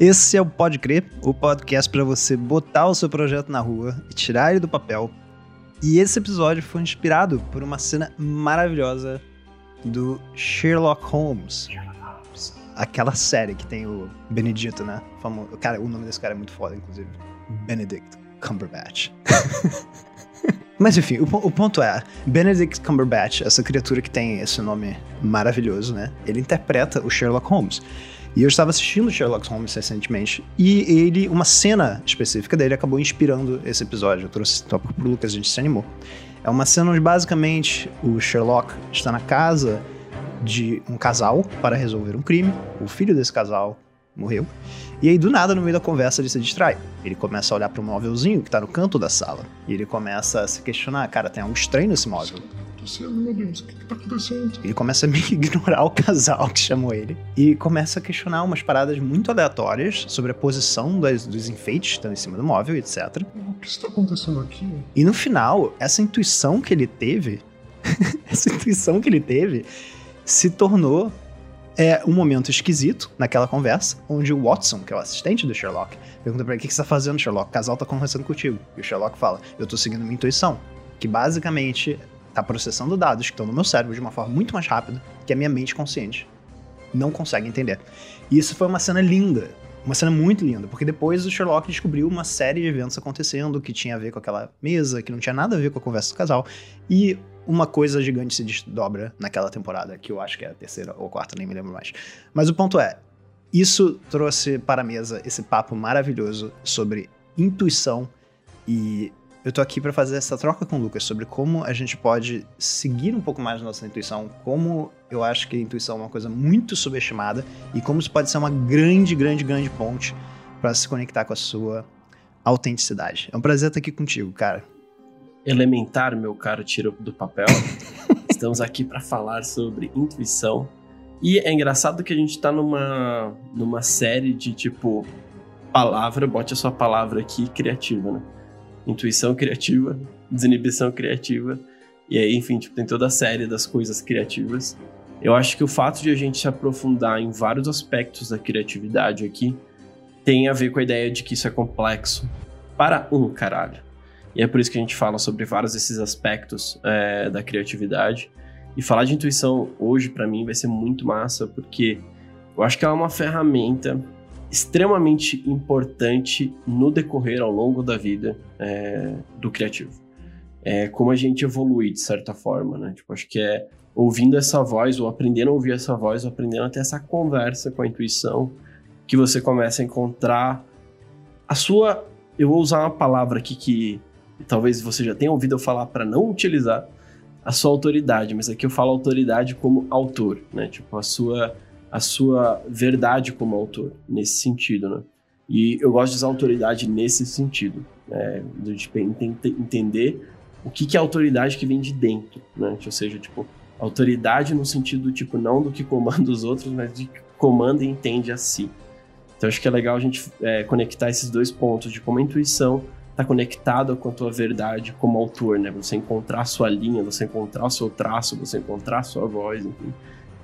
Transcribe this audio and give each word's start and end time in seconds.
Esse 0.00 0.38
é 0.38 0.40
o 0.40 0.46
Pode 0.46 0.78
Crer, 0.78 1.04
o 1.20 1.34
podcast 1.34 1.90
para 1.90 2.02
você 2.02 2.34
botar 2.34 2.86
o 2.86 2.94
seu 2.94 3.06
projeto 3.06 3.52
na 3.52 3.60
rua 3.60 4.02
e 4.08 4.14
tirar 4.14 4.50
ele 4.50 4.58
do 4.58 4.66
papel. 4.66 5.10
E 5.82 5.98
esse 5.98 6.18
episódio 6.18 6.62
foi 6.62 6.80
inspirado 6.80 7.38
por 7.52 7.62
uma 7.62 7.78
cena 7.78 8.10
maravilhosa 8.16 9.20
do 9.84 10.18
Sherlock 10.34 11.04
Holmes. 11.04 11.68
Aquela 12.74 13.14
série 13.14 13.54
que 13.54 13.66
tem 13.66 13.86
o 13.86 14.08
Benedito, 14.30 14.82
né? 14.82 15.02
Famoso. 15.20 15.54
Cara, 15.58 15.78
o 15.78 15.86
nome 15.86 16.06
desse 16.06 16.18
cara 16.18 16.32
é 16.32 16.36
muito 16.36 16.52
foda, 16.52 16.74
inclusive. 16.74 17.10
Benedict 17.66 18.16
Cumberbatch. 18.40 19.10
Mas 20.80 20.96
enfim, 20.96 21.18
o, 21.18 21.24
o, 21.24 21.50
ponto 21.50 21.82
é, 21.82 22.02
Benedict 22.24 22.80
Cumberbatch, 22.80 23.42
essa 23.42 23.62
criatura 23.62 24.00
que 24.00 24.10
tem 24.10 24.40
esse 24.40 24.62
nome 24.62 24.96
maravilhoso, 25.20 25.92
né? 25.92 26.10
Ele 26.26 26.40
interpreta 26.40 27.04
o 27.04 27.10
Sherlock 27.10 27.46
Holmes. 27.46 27.82
E 28.36 28.42
eu 28.42 28.48
estava 28.48 28.70
assistindo 28.70 29.10
Sherlock 29.10 29.48
Holmes 29.48 29.74
recentemente, 29.74 30.44
e 30.56 30.82
ele, 30.82 31.28
uma 31.28 31.44
cena 31.44 32.00
específica 32.06 32.56
dele 32.56 32.74
acabou 32.74 33.00
inspirando 33.00 33.60
esse 33.64 33.82
episódio. 33.82 34.26
Eu 34.26 34.28
trouxe 34.28 34.52
esse 34.52 34.64
tópico 34.64 34.94
pro 34.94 35.08
Lucas, 35.08 35.32
a 35.32 35.34
gente 35.34 35.48
se 35.48 35.58
animou. 35.58 35.84
É 36.44 36.48
uma 36.48 36.64
cena 36.64 36.90
onde 36.90 37.00
basicamente 37.00 37.90
o 38.02 38.20
Sherlock 38.20 38.72
está 38.92 39.10
na 39.10 39.20
casa 39.20 39.82
de 40.42 40.80
um 40.88 40.96
casal 40.96 41.44
para 41.60 41.76
resolver 41.76 42.16
um 42.16 42.22
crime. 42.22 42.52
O 42.80 42.86
filho 42.88 43.14
desse 43.14 43.32
casal 43.32 43.78
morreu. 44.16 44.46
E 45.02 45.08
aí, 45.08 45.18
do 45.18 45.28
nada, 45.28 45.54
no 45.54 45.60
meio 45.60 45.74
da 45.74 45.80
conversa, 45.80 46.20
ele 46.22 46.28
se 46.28 46.38
distrai. 46.40 46.78
Ele 47.04 47.14
começa 47.14 47.52
a 47.52 47.56
olhar 47.56 47.68
para 47.68 47.80
um 47.80 47.84
móvelzinho 47.84 48.40
que 48.40 48.48
está 48.48 48.60
no 48.60 48.68
canto 48.68 48.98
da 48.98 49.08
sala. 49.08 49.44
E 49.66 49.74
ele 49.74 49.84
começa 49.84 50.40
a 50.40 50.48
se 50.48 50.62
questionar: 50.62 51.06
cara, 51.08 51.28
tem 51.28 51.42
algo 51.42 51.54
estranho 51.54 51.88
nesse 51.88 52.08
móvel 52.08 52.38
acontecendo, 52.80 53.12
meu 53.12 53.34
Deus? 53.34 53.60
O 53.60 53.64
que, 53.64 53.74
que 53.74 53.84
tá 53.84 53.94
acontecendo? 53.94 54.52
Ele 54.64 54.74
começa 54.74 55.06
a 55.06 55.08
meio 55.08 55.22
que 55.22 55.34
ignorar 55.36 55.84
o 55.84 55.90
casal 55.90 56.48
que 56.48 56.60
chamou 56.60 56.94
ele. 56.94 57.16
E 57.36 57.54
começa 57.54 57.98
a 57.98 58.02
questionar 58.02 58.42
umas 58.42 58.62
paradas 58.62 58.98
muito 58.98 59.30
aleatórias 59.30 60.06
sobre 60.08 60.30
a 60.30 60.34
posição 60.34 60.98
das, 60.98 61.26
dos 61.26 61.48
enfeites 61.48 61.92
que 61.92 61.98
estão 61.98 62.12
em 62.12 62.16
cima 62.16 62.36
do 62.36 62.42
móvel, 62.42 62.76
etc. 62.76 63.22
O 63.34 63.54
que 63.54 63.68
está 63.68 63.88
acontecendo 63.88 64.40
aqui? 64.40 64.66
E 64.96 65.04
no 65.04 65.12
final, 65.12 65.74
essa 65.78 66.00
intuição 66.00 66.60
que 66.60 66.72
ele 66.72 66.86
teve, 66.86 67.42
essa 68.30 68.52
intuição 68.52 69.00
que 69.00 69.08
ele 69.08 69.20
teve, 69.20 69.64
se 70.24 70.50
tornou 70.50 71.12
é 71.76 72.02
um 72.06 72.12
momento 72.12 72.50
esquisito 72.50 73.10
naquela 73.18 73.46
conversa, 73.46 73.96
onde 74.08 74.32
o 74.32 74.42
Watson, 74.42 74.80
que 74.80 74.92
é 74.92 74.96
o 74.96 74.98
assistente 74.98 75.46
do 75.46 75.54
Sherlock, 75.54 75.96
pergunta 76.22 76.44
pra 76.44 76.54
ele: 76.54 76.62
O 76.62 76.66
que 76.66 76.72
você 76.72 76.82
tá 76.82 76.84
fazendo, 76.84 77.18
Sherlock? 77.18 77.48
O 77.48 77.52
casal 77.52 77.76
tá 77.76 77.86
conversando 77.86 78.24
contigo. 78.24 78.58
E 78.76 78.80
o 78.80 78.84
Sherlock 78.84 79.16
fala: 79.18 79.40
Eu 79.58 79.66
tô 79.66 79.76
seguindo 79.76 80.02
minha 80.02 80.14
intuição. 80.14 80.58
Que 80.98 81.08
basicamente 81.08 81.98
tá 82.34 82.42
processando 82.42 82.96
dados 82.96 83.26
que 83.26 83.32
estão 83.32 83.46
no 83.46 83.52
meu 83.52 83.64
cérebro 83.64 83.94
de 83.94 84.00
uma 84.00 84.10
forma 84.10 84.32
muito 84.32 84.54
mais 84.54 84.66
rápida 84.66 85.02
que 85.26 85.32
a 85.32 85.36
minha 85.36 85.48
mente 85.48 85.74
consciente 85.74 86.28
não 86.92 87.10
consegue 87.10 87.48
entender. 87.48 87.78
E 88.30 88.38
isso 88.38 88.54
foi 88.54 88.66
uma 88.66 88.78
cena 88.78 89.00
linda, 89.00 89.50
uma 89.84 89.94
cena 89.94 90.10
muito 90.10 90.44
linda, 90.44 90.66
porque 90.66 90.84
depois 90.84 91.24
o 91.24 91.30
Sherlock 91.30 91.66
descobriu 91.68 92.06
uma 92.06 92.24
série 92.24 92.60
de 92.60 92.66
eventos 92.66 92.98
acontecendo 92.98 93.60
que 93.60 93.72
tinha 93.72 93.96
a 93.96 93.98
ver 93.98 94.12
com 94.12 94.18
aquela 94.18 94.50
mesa, 94.60 95.02
que 95.02 95.10
não 95.10 95.18
tinha 95.18 95.32
nada 95.32 95.56
a 95.56 95.58
ver 95.58 95.70
com 95.70 95.78
a 95.78 95.82
conversa 95.82 96.12
do 96.12 96.16
casal, 96.16 96.46
e 96.88 97.18
uma 97.46 97.66
coisa 97.66 98.02
gigante 98.02 98.34
se 98.34 98.44
desdobra 98.44 99.14
naquela 99.18 99.50
temporada, 99.50 99.96
que 99.98 100.12
eu 100.12 100.20
acho 100.20 100.38
que 100.38 100.44
é 100.44 100.50
a 100.50 100.54
terceira 100.54 100.94
ou 100.98 101.08
quarta, 101.08 101.34
nem 101.38 101.46
me 101.46 101.54
lembro 101.54 101.72
mais. 101.72 101.92
Mas 102.34 102.48
o 102.48 102.54
ponto 102.54 102.78
é, 102.78 102.98
isso 103.52 104.00
trouxe 104.10 104.58
para 104.58 104.82
a 104.82 104.84
mesa 104.84 105.20
esse 105.24 105.42
papo 105.42 105.74
maravilhoso 105.74 106.52
sobre 106.62 107.08
intuição 107.36 108.08
e 108.68 109.12
eu 109.44 109.50
tô 109.50 109.60
aqui 109.60 109.80
para 109.80 109.92
fazer 109.92 110.16
essa 110.16 110.36
troca 110.36 110.66
com 110.66 110.76
o 110.76 110.78
Lucas 110.78 111.02
sobre 111.02 111.24
como 111.24 111.64
a 111.64 111.72
gente 111.72 111.96
pode 111.96 112.46
seguir 112.58 113.14
um 113.14 113.20
pouco 113.20 113.40
mais 113.40 113.62
nossa 113.62 113.86
intuição, 113.86 114.28
como 114.44 114.92
eu 115.10 115.24
acho 115.24 115.48
que 115.48 115.56
a 115.56 115.60
intuição 115.60 115.96
é 115.96 116.00
uma 116.00 116.08
coisa 116.10 116.28
muito 116.28 116.76
subestimada 116.76 117.44
e 117.74 117.80
como 117.80 117.98
isso 117.98 118.10
pode 118.10 118.30
ser 118.30 118.36
uma 118.36 118.50
grande, 118.50 119.14
grande, 119.14 119.42
grande 119.42 119.70
ponte 119.70 120.14
para 120.60 120.74
se 120.74 120.86
conectar 120.86 121.24
com 121.24 121.32
a 121.32 121.36
sua 121.36 121.86
autenticidade. 122.44 123.30
É 123.32 123.36
um 123.36 123.40
prazer 123.40 123.68
estar 123.68 123.78
aqui 123.78 123.90
contigo, 123.90 124.30
cara. 124.32 124.62
Elementar, 125.44 126.14
meu 126.14 126.34
caro 126.34 126.62
tiro 126.62 126.94
do 127.00 127.12
papel. 127.12 127.46
Estamos 128.28 128.60
aqui 128.60 128.84
para 128.84 129.00
falar 129.00 129.42
sobre 129.42 129.90
intuição. 129.96 130.68
E 131.22 131.38
é 131.38 131.50
engraçado 131.50 132.04
que 132.04 132.12
a 132.12 132.16
gente 132.16 132.38
tá 132.38 132.52
numa, 132.52 133.34
numa 133.54 133.80
série 133.80 134.34
de 134.34 134.52
tipo 134.52 135.06
palavra, 135.72 136.26
bote 136.26 136.52
a 136.52 136.56
sua 136.56 136.70
palavra 136.70 137.20
aqui 137.20 137.48
criativa, 137.48 138.12
né? 138.12 138.22
Intuição 138.86 139.34
criativa, 139.34 139.98
desinibição 140.30 140.90
criativa, 140.90 141.58
e 142.08 142.18
aí, 142.18 142.34
enfim, 142.34 142.58
tipo, 142.58 142.74
tem 142.74 142.84
toda 142.84 143.06
a 143.06 143.10
série 143.10 143.46
das 143.46 143.66
coisas 143.66 144.00
criativas. 144.00 144.76
Eu 145.22 145.34
acho 145.34 145.56
que 145.56 145.62
o 145.62 145.68
fato 145.68 146.02
de 146.02 146.10
a 146.10 146.14
gente 146.14 146.38
se 146.38 146.48
aprofundar 146.48 147.20
em 147.20 147.30
vários 147.30 147.68
aspectos 147.68 148.30
da 148.30 148.38
criatividade 148.38 149.24
aqui 149.24 149.56
tem 150.24 150.48
a 150.48 150.52
ver 150.52 150.70
com 150.70 150.80
a 150.80 150.82
ideia 150.82 151.10
de 151.10 151.22
que 151.22 151.34
isso 151.34 151.46
é 151.46 151.50
complexo 151.50 152.28
para 152.76 153.06
um 153.12 153.28
caralho. 153.28 153.80
E 154.34 154.42
é 154.42 154.46
por 154.46 154.60
isso 154.60 154.70
que 154.70 154.78
a 154.78 154.80
gente 154.80 154.96
fala 154.96 155.18
sobre 155.18 155.44
vários 155.44 155.72
desses 155.72 155.98
aspectos 155.98 156.80
é, 156.84 157.30
da 157.30 157.42
criatividade. 157.42 158.30
E 158.76 158.82
falar 158.82 159.04
de 159.04 159.14
intuição 159.14 159.70
hoje, 159.78 160.08
para 160.08 160.26
mim, 160.26 160.44
vai 160.44 160.54
ser 160.54 160.68
muito 160.68 161.06
massa, 161.06 161.46
porque 161.46 161.98
eu 162.56 162.62
acho 162.62 162.78
que 162.78 162.84
ela 162.84 162.94
é 162.94 162.96
uma 162.96 163.10
ferramenta 163.10 164.00
extremamente 164.50 165.42
importante 165.48 166.52
no 166.66 166.90
decorrer 166.90 167.40
ao 167.40 167.50
longo 167.50 167.82
da 167.82 167.96
vida 167.96 168.36
é, 168.58 169.14
do 169.38 169.50
criativo. 169.50 169.92
É 170.62 170.88
como 170.88 171.10
a 171.10 171.16
gente 171.16 171.44
evolui 171.44 171.92
de 171.92 172.00
certa 172.00 172.34
forma, 172.34 172.76
né? 172.76 172.92
Tipo, 172.94 173.12
acho 173.12 173.28
que 173.28 173.40
é 173.40 173.68
ouvindo 173.94 174.36
essa 174.36 174.62
voz, 174.62 174.98
ou 174.98 175.08
aprendendo 175.08 175.50
a 175.50 175.54
ouvir 175.54 175.72
essa 175.72 175.96
voz, 175.96 176.24
ou 176.24 176.30
aprendendo 176.30 176.64
a 176.64 176.70
ter 176.70 176.80
essa 176.80 176.98
conversa 176.98 177.70
com 177.70 177.82
a 177.82 177.86
intuição, 177.86 178.50
que 179.06 179.16
você 179.16 179.40
começa 179.40 179.82
a 179.82 179.84
encontrar 179.84 180.64
a 181.48 181.54
sua. 181.54 182.04
Eu 182.38 182.48
vou 182.48 182.60
usar 182.60 182.80
uma 182.80 182.90
palavra 182.90 183.38
aqui 183.38 183.54
que 183.54 184.00
talvez 184.46 184.80
você 184.80 185.04
já 185.04 185.14
tenha 185.14 185.30
ouvido 185.30 185.54
eu 185.54 185.58
falar 185.58 185.86
para 185.86 186.04
não 186.04 186.28
utilizar 186.30 186.88
a 187.44 187.52
sua 187.52 187.70
autoridade, 187.70 188.34
mas 188.34 188.48
aqui 188.48 188.66
eu 188.66 188.70
falo 188.70 188.90
autoridade 188.90 189.54
como 189.54 189.86
autor, 189.90 190.40
né? 190.52 190.68
Tipo, 190.68 190.98
a 190.98 191.02
sua 191.02 191.56
a 191.90 192.00
sua 192.00 192.62
verdade 192.68 193.32
como 193.32 193.56
autor, 193.56 193.92
nesse 194.08 194.40
sentido, 194.40 194.88
né? 194.88 195.02
E 195.48 195.78
eu 195.80 195.90
gosto 195.90 196.12
de 196.12 196.18
usar 196.18 196.28
autoridade 196.28 196.88
nesse 196.88 197.26
sentido, 197.26 197.84
né? 198.06 198.42
de 198.56 198.76
tipo, 198.76 198.98
entender 198.98 200.28
o 200.64 200.70
que, 200.70 200.86
que 200.86 200.96
é 200.96 201.00
autoridade 201.00 201.56
que 201.56 201.66
vem 201.66 201.80
de 201.80 201.92
dentro, 201.92 202.40
né? 202.56 202.76
Ou 202.84 202.92
seja, 202.92 203.18
tipo, 203.18 203.46
autoridade 203.78 204.54
no 204.54 204.64
sentido, 204.64 205.10
tipo, 205.10 205.38
não 205.38 205.60
do 205.62 205.72
que 205.72 205.82
comanda 205.82 206.30
os 206.30 206.44
outros, 206.44 206.72
mas 206.72 206.92
de 206.92 207.06
que 207.06 207.20
comanda 207.36 207.82
e 207.82 207.88
entende 207.88 208.30
a 208.30 208.36
si. 208.36 208.70
Então, 209.36 209.48
acho 209.48 209.60
que 209.60 209.66
é 209.66 209.70
legal 209.70 209.96
a 209.96 210.00
gente 210.00 210.30
é, 210.40 210.62
conectar 210.64 211.08
esses 211.08 211.30
dois 211.30 211.50
pontos, 211.50 211.90
de 211.90 212.00
como 212.00 212.18
a 212.18 212.22
intuição 212.22 212.84
está 213.10 213.24
conectada 213.24 213.96
com 213.96 214.10
a 214.10 214.12
tua 214.12 214.30
verdade 214.30 214.94
como 214.98 215.18
autor, 215.18 215.58
né? 215.58 215.70
Você 215.70 215.96
encontrar 215.96 216.42
a 216.42 216.44
sua 216.44 216.68
linha, 216.68 217.02
você 217.02 217.24
encontrar 217.24 217.64
o 217.64 217.70
seu 217.70 217.88
traço, 217.90 218.36
você 218.36 218.58
encontrar 218.58 219.00
a 219.00 219.02
sua 219.02 219.26
voz, 219.26 219.64
enfim. 219.64 219.92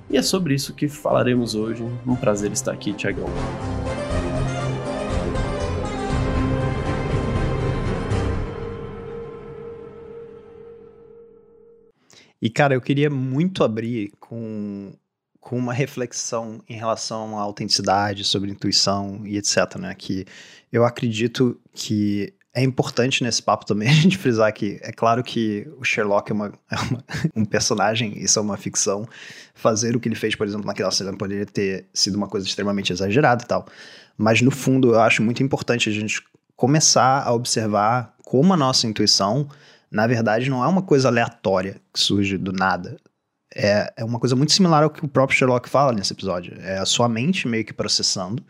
E 0.09 0.15
é 0.15 0.21
sobre 0.21 0.53
isso 0.53 0.73
que 0.73 0.87
falaremos 0.87 1.53
hoje. 1.53 1.83
Um 2.05 2.15
prazer 2.15 2.51
estar 2.53 2.71
aqui, 2.71 2.93
Tiagão. 2.93 3.27
E, 12.41 12.49
cara, 12.49 12.73
eu 12.73 12.79
queria 12.79 13.09
muito 13.09 13.65
abrir 13.65 14.13
com, 14.19 14.93
com 15.41 15.57
uma 15.57 15.73
reflexão 15.73 16.63
em 16.69 16.77
relação 16.77 17.37
à 17.37 17.41
autenticidade, 17.41 18.23
sobre 18.23 18.49
intuição 18.49 19.25
e 19.25 19.37
etc, 19.37 19.75
né? 19.77 19.93
Que 19.93 20.23
eu 20.71 20.85
acredito 20.85 21.59
que 21.73 22.33
é 22.57 22.63
importante 22.63 23.23
nesse 23.23 23.41
papo 23.41 23.67
também 23.67 23.87
a 23.87 23.93
gente 23.93 24.17
frisar 24.17 24.51
que 24.51 24.79
é 24.81 24.91
claro 24.91 25.23
que 25.23 25.67
o 25.77 25.83
Sherlock 25.83 26.31
é, 26.31 26.33
uma, 26.33 26.47
é 26.71 26.75
uma, 26.75 27.03
um 27.35 27.45
personagem, 27.45 28.17
isso 28.17 28.39
é 28.39 28.41
uma 28.41 28.57
ficção. 28.57 29.07
Fazer 29.53 29.95
o 29.95 29.99
que 29.99 30.09
ele 30.09 30.15
fez, 30.15 30.35
por 30.35 30.47
exemplo, 30.47 30.65
naquela 30.65 30.89
cena 30.89 31.15
poderia 31.15 31.45
ter 31.45 31.85
sido 31.93 32.15
uma 32.15 32.27
coisa 32.27 32.47
extremamente 32.47 32.91
exagerada 32.91 33.43
e 33.43 33.47
tal. 33.47 33.67
Mas 34.17 34.41
no 34.41 34.49
fundo, 34.49 34.93
eu 34.93 34.99
acho 34.99 35.21
muito 35.21 35.43
importante 35.43 35.87
a 35.87 35.91
gente 35.91 36.23
começar 36.55 37.21
a 37.23 37.31
observar 37.31 38.15
como 38.23 38.51
a 38.53 38.57
nossa 38.57 38.87
intuição, 38.87 39.47
na 39.91 40.07
verdade, 40.07 40.49
não 40.49 40.63
é 40.63 40.67
uma 40.67 40.81
coisa 40.81 41.07
aleatória 41.09 41.79
que 41.93 41.99
surge 41.99 42.39
do 42.39 42.51
nada. 42.51 42.97
É, 43.55 43.93
é 43.97 44.03
uma 44.03 44.19
coisa 44.19 44.35
muito 44.35 44.51
similar 44.51 44.83
ao 44.83 44.89
que 44.89 45.05
o 45.05 45.07
próprio 45.07 45.37
Sherlock 45.37 45.69
fala 45.69 45.93
nesse 45.93 46.11
episódio. 46.11 46.57
É 46.59 46.79
a 46.79 46.85
sua 46.85 47.07
mente 47.07 47.47
meio 47.47 47.63
que 47.63 47.73
processando 47.73 48.43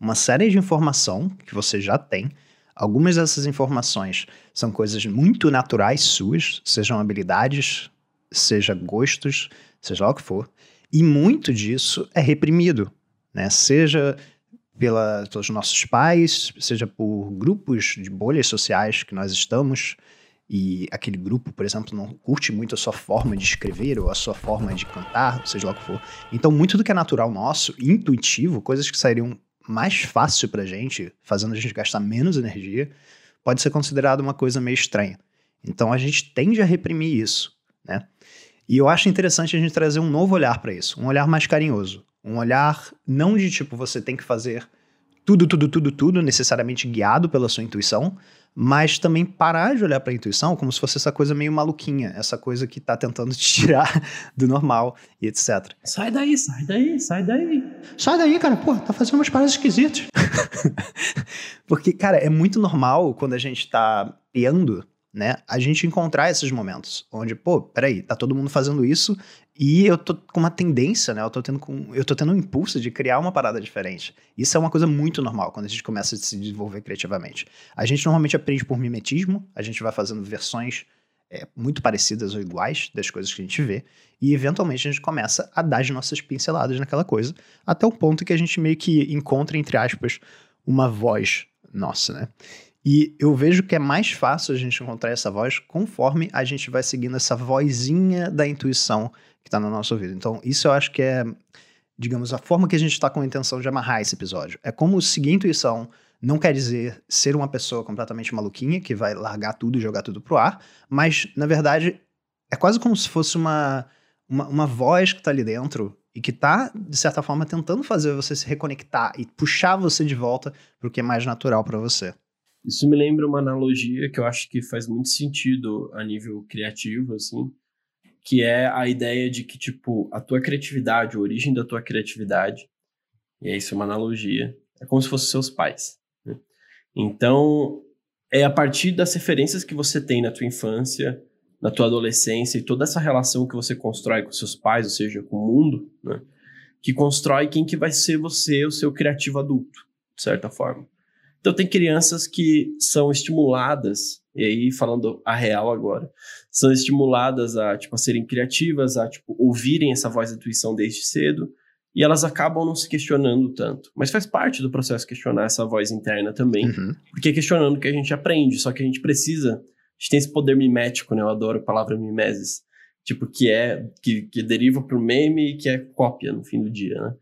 uma 0.00 0.14
série 0.14 0.48
de 0.48 0.56
informação 0.56 1.28
que 1.46 1.54
você 1.54 1.78
já 1.78 1.98
tem 1.98 2.30
Algumas 2.80 3.16
dessas 3.16 3.44
informações 3.44 4.24
são 4.54 4.72
coisas 4.72 5.04
muito 5.04 5.50
naturais 5.50 6.00
suas, 6.00 6.62
sejam 6.64 6.98
habilidades, 6.98 7.90
seja 8.32 8.72
gostos, 8.72 9.50
seja 9.82 10.06
lá 10.06 10.10
o 10.10 10.14
que 10.14 10.22
for. 10.22 10.48
E 10.90 11.02
muito 11.02 11.52
disso 11.52 12.08
é 12.14 12.22
reprimido, 12.22 12.90
né? 13.34 13.50
Seja 13.50 14.16
pela, 14.78 15.26
pelos 15.30 15.50
nossos 15.50 15.84
pais, 15.84 16.54
seja 16.58 16.86
por 16.86 17.30
grupos 17.32 17.96
de 17.98 18.08
bolhas 18.08 18.46
sociais 18.46 19.02
que 19.02 19.14
nós 19.14 19.30
estamos, 19.30 19.98
e 20.48 20.88
aquele 20.90 21.18
grupo, 21.18 21.52
por 21.52 21.66
exemplo, 21.66 21.94
não 21.94 22.14
curte 22.14 22.50
muito 22.50 22.74
a 22.74 22.78
sua 22.78 22.94
forma 22.94 23.36
de 23.36 23.44
escrever 23.44 23.98
ou 23.98 24.10
a 24.10 24.14
sua 24.14 24.32
forma 24.32 24.72
de 24.72 24.86
cantar, 24.86 25.46
seja 25.46 25.66
lá 25.66 25.72
o 25.74 25.76
que 25.76 25.82
for. 25.82 26.00
Então, 26.32 26.50
muito 26.50 26.78
do 26.78 26.82
que 26.82 26.90
é 26.90 26.94
natural 26.94 27.30
nosso, 27.30 27.74
intuitivo, 27.78 28.62
coisas 28.62 28.90
que 28.90 28.96
sairiam 28.96 29.38
mais 29.68 30.00
fácil 30.00 30.48
pra 30.48 30.64
gente, 30.64 31.12
fazendo 31.22 31.52
a 31.52 31.56
gente 31.56 31.74
gastar 31.74 32.00
menos 32.00 32.36
energia, 32.36 32.90
pode 33.44 33.60
ser 33.60 33.70
considerado 33.70 34.20
uma 34.20 34.34
coisa 34.34 34.60
meio 34.60 34.74
estranha. 34.74 35.18
Então 35.66 35.92
a 35.92 35.98
gente 35.98 36.32
tende 36.32 36.60
a 36.60 36.64
reprimir 36.64 37.16
isso, 37.16 37.52
né? 37.86 38.06
E 38.68 38.76
eu 38.76 38.88
acho 38.88 39.08
interessante 39.08 39.56
a 39.56 39.60
gente 39.60 39.72
trazer 39.72 39.98
um 39.98 40.08
novo 40.08 40.34
olhar 40.34 40.58
para 40.60 40.72
isso, 40.72 41.00
um 41.00 41.06
olhar 41.06 41.26
mais 41.26 41.46
carinhoso, 41.46 42.04
um 42.24 42.38
olhar 42.38 42.92
não 43.06 43.36
de 43.36 43.50
tipo 43.50 43.76
você 43.76 44.00
tem 44.00 44.16
que 44.16 44.22
fazer 44.22 44.68
tudo, 45.24 45.46
tudo, 45.46 45.68
tudo, 45.68 45.92
tudo 45.92 46.22
necessariamente 46.22 46.88
guiado 46.88 47.28
pela 47.28 47.48
sua 47.48 47.62
intuição, 47.62 48.16
mas 48.54 48.98
também 48.98 49.24
parar 49.24 49.76
de 49.76 49.84
olhar 49.84 50.00
para 50.00 50.12
a 50.12 50.16
intuição 50.16 50.56
como 50.56 50.72
se 50.72 50.80
fosse 50.80 50.96
essa 50.96 51.12
coisa 51.12 51.34
meio 51.34 51.52
maluquinha, 51.52 52.12
essa 52.16 52.36
coisa 52.36 52.66
que 52.66 52.80
tá 52.80 52.96
tentando 52.96 53.34
te 53.34 53.38
tirar 53.62 54.02
do 54.36 54.48
normal 54.48 54.96
e 55.20 55.28
etc. 55.28 55.72
Sai 55.84 56.10
daí, 56.10 56.36
sai 56.36 56.64
daí, 56.64 57.00
sai 57.00 57.22
daí. 57.22 57.62
Sai 57.96 58.18
daí, 58.18 58.38
cara, 58.38 58.56
pô, 58.56 58.74
tá 58.76 58.92
fazendo 58.92 59.14
umas 59.14 59.28
paradas 59.28 59.52
esquisitas. 59.52 60.06
Porque, 61.66 61.92
cara, 61.92 62.16
é 62.16 62.28
muito 62.28 62.58
normal 62.58 63.14
quando 63.14 63.34
a 63.34 63.38
gente 63.38 63.68
tá 63.68 64.18
piando 64.32 64.84
né? 65.12 65.36
A 65.48 65.58
gente 65.58 65.86
encontrar 65.86 66.30
esses 66.30 66.50
momentos 66.52 67.06
onde, 67.12 67.34
pô, 67.34 67.60
peraí, 67.60 68.00
tá 68.00 68.14
todo 68.14 68.34
mundo 68.34 68.48
fazendo 68.48 68.84
isso 68.84 69.16
e 69.58 69.84
eu 69.84 69.98
tô 69.98 70.14
com 70.14 70.38
uma 70.38 70.50
tendência, 70.50 71.12
né? 71.12 71.22
Eu 71.22 71.30
tô 71.30 71.42
tendo, 71.42 71.58
com, 71.58 71.94
eu 71.94 72.04
tô 72.04 72.14
tendo 72.14 72.32
um 72.32 72.36
impulso 72.36 72.80
de 72.80 72.90
criar 72.90 73.18
uma 73.18 73.32
parada 73.32 73.60
diferente. 73.60 74.14
Isso 74.38 74.56
é 74.56 74.60
uma 74.60 74.70
coisa 74.70 74.86
muito 74.86 75.20
normal 75.20 75.50
quando 75.50 75.66
a 75.66 75.68
gente 75.68 75.82
começa 75.82 76.14
a 76.14 76.18
se 76.18 76.36
desenvolver 76.36 76.80
criativamente. 76.82 77.46
A 77.76 77.84
gente 77.84 78.04
normalmente 78.06 78.36
aprende 78.36 78.64
por 78.64 78.78
mimetismo, 78.78 79.46
a 79.54 79.62
gente 79.62 79.82
vai 79.82 79.90
fazendo 79.90 80.22
versões 80.22 80.86
é, 81.30 81.46
muito 81.54 81.80
parecidas 81.80 82.34
ou 82.34 82.40
iguais 82.40 82.90
das 82.94 83.10
coisas 83.10 83.32
que 83.32 83.40
a 83.40 83.44
gente 83.44 83.62
vê, 83.62 83.84
e 84.20 84.34
eventualmente 84.34 84.88
a 84.88 84.90
gente 84.90 85.00
começa 85.00 85.50
a 85.54 85.62
dar 85.62 85.80
as 85.80 85.90
nossas 85.90 86.20
pinceladas 86.20 86.78
naquela 86.78 87.04
coisa, 87.04 87.34
até 87.66 87.86
o 87.86 87.92
ponto 87.92 88.24
que 88.24 88.32
a 88.32 88.36
gente 88.36 88.60
meio 88.60 88.76
que 88.76 89.12
encontra, 89.12 89.56
entre 89.56 89.76
aspas, 89.76 90.18
uma 90.66 90.88
voz 90.88 91.46
nossa, 91.72 92.12
né? 92.12 92.28
E 92.84 93.14
eu 93.20 93.34
vejo 93.34 93.62
que 93.62 93.74
é 93.74 93.78
mais 93.78 94.10
fácil 94.10 94.54
a 94.54 94.58
gente 94.58 94.82
encontrar 94.82 95.10
essa 95.10 95.30
voz 95.30 95.58
conforme 95.58 96.30
a 96.32 96.44
gente 96.44 96.70
vai 96.70 96.82
seguindo 96.82 97.16
essa 97.16 97.36
vozinha 97.36 98.30
da 98.30 98.46
intuição 98.46 99.12
que 99.42 99.48
está 99.48 99.60
no 99.60 99.70
nosso 99.70 99.92
ouvido. 99.94 100.14
Então, 100.14 100.40
isso 100.42 100.66
eu 100.66 100.72
acho 100.72 100.90
que 100.90 101.02
é, 101.02 101.24
digamos, 101.98 102.32
a 102.32 102.38
forma 102.38 102.66
que 102.66 102.74
a 102.74 102.78
gente 102.78 102.92
está 102.92 103.10
com 103.10 103.20
a 103.20 103.26
intenção 103.26 103.60
de 103.60 103.68
amarrar 103.68 104.00
esse 104.00 104.14
episódio. 104.14 104.58
É 104.62 104.72
como 104.72 105.00
seguir 105.02 105.30
a 105.30 105.34
intuição 105.34 105.90
não 106.20 106.38
quer 106.38 106.52
dizer 106.52 107.02
ser 107.08 107.34
uma 107.34 107.48
pessoa 107.48 107.84
completamente 107.84 108.34
maluquinha 108.34 108.80
que 108.80 108.94
vai 108.94 109.14
largar 109.14 109.54
tudo 109.54 109.78
e 109.78 109.80
jogar 109.80 110.02
tudo 110.02 110.20
pro 110.20 110.36
ar, 110.36 110.62
mas, 110.88 111.28
na 111.36 111.46
verdade, 111.46 112.00
é 112.50 112.56
quase 112.56 112.78
como 112.78 112.96
se 112.96 113.08
fosse 113.08 113.36
uma, 113.36 113.86
uma, 114.28 114.48
uma 114.48 114.66
voz 114.66 115.12
que 115.12 115.20
está 115.20 115.30
ali 115.30 115.44
dentro 115.44 115.96
e 116.14 116.20
que 116.20 116.30
está, 116.30 116.70
de 116.74 116.96
certa 116.96 117.22
forma, 117.22 117.46
tentando 117.46 117.82
fazer 117.82 118.12
você 118.14 118.34
se 118.34 118.46
reconectar 118.46 119.12
e 119.18 119.24
puxar 119.24 119.76
você 119.76 120.04
de 120.04 120.14
volta 120.14 120.52
para 120.78 120.88
o 120.88 120.90
que 120.90 121.00
é 121.00 121.02
mais 121.02 121.24
natural 121.24 121.64
para 121.64 121.78
você. 121.78 122.12
Isso 122.64 122.88
me 122.88 122.96
lembra 122.96 123.26
uma 123.26 123.38
analogia 123.38 124.10
que 124.10 124.20
eu 124.20 124.26
acho 124.26 124.48
que 124.50 124.60
faz 124.60 124.86
muito 124.86 125.08
sentido 125.08 125.90
a 125.94 126.04
nível 126.04 126.44
criativo, 126.48 127.14
assim, 127.14 127.50
que 128.22 128.42
é 128.42 128.66
a 128.66 128.86
ideia 128.86 129.30
de 129.30 129.44
que, 129.44 129.56
tipo, 129.56 130.10
a 130.12 130.20
tua 130.20 130.40
criatividade, 130.42 131.16
a 131.16 131.20
origem 131.20 131.54
da 131.54 131.64
tua 131.64 131.80
criatividade, 131.80 132.68
e 133.40 133.48
é 133.48 133.56
isso 133.56 133.72
é 133.72 133.76
uma 133.76 133.84
analogia, 133.84 134.54
é 134.80 134.84
como 134.84 135.00
se 135.00 135.08
fossem 135.08 135.30
seus 135.30 135.48
pais. 135.48 135.99
Então, 136.94 137.82
é 138.32 138.44
a 138.44 138.50
partir 138.50 138.92
das 138.92 139.14
referências 139.14 139.64
que 139.64 139.74
você 139.74 140.00
tem 140.00 140.22
na 140.22 140.30
tua 140.30 140.46
infância, 140.46 141.22
na 141.60 141.70
tua 141.70 141.86
adolescência 141.86 142.58
e 142.58 142.62
toda 142.62 142.84
essa 142.84 143.00
relação 143.00 143.46
que 143.46 143.54
você 143.54 143.74
constrói 143.74 144.22
com 144.22 144.32
seus 144.32 144.54
pais, 144.54 144.86
ou 144.86 144.90
seja, 144.90 145.22
com 145.22 145.36
o 145.36 145.46
mundo, 145.46 145.90
né? 146.02 146.20
que 146.82 146.94
constrói 146.94 147.48
quem 147.48 147.64
que 147.64 147.76
vai 147.76 147.90
ser 147.90 148.16
você, 148.16 148.64
o 148.64 148.70
seu 148.70 148.92
criativo 148.92 149.38
adulto, 149.38 149.86
de 150.16 150.22
certa 150.22 150.48
forma. 150.48 150.88
Então 151.40 151.54
tem 151.54 151.66
crianças 151.66 152.26
que 152.26 152.74
são 152.78 153.10
estimuladas, 153.10 154.22
e 154.34 154.44
aí 154.44 154.72
falando 154.72 155.20
a 155.24 155.34
real 155.34 155.70
agora, 155.70 156.10
são 156.50 156.72
estimuladas 156.72 157.56
a, 157.56 157.76
tipo, 157.76 157.94
a 157.94 157.98
serem 157.98 158.26
criativas, 158.26 158.96
a 158.96 159.08
tipo, 159.08 159.34
ouvirem 159.38 159.92
essa 159.92 160.08
voz 160.08 160.30
da 160.30 160.36
intuição 160.36 160.74
desde 160.74 161.04
cedo, 161.04 161.52
e 161.94 162.04
elas 162.04 162.24
acabam 162.24 162.64
não 162.64 162.74
se 162.74 162.88
questionando 162.88 163.52
tanto. 163.52 163.90
Mas 163.96 164.10
faz 164.10 164.26
parte 164.26 164.62
do 164.62 164.70
processo 164.70 165.06
questionar 165.06 165.44
essa 165.44 165.64
voz 165.64 165.90
interna 165.90 166.32
também, 166.32 166.66
uhum. 166.66 166.94
porque 167.10 167.30
é 167.30 167.32
questionando 167.32 167.78
que 167.78 167.88
a 167.88 167.92
gente 167.92 168.12
aprende, 168.14 168.58
só 168.58 168.72
que 168.72 168.82
a 168.82 168.86
gente 168.86 169.00
precisa, 169.00 169.54
a 169.54 169.56
gente 169.98 170.10
tem 170.10 170.18
esse 170.18 170.32
poder 170.32 170.56
mimético, 170.56 171.14
né? 171.14 171.22
Eu 171.22 171.28
adoro 171.28 171.58
a 171.58 171.62
palavra 171.62 171.98
mimesis, 171.98 172.62
tipo, 173.04 173.26
que 173.26 173.50
é, 173.50 173.84
que, 174.02 174.22
que 174.22 174.42
deriva 174.42 174.82
pro 174.82 175.00
meme 175.00 175.52
e 175.52 175.56
que 175.56 175.68
é 175.68 175.78
cópia 175.78 176.32
no 176.32 176.44
fim 176.44 176.62
do 176.62 176.70
dia, 176.70 177.00
né? 177.00 177.14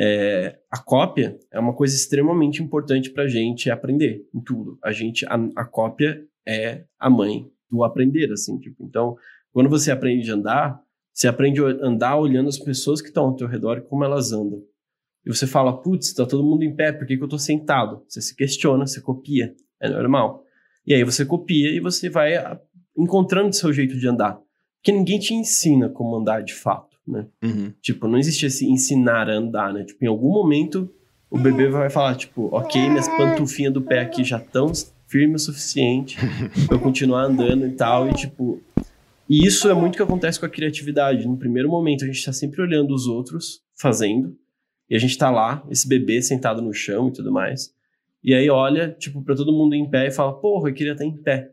É, 0.00 0.56
a 0.70 0.78
cópia 0.78 1.36
é 1.52 1.58
uma 1.58 1.74
coisa 1.74 1.92
extremamente 1.96 2.62
importante 2.62 3.10
para 3.10 3.24
a 3.24 3.28
gente 3.28 3.68
aprender 3.68 4.24
em 4.32 4.40
tudo. 4.40 4.78
A 4.82 4.92
gente, 4.92 5.26
a, 5.26 5.34
a, 5.56 5.64
cópia 5.64 6.24
é 6.46 6.84
a 7.00 7.10
mãe 7.10 7.50
do 7.68 7.82
aprender, 7.82 8.30
assim, 8.32 8.56
tipo. 8.60 8.84
Então, 8.84 9.16
quando 9.52 9.68
você 9.68 9.90
aprende 9.90 10.30
a 10.30 10.34
andar, 10.34 10.80
você 11.18 11.28
aprende 11.28 11.60
a 11.60 11.66
andar 11.82 12.16
olhando 12.16 12.48
as 12.48 12.58
pessoas 12.58 13.00
que 13.00 13.08
estão 13.08 13.24
ao 13.24 13.36
teu 13.36 13.48
redor 13.48 13.78
e 13.78 13.80
como 13.80 14.04
elas 14.04 14.32
andam. 14.32 14.62
E 15.24 15.34
você 15.34 15.46
fala, 15.46 15.76
putz, 15.76 16.08
está 16.08 16.24
todo 16.24 16.44
mundo 16.44 16.62
em 16.62 16.74
pé, 16.74 16.92
por 16.92 17.06
que, 17.06 17.16
que 17.16 17.22
eu 17.22 17.26
estou 17.26 17.38
sentado? 17.38 18.04
Você 18.08 18.20
se 18.20 18.36
questiona, 18.36 18.86
você 18.86 19.00
copia, 19.00 19.54
é 19.80 19.88
normal. 19.88 20.44
E 20.86 20.94
aí 20.94 21.02
você 21.02 21.24
copia 21.24 21.70
e 21.70 21.80
você 21.80 22.08
vai 22.08 22.34
encontrando 22.96 23.48
o 23.48 23.52
seu 23.52 23.72
jeito 23.72 23.98
de 23.98 24.06
andar. 24.06 24.38
Porque 24.76 24.92
ninguém 24.92 25.18
te 25.18 25.34
ensina 25.34 25.88
como 25.88 26.16
andar 26.16 26.42
de 26.42 26.54
fato 26.54 26.88
né? 27.08 27.26
Uhum. 27.42 27.72
Tipo, 27.80 28.06
não 28.06 28.18
existe 28.18 28.46
esse 28.46 28.66
ensinar 28.66 29.28
a 29.28 29.34
andar, 29.34 29.72
né? 29.72 29.82
Tipo, 29.84 30.04
em 30.04 30.08
algum 30.08 30.30
momento 30.30 30.90
o 31.30 31.38
bebê 31.38 31.68
vai 31.68 31.90
falar, 31.90 32.14
tipo, 32.14 32.48
ok, 32.52 32.88
minhas 32.88 33.08
pantufinhas 33.08 33.72
do 33.72 33.82
pé 33.82 34.00
aqui 34.00 34.24
já 34.24 34.38
estão 34.38 34.72
firmes 35.06 35.42
o 35.42 35.44
suficiente 35.46 36.16
pra 36.66 36.76
eu 36.76 36.80
continuar 36.80 37.24
andando 37.24 37.66
e 37.66 37.72
tal, 37.72 38.08
e 38.08 38.14
tipo... 38.14 38.60
E 39.28 39.46
isso 39.46 39.68
é 39.68 39.74
muito 39.74 39.96
que 39.96 40.02
acontece 40.02 40.40
com 40.40 40.46
a 40.46 40.48
criatividade. 40.48 41.28
No 41.28 41.36
primeiro 41.36 41.68
momento, 41.68 42.04
a 42.04 42.06
gente 42.06 42.24
tá 42.24 42.32
sempre 42.32 42.62
olhando 42.62 42.94
os 42.94 43.06
outros 43.06 43.62
fazendo, 43.74 44.36
e 44.88 44.96
a 44.96 44.98
gente 44.98 45.18
tá 45.18 45.30
lá, 45.30 45.64
esse 45.70 45.86
bebê 45.86 46.22
sentado 46.22 46.62
no 46.62 46.72
chão 46.72 47.08
e 47.08 47.12
tudo 47.12 47.30
mais, 47.30 47.74
e 48.24 48.34
aí 48.34 48.48
olha, 48.48 48.90
tipo, 48.98 49.22
pra 49.22 49.34
todo 49.34 49.52
mundo 49.52 49.74
em 49.74 49.88
pé 49.88 50.08
e 50.08 50.10
fala, 50.10 50.32
porra, 50.32 50.70
eu 50.70 50.74
queria 50.74 50.92
estar 50.92 51.04
em 51.04 51.16
pé. 51.16 51.50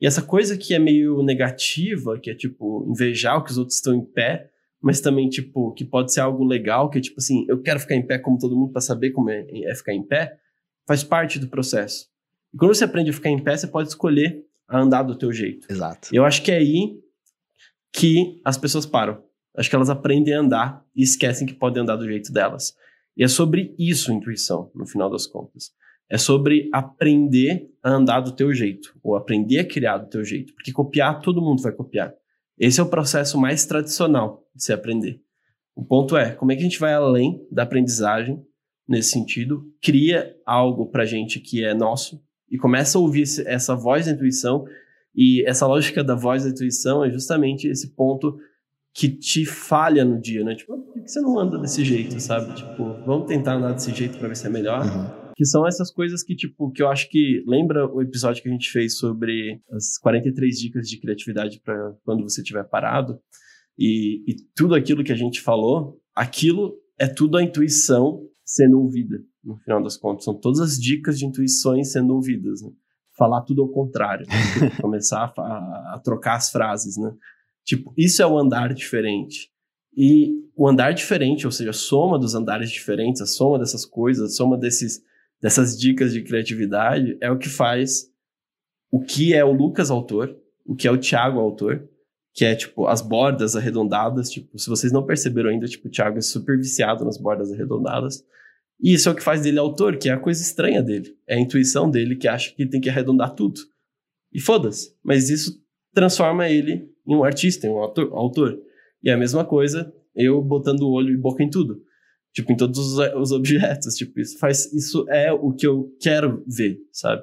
E 0.00 0.06
essa 0.06 0.20
coisa 0.20 0.56
que 0.56 0.74
é 0.74 0.78
meio 0.78 1.22
negativa, 1.22 2.18
que 2.20 2.30
é 2.30 2.34
tipo, 2.34 2.86
invejar 2.88 3.38
o 3.38 3.44
que 3.44 3.50
os 3.50 3.58
outros 3.58 3.76
estão 3.76 3.94
em 3.94 4.04
pé, 4.04 4.50
mas 4.80 5.00
também, 5.00 5.28
tipo, 5.28 5.72
que 5.72 5.84
pode 5.84 6.12
ser 6.12 6.20
algo 6.20 6.44
legal, 6.44 6.90
que 6.90 6.98
é 6.98 7.00
tipo 7.00 7.18
assim, 7.18 7.46
eu 7.48 7.60
quero 7.62 7.80
ficar 7.80 7.94
em 7.94 8.06
pé 8.06 8.18
como 8.18 8.38
todo 8.38 8.56
mundo 8.56 8.72
para 8.72 8.82
saber 8.82 9.10
como 9.10 9.30
é, 9.30 9.46
é, 9.50 9.74
ficar 9.74 9.94
em 9.94 10.02
pé, 10.02 10.36
faz 10.86 11.02
parte 11.02 11.38
do 11.38 11.48
processo. 11.48 12.08
E 12.52 12.58
quando 12.58 12.74
você 12.74 12.84
aprende 12.84 13.10
a 13.10 13.12
ficar 13.12 13.30
em 13.30 13.42
pé, 13.42 13.56
você 13.56 13.66
pode 13.66 13.88
escolher 13.88 14.44
a 14.68 14.78
andar 14.78 15.02
do 15.02 15.16
teu 15.16 15.32
jeito. 15.32 15.66
Exato. 15.70 16.10
Eu 16.12 16.24
acho 16.24 16.42
que 16.42 16.52
é 16.52 16.56
aí 16.56 17.00
que 17.96 18.42
as 18.44 18.58
pessoas 18.58 18.84
param. 18.84 19.22
Acho 19.56 19.70
que 19.70 19.74
elas 19.74 19.88
aprendem 19.88 20.34
a 20.34 20.40
andar 20.40 20.84
e 20.94 21.02
esquecem 21.02 21.46
que 21.46 21.54
podem 21.54 21.82
andar 21.82 21.96
do 21.96 22.06
jeito 22.06 22.30
delas. 22.30 22.74
E 23.16 23.24
é 23.24 23.28
sobre 23.28 23.74
isso 23.78 24.12
intuição, 24.12 24.70
no 24.74 24.86
final 24.86 25.08
das 25.08 25.26
contas. 25.26 25.70
É 26.08 26.18
sobre 26.18 26.68
aprender 26.72 27.70
a 27.82 27.90
andar 27.90 28.20
do 28.20 28.32
teu 28.32 28.52
jeito, 28.52 28.94
ou 29.02 29.16
aprender 29.16 29.60
a 29.60 29.64
criar 29.64 29.96
do 29.96 30.10
teu 30.10 30.22
jeito. 30.22 30.54
Porque 30.54 30.72
copiar, 30.72 31.22
todo 31.22 31.40
mundo 31.40 31.62
vai 31.62 31.72
copiar. 31.72 32.12
Esse 32.58 32.80
é 32.80 32.82
o 32.82 32.88
processo 32.88 33.40
mais 33.40 33.64
tradicional 33.64 34.46
de 34.54 34.62
se 34.62 34.74
aprender. 34.74 35.22
O 35.74 35.82
ponto 35.82 36.18
é, 36.18 36.32
como 36.32 36.52
é 36.52 36.54
que 36.54 36.60
a 36.60 36.64
gente 36.64 36.78
vai 36.78 36.92
além 36.92 37.46
da 37.50 37.62
aprendizagem 37.62 38.44
nesse 38.86 39.10
sentido, 39.10 39.64
cria 39.82 40.36
algo 40.44 40.90
pra 40.90 41.06
gente 41.06 41.40
que 41.40 41.64
é 41.64 41.72
nosso 41.72 42.22
e 42.50 42.58
começa 42.58 42.98
a 42.98 43.00
ouvir 43.00 43.24
essa 43.46 43.74
voz 43.74 44.06
da 44.06 44.12
intuição 44.12 44.64
e 45.16 45.42
essa 45.46 45.66
lógica 45.66 46.04
da 46.04 46.14
voz 46.14 46.44
da 46.44 46.50
intuição 46.50 47.02
é 47.02 47.10
justamente 47.10 47.66
esse 47.66 47.94
ponto 47.94 48.38
que 48.94 49.08
te 49.08 49.46
falha 49.46 50.04
no 50.04 50.20
dia, 50.20 50.44
né? 50.44 50.54
Tipo, 50.54 50.78
por 50.78 50.94
que 50.94 51.08
você 51.08 51.20
não 51.20 51.38
anda 51.38 51.58
desse 51.58 51.84
jeito, 51.84 52.20
sabe? 52.20 52.54
Tipo, 52.54 52.94
vamos 53.06 53.26
tentar 53.26 53.54
andar 53.54 53.72
desse 53.72 53.94
jeito 53.94 54.18
para 54.18 54.28
ver 54.28 54.36
se 54.36 54.46
é 54.46 54.50
melhor. 54.50 54.84
Uhum. 54.84 55.32
Que 55.34 55.44
são 55.44 55.66
essas 55.66 55.90
coisas 55.90 56.22
que, 56.22 56.34
tipo, 56.34 56.70
que 56.70 56.82
eu 56.82 56.88
acho 56.88 57.10
que. 57.10 57.42
Lembra 57.46 57.86
o 57.86 58.00
episódio 58.00 58.42
que 58.42 58.48
a 58.48 58.52
gente 58.52 58.70
fez 58.70 58.96
sobre 58.96 59.60
as 59.70 59.98
43 59.98 60.58
dicas 60.58 60.88
de 60.88 60.98
criatividade 60.98 61.60
para 61.62 61.94
quando 62.04 62.22
você 62.22 62.40
estiver 62.40 62.64
parado? 62.64 63.18
E, 63.78 64.22
e 64.26 64.36
tudo 64.54 64.74
aquilo 64.74 65.04
que 65.04 65.12
a 65.12 65.16
gente 65.16 65.42
falou, 65.42 66.00
aquilo 66.14 66.74
é 66.98 67.06
tudo 67.06 67.36
a 67.36 67.42
intuição 67.42 68.22
sendo 68.42 68.80
ouvida, 68.80 69.18
no 69.44 69.58
final 69.58 69.82
das 69.82 69.98
contas. 69.98 70.24
São 70.24 70.34
todas 70.34 70.60
as 70.60 70.78
dicas 70.78 71.18
de 71.18 71.26
intuições 71.26 71.92
sendo 71.92 72.14
ouvidas, 72.14 72.62
né? 72.62 72.70
Falar 73.16 73.42
tudo 73.42 73.62
ao 73.62 73.68
contrário. 73.68 74.26
Né? 74.26 74.70
Começar 74.80 75.32
a, 75.36 75.94
a, 75.94 76.00
trocar 76.02 76.36
as 76.36 76.50
frases, 76.50 76.96
né? 76.96 77.12
Tipo, 77.64 77.92
isso 77.96 78.22
é 78.22 78.26
o 78.26 78.38
andar 78.38 78.72
diferente. 78.74 79.50
E 79.96 80.32
o 80.54 80.68
andar 80.68 80.92
diferente, 80.92 81.46
ou 81.46 81.52
seja, 81.52 81.70
a 81.70 81.72
soma 81.72 82.18
dos 82.18 82.34
andares 82.34 82.70
diferentes, 82.70 83.20
a 83.22 83.26
soma 83.26 83.58
dessas 83.58 83.84
coisas, 83.84 84.32
a 84.32 84.34
soma 84.34 84.56
desses 84.56 85.02
dessas 85.40 85.78
dicas 85.78 86.12
de 86.12 86.22
criatividade 86.22 87.16
é 87.20 87.30
o 87.30 87.38
que 87.38 87.48
faz 87.48 88.10
o 88.90 89.00
que 89.00 89.34
é 89.34 89.44
o 89.44 89.52
Lucas 89.52 89.90
autor, 89.90 90.34
o 90.64 90.74
que 90.74 90.88
é 90.88 90.90
o 90.90 90.98
Thiago 90.98 91.38
autor, 91.38 91.88
que 92.32 92.44
é 92.44 92.54
tipo 92.54 92.86
as 92.86 93.02
bordas 93.02 93.56
arredondadas, 93.56 94.30
tipo, 94.30 94.58
se 94.58 94.68
vocês 94.68 94.92
não 94.92 95.04
perceberam 95.04 95.50
ainda, 95.50 95.66
tipo, 95.66 95.88
o 95.88 95.90
Thiago 95.90 96.18
é 96.18 96.22
super 96.22 96.56
viciado 96.56 97.04
nas 97.04 97.18
bordas 97.18 97.52
arredondadas. 97.52 98.24
E 98.80 98.94
isso 98.94 99.08
é 99.08 99.12
o 99.12 99.14
que 99.14 99.22
faz 99.22 99.42
dele 99.42 99.58
autor, 99.58 99.96
que 99.96 100.08
é 100.08 100.12
a 100.12 100.20
coisa 100.20 100.42
estranha 100.42 100.82
dele. 100.82 101.16
É 101.26 101.36
a 101.36 101.40
intuição 101.40 101.90
dele 101.90 102.16
que 102.16 102.28
acha 102.28 102.54
que 102.54 102.66
tem 102.66 102.80
que 102.80 102.90
arredondar 102.90 103.34
tudo. 103.34 103.60
E 104.32 104.40
foda-se. 104.40 104.94
Mas 105.02 105.30
isso 105.30 105.58
transforma 105.94 106.48
ele 106.48 106.90
em 107.06 107.14
um 107.14 107.24
artista, 107.24 107.66
em 107.66 107.70
um 107.70 107.78
autor. 107.78 108.12
autor. 108.12 108.58
E 109.02 109.08
é 109.08 109.14
a 109.14 109.18
mesma 109.18 109.44
coisa 109.44 109.92
eu 110.14 110.42
botando 110.42 110.82
o 110.82 110.90
olho 110.90 111.12
e 111.12 111.16
boca 111.16 111.42
em 111.42 111.50
tudo. 111.50 111.82
Tipo, 112.34 112.52
em 112.52 112.56
todos 112.56 112.78
os, 112.78 112.98
os 113.14 113.32
objetos. 113.32 113.94
Tipo, 113.96 114.20
isso 114.20 114.38
faz. 114.38 114.72
Isso 114.72 115.06
é 115.08 115.32
o 115.32 115.52
que 115.52 115.66
eu 115.66 115.90
quero 116.00 116.44
ver, 116.46 116.78
sabe? 116.92 117.22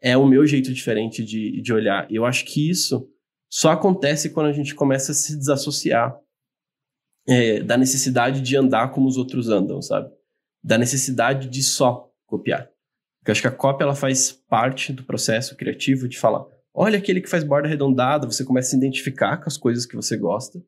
É 0.00 0.16
o 0.16 0.26
meu 0.26 0.46
jeito 0.46 0.72
diferente 0.72 1.24
de, 1.24 1.60
de 1.60 1.72
olhar. 1.72 2.10
E 2.10 2.16
eu 2.16 2.24
acho 2.24 2.44
que 2.44 2.70
isso 2.70 3.08
só 3.50 3.70
acontece 3.70 4.30
quando 4.30 4.46
a 4.46 4.52
gente 4.52 4.74
começa 4.74 5.12
a 5.12 5.14
se 5.14 5.36
desassociar 5.36 6.16
é, 7.26 7.62
da 7.62 7.76
necessidade 7.76 8.40
de 8.40 8.56
andar 8.56 8.92
como 8.92 9.08
os 9.08 9.16
outros 9.16 9.48
andam, 9.48 9.80
sabe? 9.80 10.10
Da 10.64 10.78
necessidade 10.78 11.48
de 11.48 11.62
só 11.62 12.10
copiar. 12.26 12.70
Porque 13.20 13.30
eu 13.30 13.32
acho 13.32 13.42
que 13.42 13.48
a 13.48 13.52
cópia 13.52 13.84
ela 13.84 13.94
faz 13.94 14.32
parte 14.32 14.92
do 14.92 15.04
processo 15.04 15.56
criativo 15.56 16.08
de 16.08 16.18
falar: 16.18 16.44
olha 16.72 16.98
aquele 16.98 17.20
que 17.20 17.28
faz 17.28 17.44
borda 17.44 17.68
arredondada, 17.68 18.26
você 18.26 18.44
começa 18.44 18.68
a 18.68 18.70
se 18.70 18.76
identificar 18.76 19.36
com 19.36 19.48
as 19.48 19.56
coisas 19.56 19.86
que 19.86 19.94
você 19.94 20.16
gosta. 20.16 20.62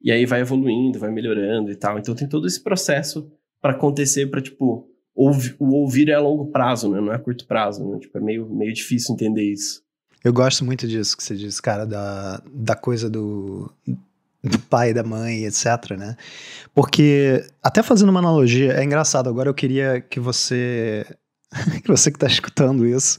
E 0.00 0.10
aí 0.10 0.24
vai 0.24 0.40
evoluindo, 0.40 0.98
vai 0.98 1.10
melhorando 1.10 1.70
e 1.70 1.76
tal. 1.76 1.98
Então 1.98 2.14
tem 2.14 2.28
todo 2.28 2.46
esse 2.46 2.62
processo 2.62 3.30
para 3.60 3.72
acontecer 3.72 4.26
para 4.28 4.40
tipo 4.40 4.88
ouvi, 5.18 5.54
o 5.58 5.74
ouvir 5.74 6.08
é 6.08 6.14
a 6.14 6.20
longo 6.20 6.46
prazo, 6.46 6.88
né? 6.88 7.00
Não 7.00 7.12
é 7.12 7.16
a 7.16 7.18
curto 7.18 7.46
prazo, 7.46 7.84
né? 7.84 7.98
Tipo, 7.98 8.18
é 8.18 8.20
meio, 8.20 8.48
meio 8.48 8.72
difícil 8.72 9.14
entender 9.14 9.52
isso. 9.52 9.82
Eu 10.24 10.32
gosto 10.32 10.64
muito 10.64 10.86
disso 10.86 11.16
que 11.16 11.22
você 11.22 11.34
diz, 11.34 11.60
cara, 11.60 11.84
da, 11.84 12.42
da 12.52 12.76
coisa 12.76 13.10
do, 13.10 13.72
do 14.42 14.58
pai, 14.58 14.94
da 14.94 15.02
mãe, 15.02 15.44
etc, 15.44 15.96
né? 15.98 16.16
Porque, 16.74 17.44
até 17.62 17.82
fazendo 17.82 18.10
uma 18.10 18.20
analogia, 18.20 18.74
é 18.74 18.84
engraçado, 18.84 19.28
agora 19.28 19.48
eu 19.48 19.54
queria 19.54 20.00
que 20.00 20.20
você, 20.20 21.04
que 21.82 21.88
você 21.88 22.10
que 22.10 22.18
tá 22.18 22.26
escutando 22.26 22.86
isso, 22.86 23.18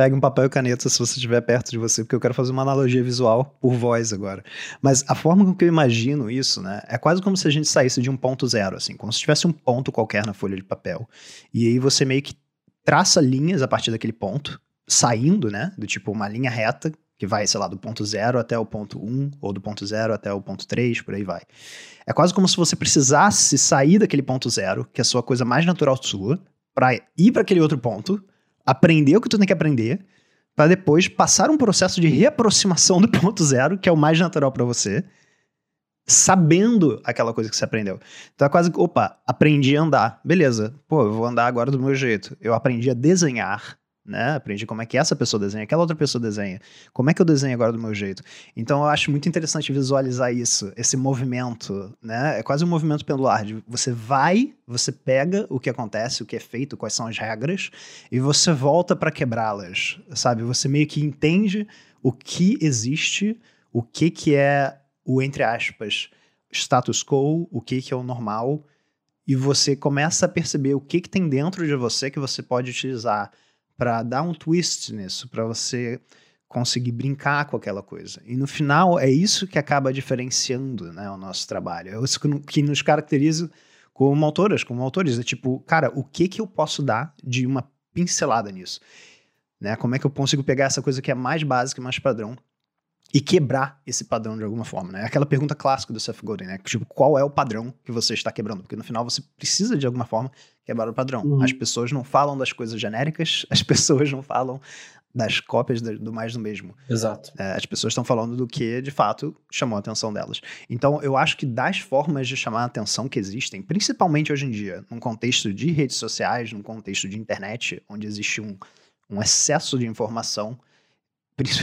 pegue 0.00 0.14
um 0.14 0.20
papel 0.20 0.46
e 0.46 0.48
caneta 0.48 0.88
se 0.88 0.98
você 0.98 1.16
estiver 1.16 1.40
perto 1.42 1.70
de 1.70 1.76
você, 1.76 2.02
porque 2.02 2.14
eu 2.14 2.20
quero 2.20 2.32
fazer 2.32 2.52
uma 2.52 2.62
analogia 2.62 3.02
visual 3.02 3.56
por 3.60 3.74
voz 3.74 4.14
agora. 4.14 4.42
Mas 4.80 5.04
a 5.06 5.14
forma 5.14 5.44
com 5.44 5.54
que 5.54 5.64
eu 5.64 5.68
imagino 5.68 6.30
isso, 6.30 6.62
né, 6.62 6.80
é 6.88 6.96
quase 6.96 7.20
como 7.20 7.36
se 7.36 7.46
a 7.46 7.50
gente 7.50 7.68
saísse 7.68 8.00
de 8.00 8.08
um 8.08 8.16
ponto 8.16 8.46
zero, 8.46 8.76
assim, 8.76 8.96
como 8.96 9.12
se 9.12 9.18
tivesse 9.18 9.46
um 9.46 9.52
ponto 9.52 9.92
qualquer 9.92 10.26
na 10.26 10.32
folha 10.32 10.56
de 10.56 10.62
papel. 10.62 11.06
E 11.52 11.66
aí 11.66 11.78
você 11.78 12.06
meio 12.06 12.22
que 12.22 12.34
traça 12.82 13.20
linhas 13.20 13.60
a 13.60 13.68
partir 13.68 13.90
daquele 13.90 14.12
ponto, 14.12 14.58
saindo, 14.88 15.50
né, 15.50 15.72
do 15.76 15.86
tipo 15.86 16.10
uma 16.10 16.28
linha 16.28 16.50
reta, 16.50 16.90
que 17.20 17.26
vai, 17.26 17.46
sei 17.46 17.60
lá, 17.60 17.68
do 17.68 17.76
ponto 17.76 18.02
zero 18.02 18.38
até 18.38 18.58
o 18.58 18.64
ponto 18.64 18.98
1, 18.98 19.06
um, 19.06 19.30
ou 19.42 19.52
do 19.52 19.60
ponto 19.60 19.84
zero 19.84 20.14
até 20.14 20.32
o 20.32 20.40
ponto 20.40 20.66
3, 20.66 21.02
por 21.02 21.14
aí 21.14 21.22
vai. 21.22 21.42
É 22.06 22.14
quase 22.14 22.32
como 22.32 22.48
se 22.48 22.56
você 22.56 22.74
precisasse 22.74 23.58
sair 23.58 23.98
daquele 23.98 24.22
ponto 24.22 24.48
zero, 24.48 24.88
que 24.90 25.02
é 25.02 25.02
a 25.02 25.04
sua 25.04 25.22
coisa 25.22 25.44
mais 25.44 25.66
natural 25.66 26.02
sua, 26.02 26.42
para 26.74 26.98
ir 27.18 27.30
para 27.30 27.42
aquele 27.42 27.60
outro 27.60 27.76
ponto, 27.76 28.24
aprender 28.64 29.18
o 29.18 29.20
que 29.20 29.28
tu 29.28 29.36
tem 29.36 29.46
que 29.46 29.52
aprender, 29.52 30.02
para 30.56 30.68
depois 30.68 31.08
passar 31.08 31.50
um 31.50 31.58
processo 31.58 32.00
de 32.00 32.08
reaproximação 32.08 32.98
do 33.02 33.08
ponto 33.10 33.44
zero, 33.44 33.76
que 33.76 33.90
é 33.90 33.92
o 33.92 33.96
mais 33.98 34.18
natural 34.18 34.50
para 34.50 34.64
você, 34.64 35.04
sabendo 36.06 37.02
aquela 37.04 37.34
coisa 37.34 37.50
que 37.50 37.56
você 37.56 37.66
aprendeu. 37.66 38.00
Então 38.34 38.46
é 38.46 38.48
quase, 38.48 38.72
opa, 38.74 39.20
aprendi 39.26 39.76
a 39.76 39.82
andar. 39.82 40.20
Beleza, 40.24 40.74
pô, 40.88 41.02
eu 41.02 41.12
vou 41.12 41.26
andar 41.26 41.44
agora 41.44 41.70
do 41.70 41.78
meu 41.78 41.94
jeito. 41.94 42.34
Eu 42.40 42.54
aprendi 42.54 42.88
a 42.88 42.94
desenhar 42.94 43.78
né? 44.04 44.34
Aprendi 44.34 44.66
como 44.66 44.82
é 44.82 44.86
que 44.86 44.96
essa 44.96 45.14
pessoa 45.14 45.40
desenha, 45.40 45.64
aquela 45.64 45.82
outra 45.82 45.96
pessoa 45.96 46.20
desenha. 46.20 46.60
Como 46.92 47.10
é 47.10 47.14
que 47.14 47.20
eu 47.20 47.26
desenho 47.26 47.54
agora 47.54 47.72
do 47.72 47.78
meu 47.78 47.94
jeito? 47.94 48.22
Então 48.56 48.82
eu 48.82 48.88
acho 48.88 49.10
muito 49.10 49.28
interessante 49.28 49.72
visualizar 49.72 50.34
isso, 50.34 50.72
esse 50.76 50.96
movimento, 50.96 51.94
né? 52.02 52.38
É 52.38 52.42
quase 52.42 52.64
um 52.64 52.68
movimento 52.68 53.04
pendular. 53.04 53.44
De 53.44 53.62
você 53.66 53.92
vai, 53.92 54.54
você 54.66 54.90
pega 54.90 55.46
o 55.48 55.60
que 55.60 55.70
acontece, 55.70 56.22
o 56.22 56.26
que 56.26 56.36
é 56.36 56.40
feito, 56.40 56.76
quais 56.76 56.94
são 56.94 57.06
as 57.06 57.18
regras, 57.18 57.70
e 58.10 58.18
você 58.18 58.52
volta 58.52 58.96
para 58.96 59.10
quebrá-las, 59.10 60.00
sabe? 60.14 60.42
Você 60.42 60.68
meio 60.68 60.86
que 60.86 61.00
entende 61.00 61.66
o 62.02 62.12
que 62.12 62.58
existe, 62.60 63.38
o 63.72 63.82
que 63.82 64.10
que 64.10 64.34
é 64.34 64.78
o 65.04 65.22
entre 65.22 65.42
aspas 65.42 66.08
status 66.52 67.04
quo, 67.04 67.48
o 67.50 67.60
que 67.60 67.80
que 67.80 67.94
é 67.94 67.96
o 67.96 68.02
normal, 68.02 68.64
e 69.26 69.36
você 69.36 69.76
começa 69.76 70.26
a 70.26 70.28
perceber 70.28 70.74
o 70.74 70.80
que 70.80 71.00
que 71.00 71.08
tem 71.08 71.28
dentro 71.28 71.64
de 71.64 71.74
você 71.76 72.10
que 72.10 72.18
você 72.18 72.42
pode 72.42 72.70
utilizar 72.70 73.30
para 73.80 74.02
dar 74.02 74.20
um 74.20 74.34
twist 74.34 74.92
nisso, 74.92 75.26
para 75.26 75.42
você 75.42 75.98
conseguir 76.46 76.92
brincar 76.92 77.46
com 77.46 77.56
aquela 77.56 77.82
coisa. 77.82 78.20
E 78.26 78.36
no 78.36 78.46
final 78.46 79.00
é 79.00 79.08
isso 79.08 79.46
que 79.46 79.58
acaba 79.58 79.90
diferenciando 79.90 80.92
né, 80.92 81.10
o 81.10 81.16
nosso 81.16 81.48
trabalho. 81.48 81.98
É 81.98 82.04
isso 82.04 82.20
que 82.46 82.62
nos 82.62 82.82
caracteriza 82.82 83.50
como 83.94 84.22
autoras, 84.22 84.62
como 84.62 84.82
autores. 84.82 85.18
É 85.18 85.22
tipo, 85.22 85.60
cara, 85.60 85.90
o 85.94 86.04
que 86.04 86.28
que 86.28 86.42
eu 86.42 86.46
posso 86.46 86.82
dar 86.82 87.14
de 87.24 87.46
uma 87.46 87.70
pincelada 87.94 88.52
nisso? 88.52 88.82
Né? 89.58 89.74
Como 89.76 89.94
é 89.94 89.98
que 89.98 90.04
eu 90.04 90.10
consigo 90.10 90.44
pegar 90.44 90.66
essa 90.66 90.82
coisa 90.82 91.00
que 91.00 91.10
é 91.10 91.14
mais 91.14 91.42
básica, 91.42 91.80
mais 91.80 91.98
padrão, 91.98 92.36
e 93.12 93.20
quebrar 93.20 93.80
esse 93.86 94.04
padrão 94.04 94.36
de 94.36 94.44
alguma 94.44 94.64
forma, 94.64 94.92
né? 94.92 95.04
Aquela 95.04 95.26
pergunta 95.26 95.54
clássica 95.54 95.92
do 95.92 95.98
Seth 95.98 96.22
Godin, 96.22 96.44
né? 96.44 96.58
Tipo, 96.64 96.86
qual 96.86 97.18
é 97.18 97.24
o 97.24 97.30
padrão 97.30 97.74
que 97.84 97.90
você 97.90 98.14
está 98.14 98.30
quebrando? 98.30 98.62
Porque 98.62 98.76
no 98.76 98.84
final 98.84 99.02
você 99.04 99.20
precisa 99.36 99.76
de 99.76 99.84
alguma 99.84 100.04
forma 100.04 100.30
quebrar 100.64 100.88
o 100.88 100.94
padrão. 100.94 101.22
Uhum. 101.22 101.42
As 101.42 101.52
pessoas 101.52 101.90
não 101.90 102.04
falam 102.04 102.38
das 102.38 102.52
coisas 102.52 102.80
genéricas, 102.80 103.44
as 103.50 103.62
pessoas 103.62 104.12
não 104.12 104.22
falam 104.22 104.60
das 105.12 105.40
cópias 105.40 105.82
do 105.82 106.12
mais 106.12 106.34
do 106.34 106.38
mesmo. 106.38 106.72
Exato. 106.88 107.32
É, 107.36 107.52
as 107.52 107.66
pessoas 107.66 107.90
estão 107.90 108.04
falando 108.04 108.36
do 108.36 108.46
que 108.46 108.80
de 108.80 108.92
fato 108.92 109.36
chamou 109.50 109.76
a 109.76 109.80
atenção 109.80 110.12
delas. 110.12 110.40
Então, 110.68 111.02
eu 111.02 111.16
acho 111.16 111.36
que 111.36 111.44
das 111.44 111.80
formas 111.80 112.28
de 112.28 112.36
chamar 112.36 112.62
a 112.62 112.66
atenção 112.66 113.08
que 113.08 113.18
existem, 113.18 113.60
principalmente 113.60 114.32
hoje 114.32 114.46
em 114.46 114.50
dia, 114.50 114.84
num 114.88 115.00
contexto 115.00 115.52
de 115.52 115.72
redes 115.72 115.96
sociais, 115.96 116.52
num 116.52 116.62
contexto 116.62 117.08
de 117.08 117.18
internet, 117.18 117.82
onde 117.88 118.06
existe 118.06 118.40
um, 118.40 118.56
um 119.10 119.20
excesso 119.20 119.76
de 119.76 119.84
informação 119.84 120.56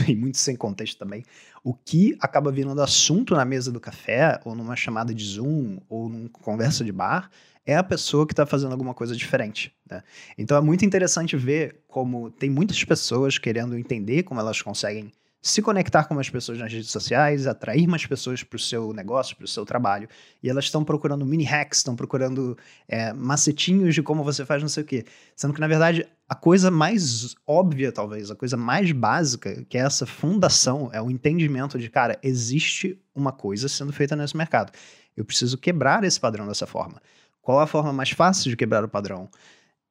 e 0.08 0.14
muito 0.14 0.38
sem 0.38 0.56
contexto 0.56 0.98
também, 0.98 1.24
o 1.62 1.74
que 1.74 2.16
acaba 2.20 2.50
virando 2.50 2.80
assunto 2.82 3.34
na 3.34 3.44
mesa 3.44 3.70
do 3.70 3.80
café, 3.80 4.40
ou 4.44 4.54
numa 4.54 4.76
chamada 4.76 5.14
de 5.14 5.24
Zoom, 5.24 5.78
ou 5.88 6.08
numa 6.08 6.28
conversa 6.28 6.84
de 6.84 6.92
bar, 6.92 7.30
é 7.66 7.76
a 7.76 7.82
pessoa 7.82 8.26
que 8.26 8.32
está 8.32 8.46
fazendo 8.46 8.72
alguma 8.72 8.94
coisa 8.94 9.14
diferente. 9.14 9.74
Né? 9.90 10.02
Então 10.38 10.56
é 10.56 10.60
muito 10.60 10.86
interessante 10.86 11.36
ver 11.36 11.80
como 11.86 12.30
tem 12.30 12.48
muitas 12.48 12.82
pessoas 12.82 13.36
querendo 13.36 13.76
entender 13.76 14.22
como 14.22 14.40
elas 14.40 14.62
conseguem 14.62 15.12
se 15.40 15.62
conectar 15.62 16.04
com 16.04 16.14
mais 16.14 16.28
pessoas 16.28 16.58
nas 16.58 16.72
redes 16.72 16.90
sociais, 16.90 17.46
atrair 17.46 17.86
mais 17.86 18.04
pessoas 18.04 18.42
para 18.42 18.56
o 18.56 18.58
seu 18.58 18.92
negócio, 18.92 19.36
para 19.36 19.44
o 19.44 19.48
seu 19.48 19.64
trabalho. 19.64 20.08
E 20.42 20.50
elas 20.50 20.64
estão 20.64 20.84
procurando 20.84 21.24
mini 21.24 21.44
hacks, 21.44 21.78
estão 21.78 21.94
procurando 21.94 22.58
é, 22.88 23.12
macetinhos 23.12 23.94
de 23.94 24.02
como 24.02 24.24
você 24.24 24.44
faz 24.44 24.62
não 24.62 24.68
sei 24.68 24.82
o 24.82 24.86
quê. 24.86 25.04
Sendo 25.36 25.54
que, 25.54 25.60
na 25.60 25.68
verdade, 25.68 26.06
a 26.28 26.34
coisa 26.34 26.70
mais 26.70 27.36
óbvia, 27.46 27.92
talvez, 27.92 28.30
a 28.30 28.34
coisa 28.34 28.56
mais 28.56 28.90
básica, 28.90 29.64
que 29.68 29.78
é 29.78 29.82
essa 29.82 30.06
fundação, 30.06 30.90
é 30.92 31.00
o 31.00 31.10
entendimento 31.10 31.78
de, 31.78 31.88
cara, 31.88 32.18
existe 32.22 33.00
uma 33.14 33.32
coisa 33.32 33.68
sendo 33.68 33.92
feita 33.92 34.16
nesse 34.16 34.36
mercado. 34.36 34.72
Eu 35.16 35.24
preciso 35.24 35.56
quebrar 35.56 36.02
esse 36.04 36.18
padrão 36.18 36.46
dessa 36.46 36.66
forma. 36.66 37.00
Qual 37.40 37.60
a 37.60 37.66
forma 37.66 37.92
mais 37.92 38.10
fácil 38.10 38.50
de 38.50 38.56
quebrar 38.56 38.84
o 38.84 38.88
padrão? 38.88 39.28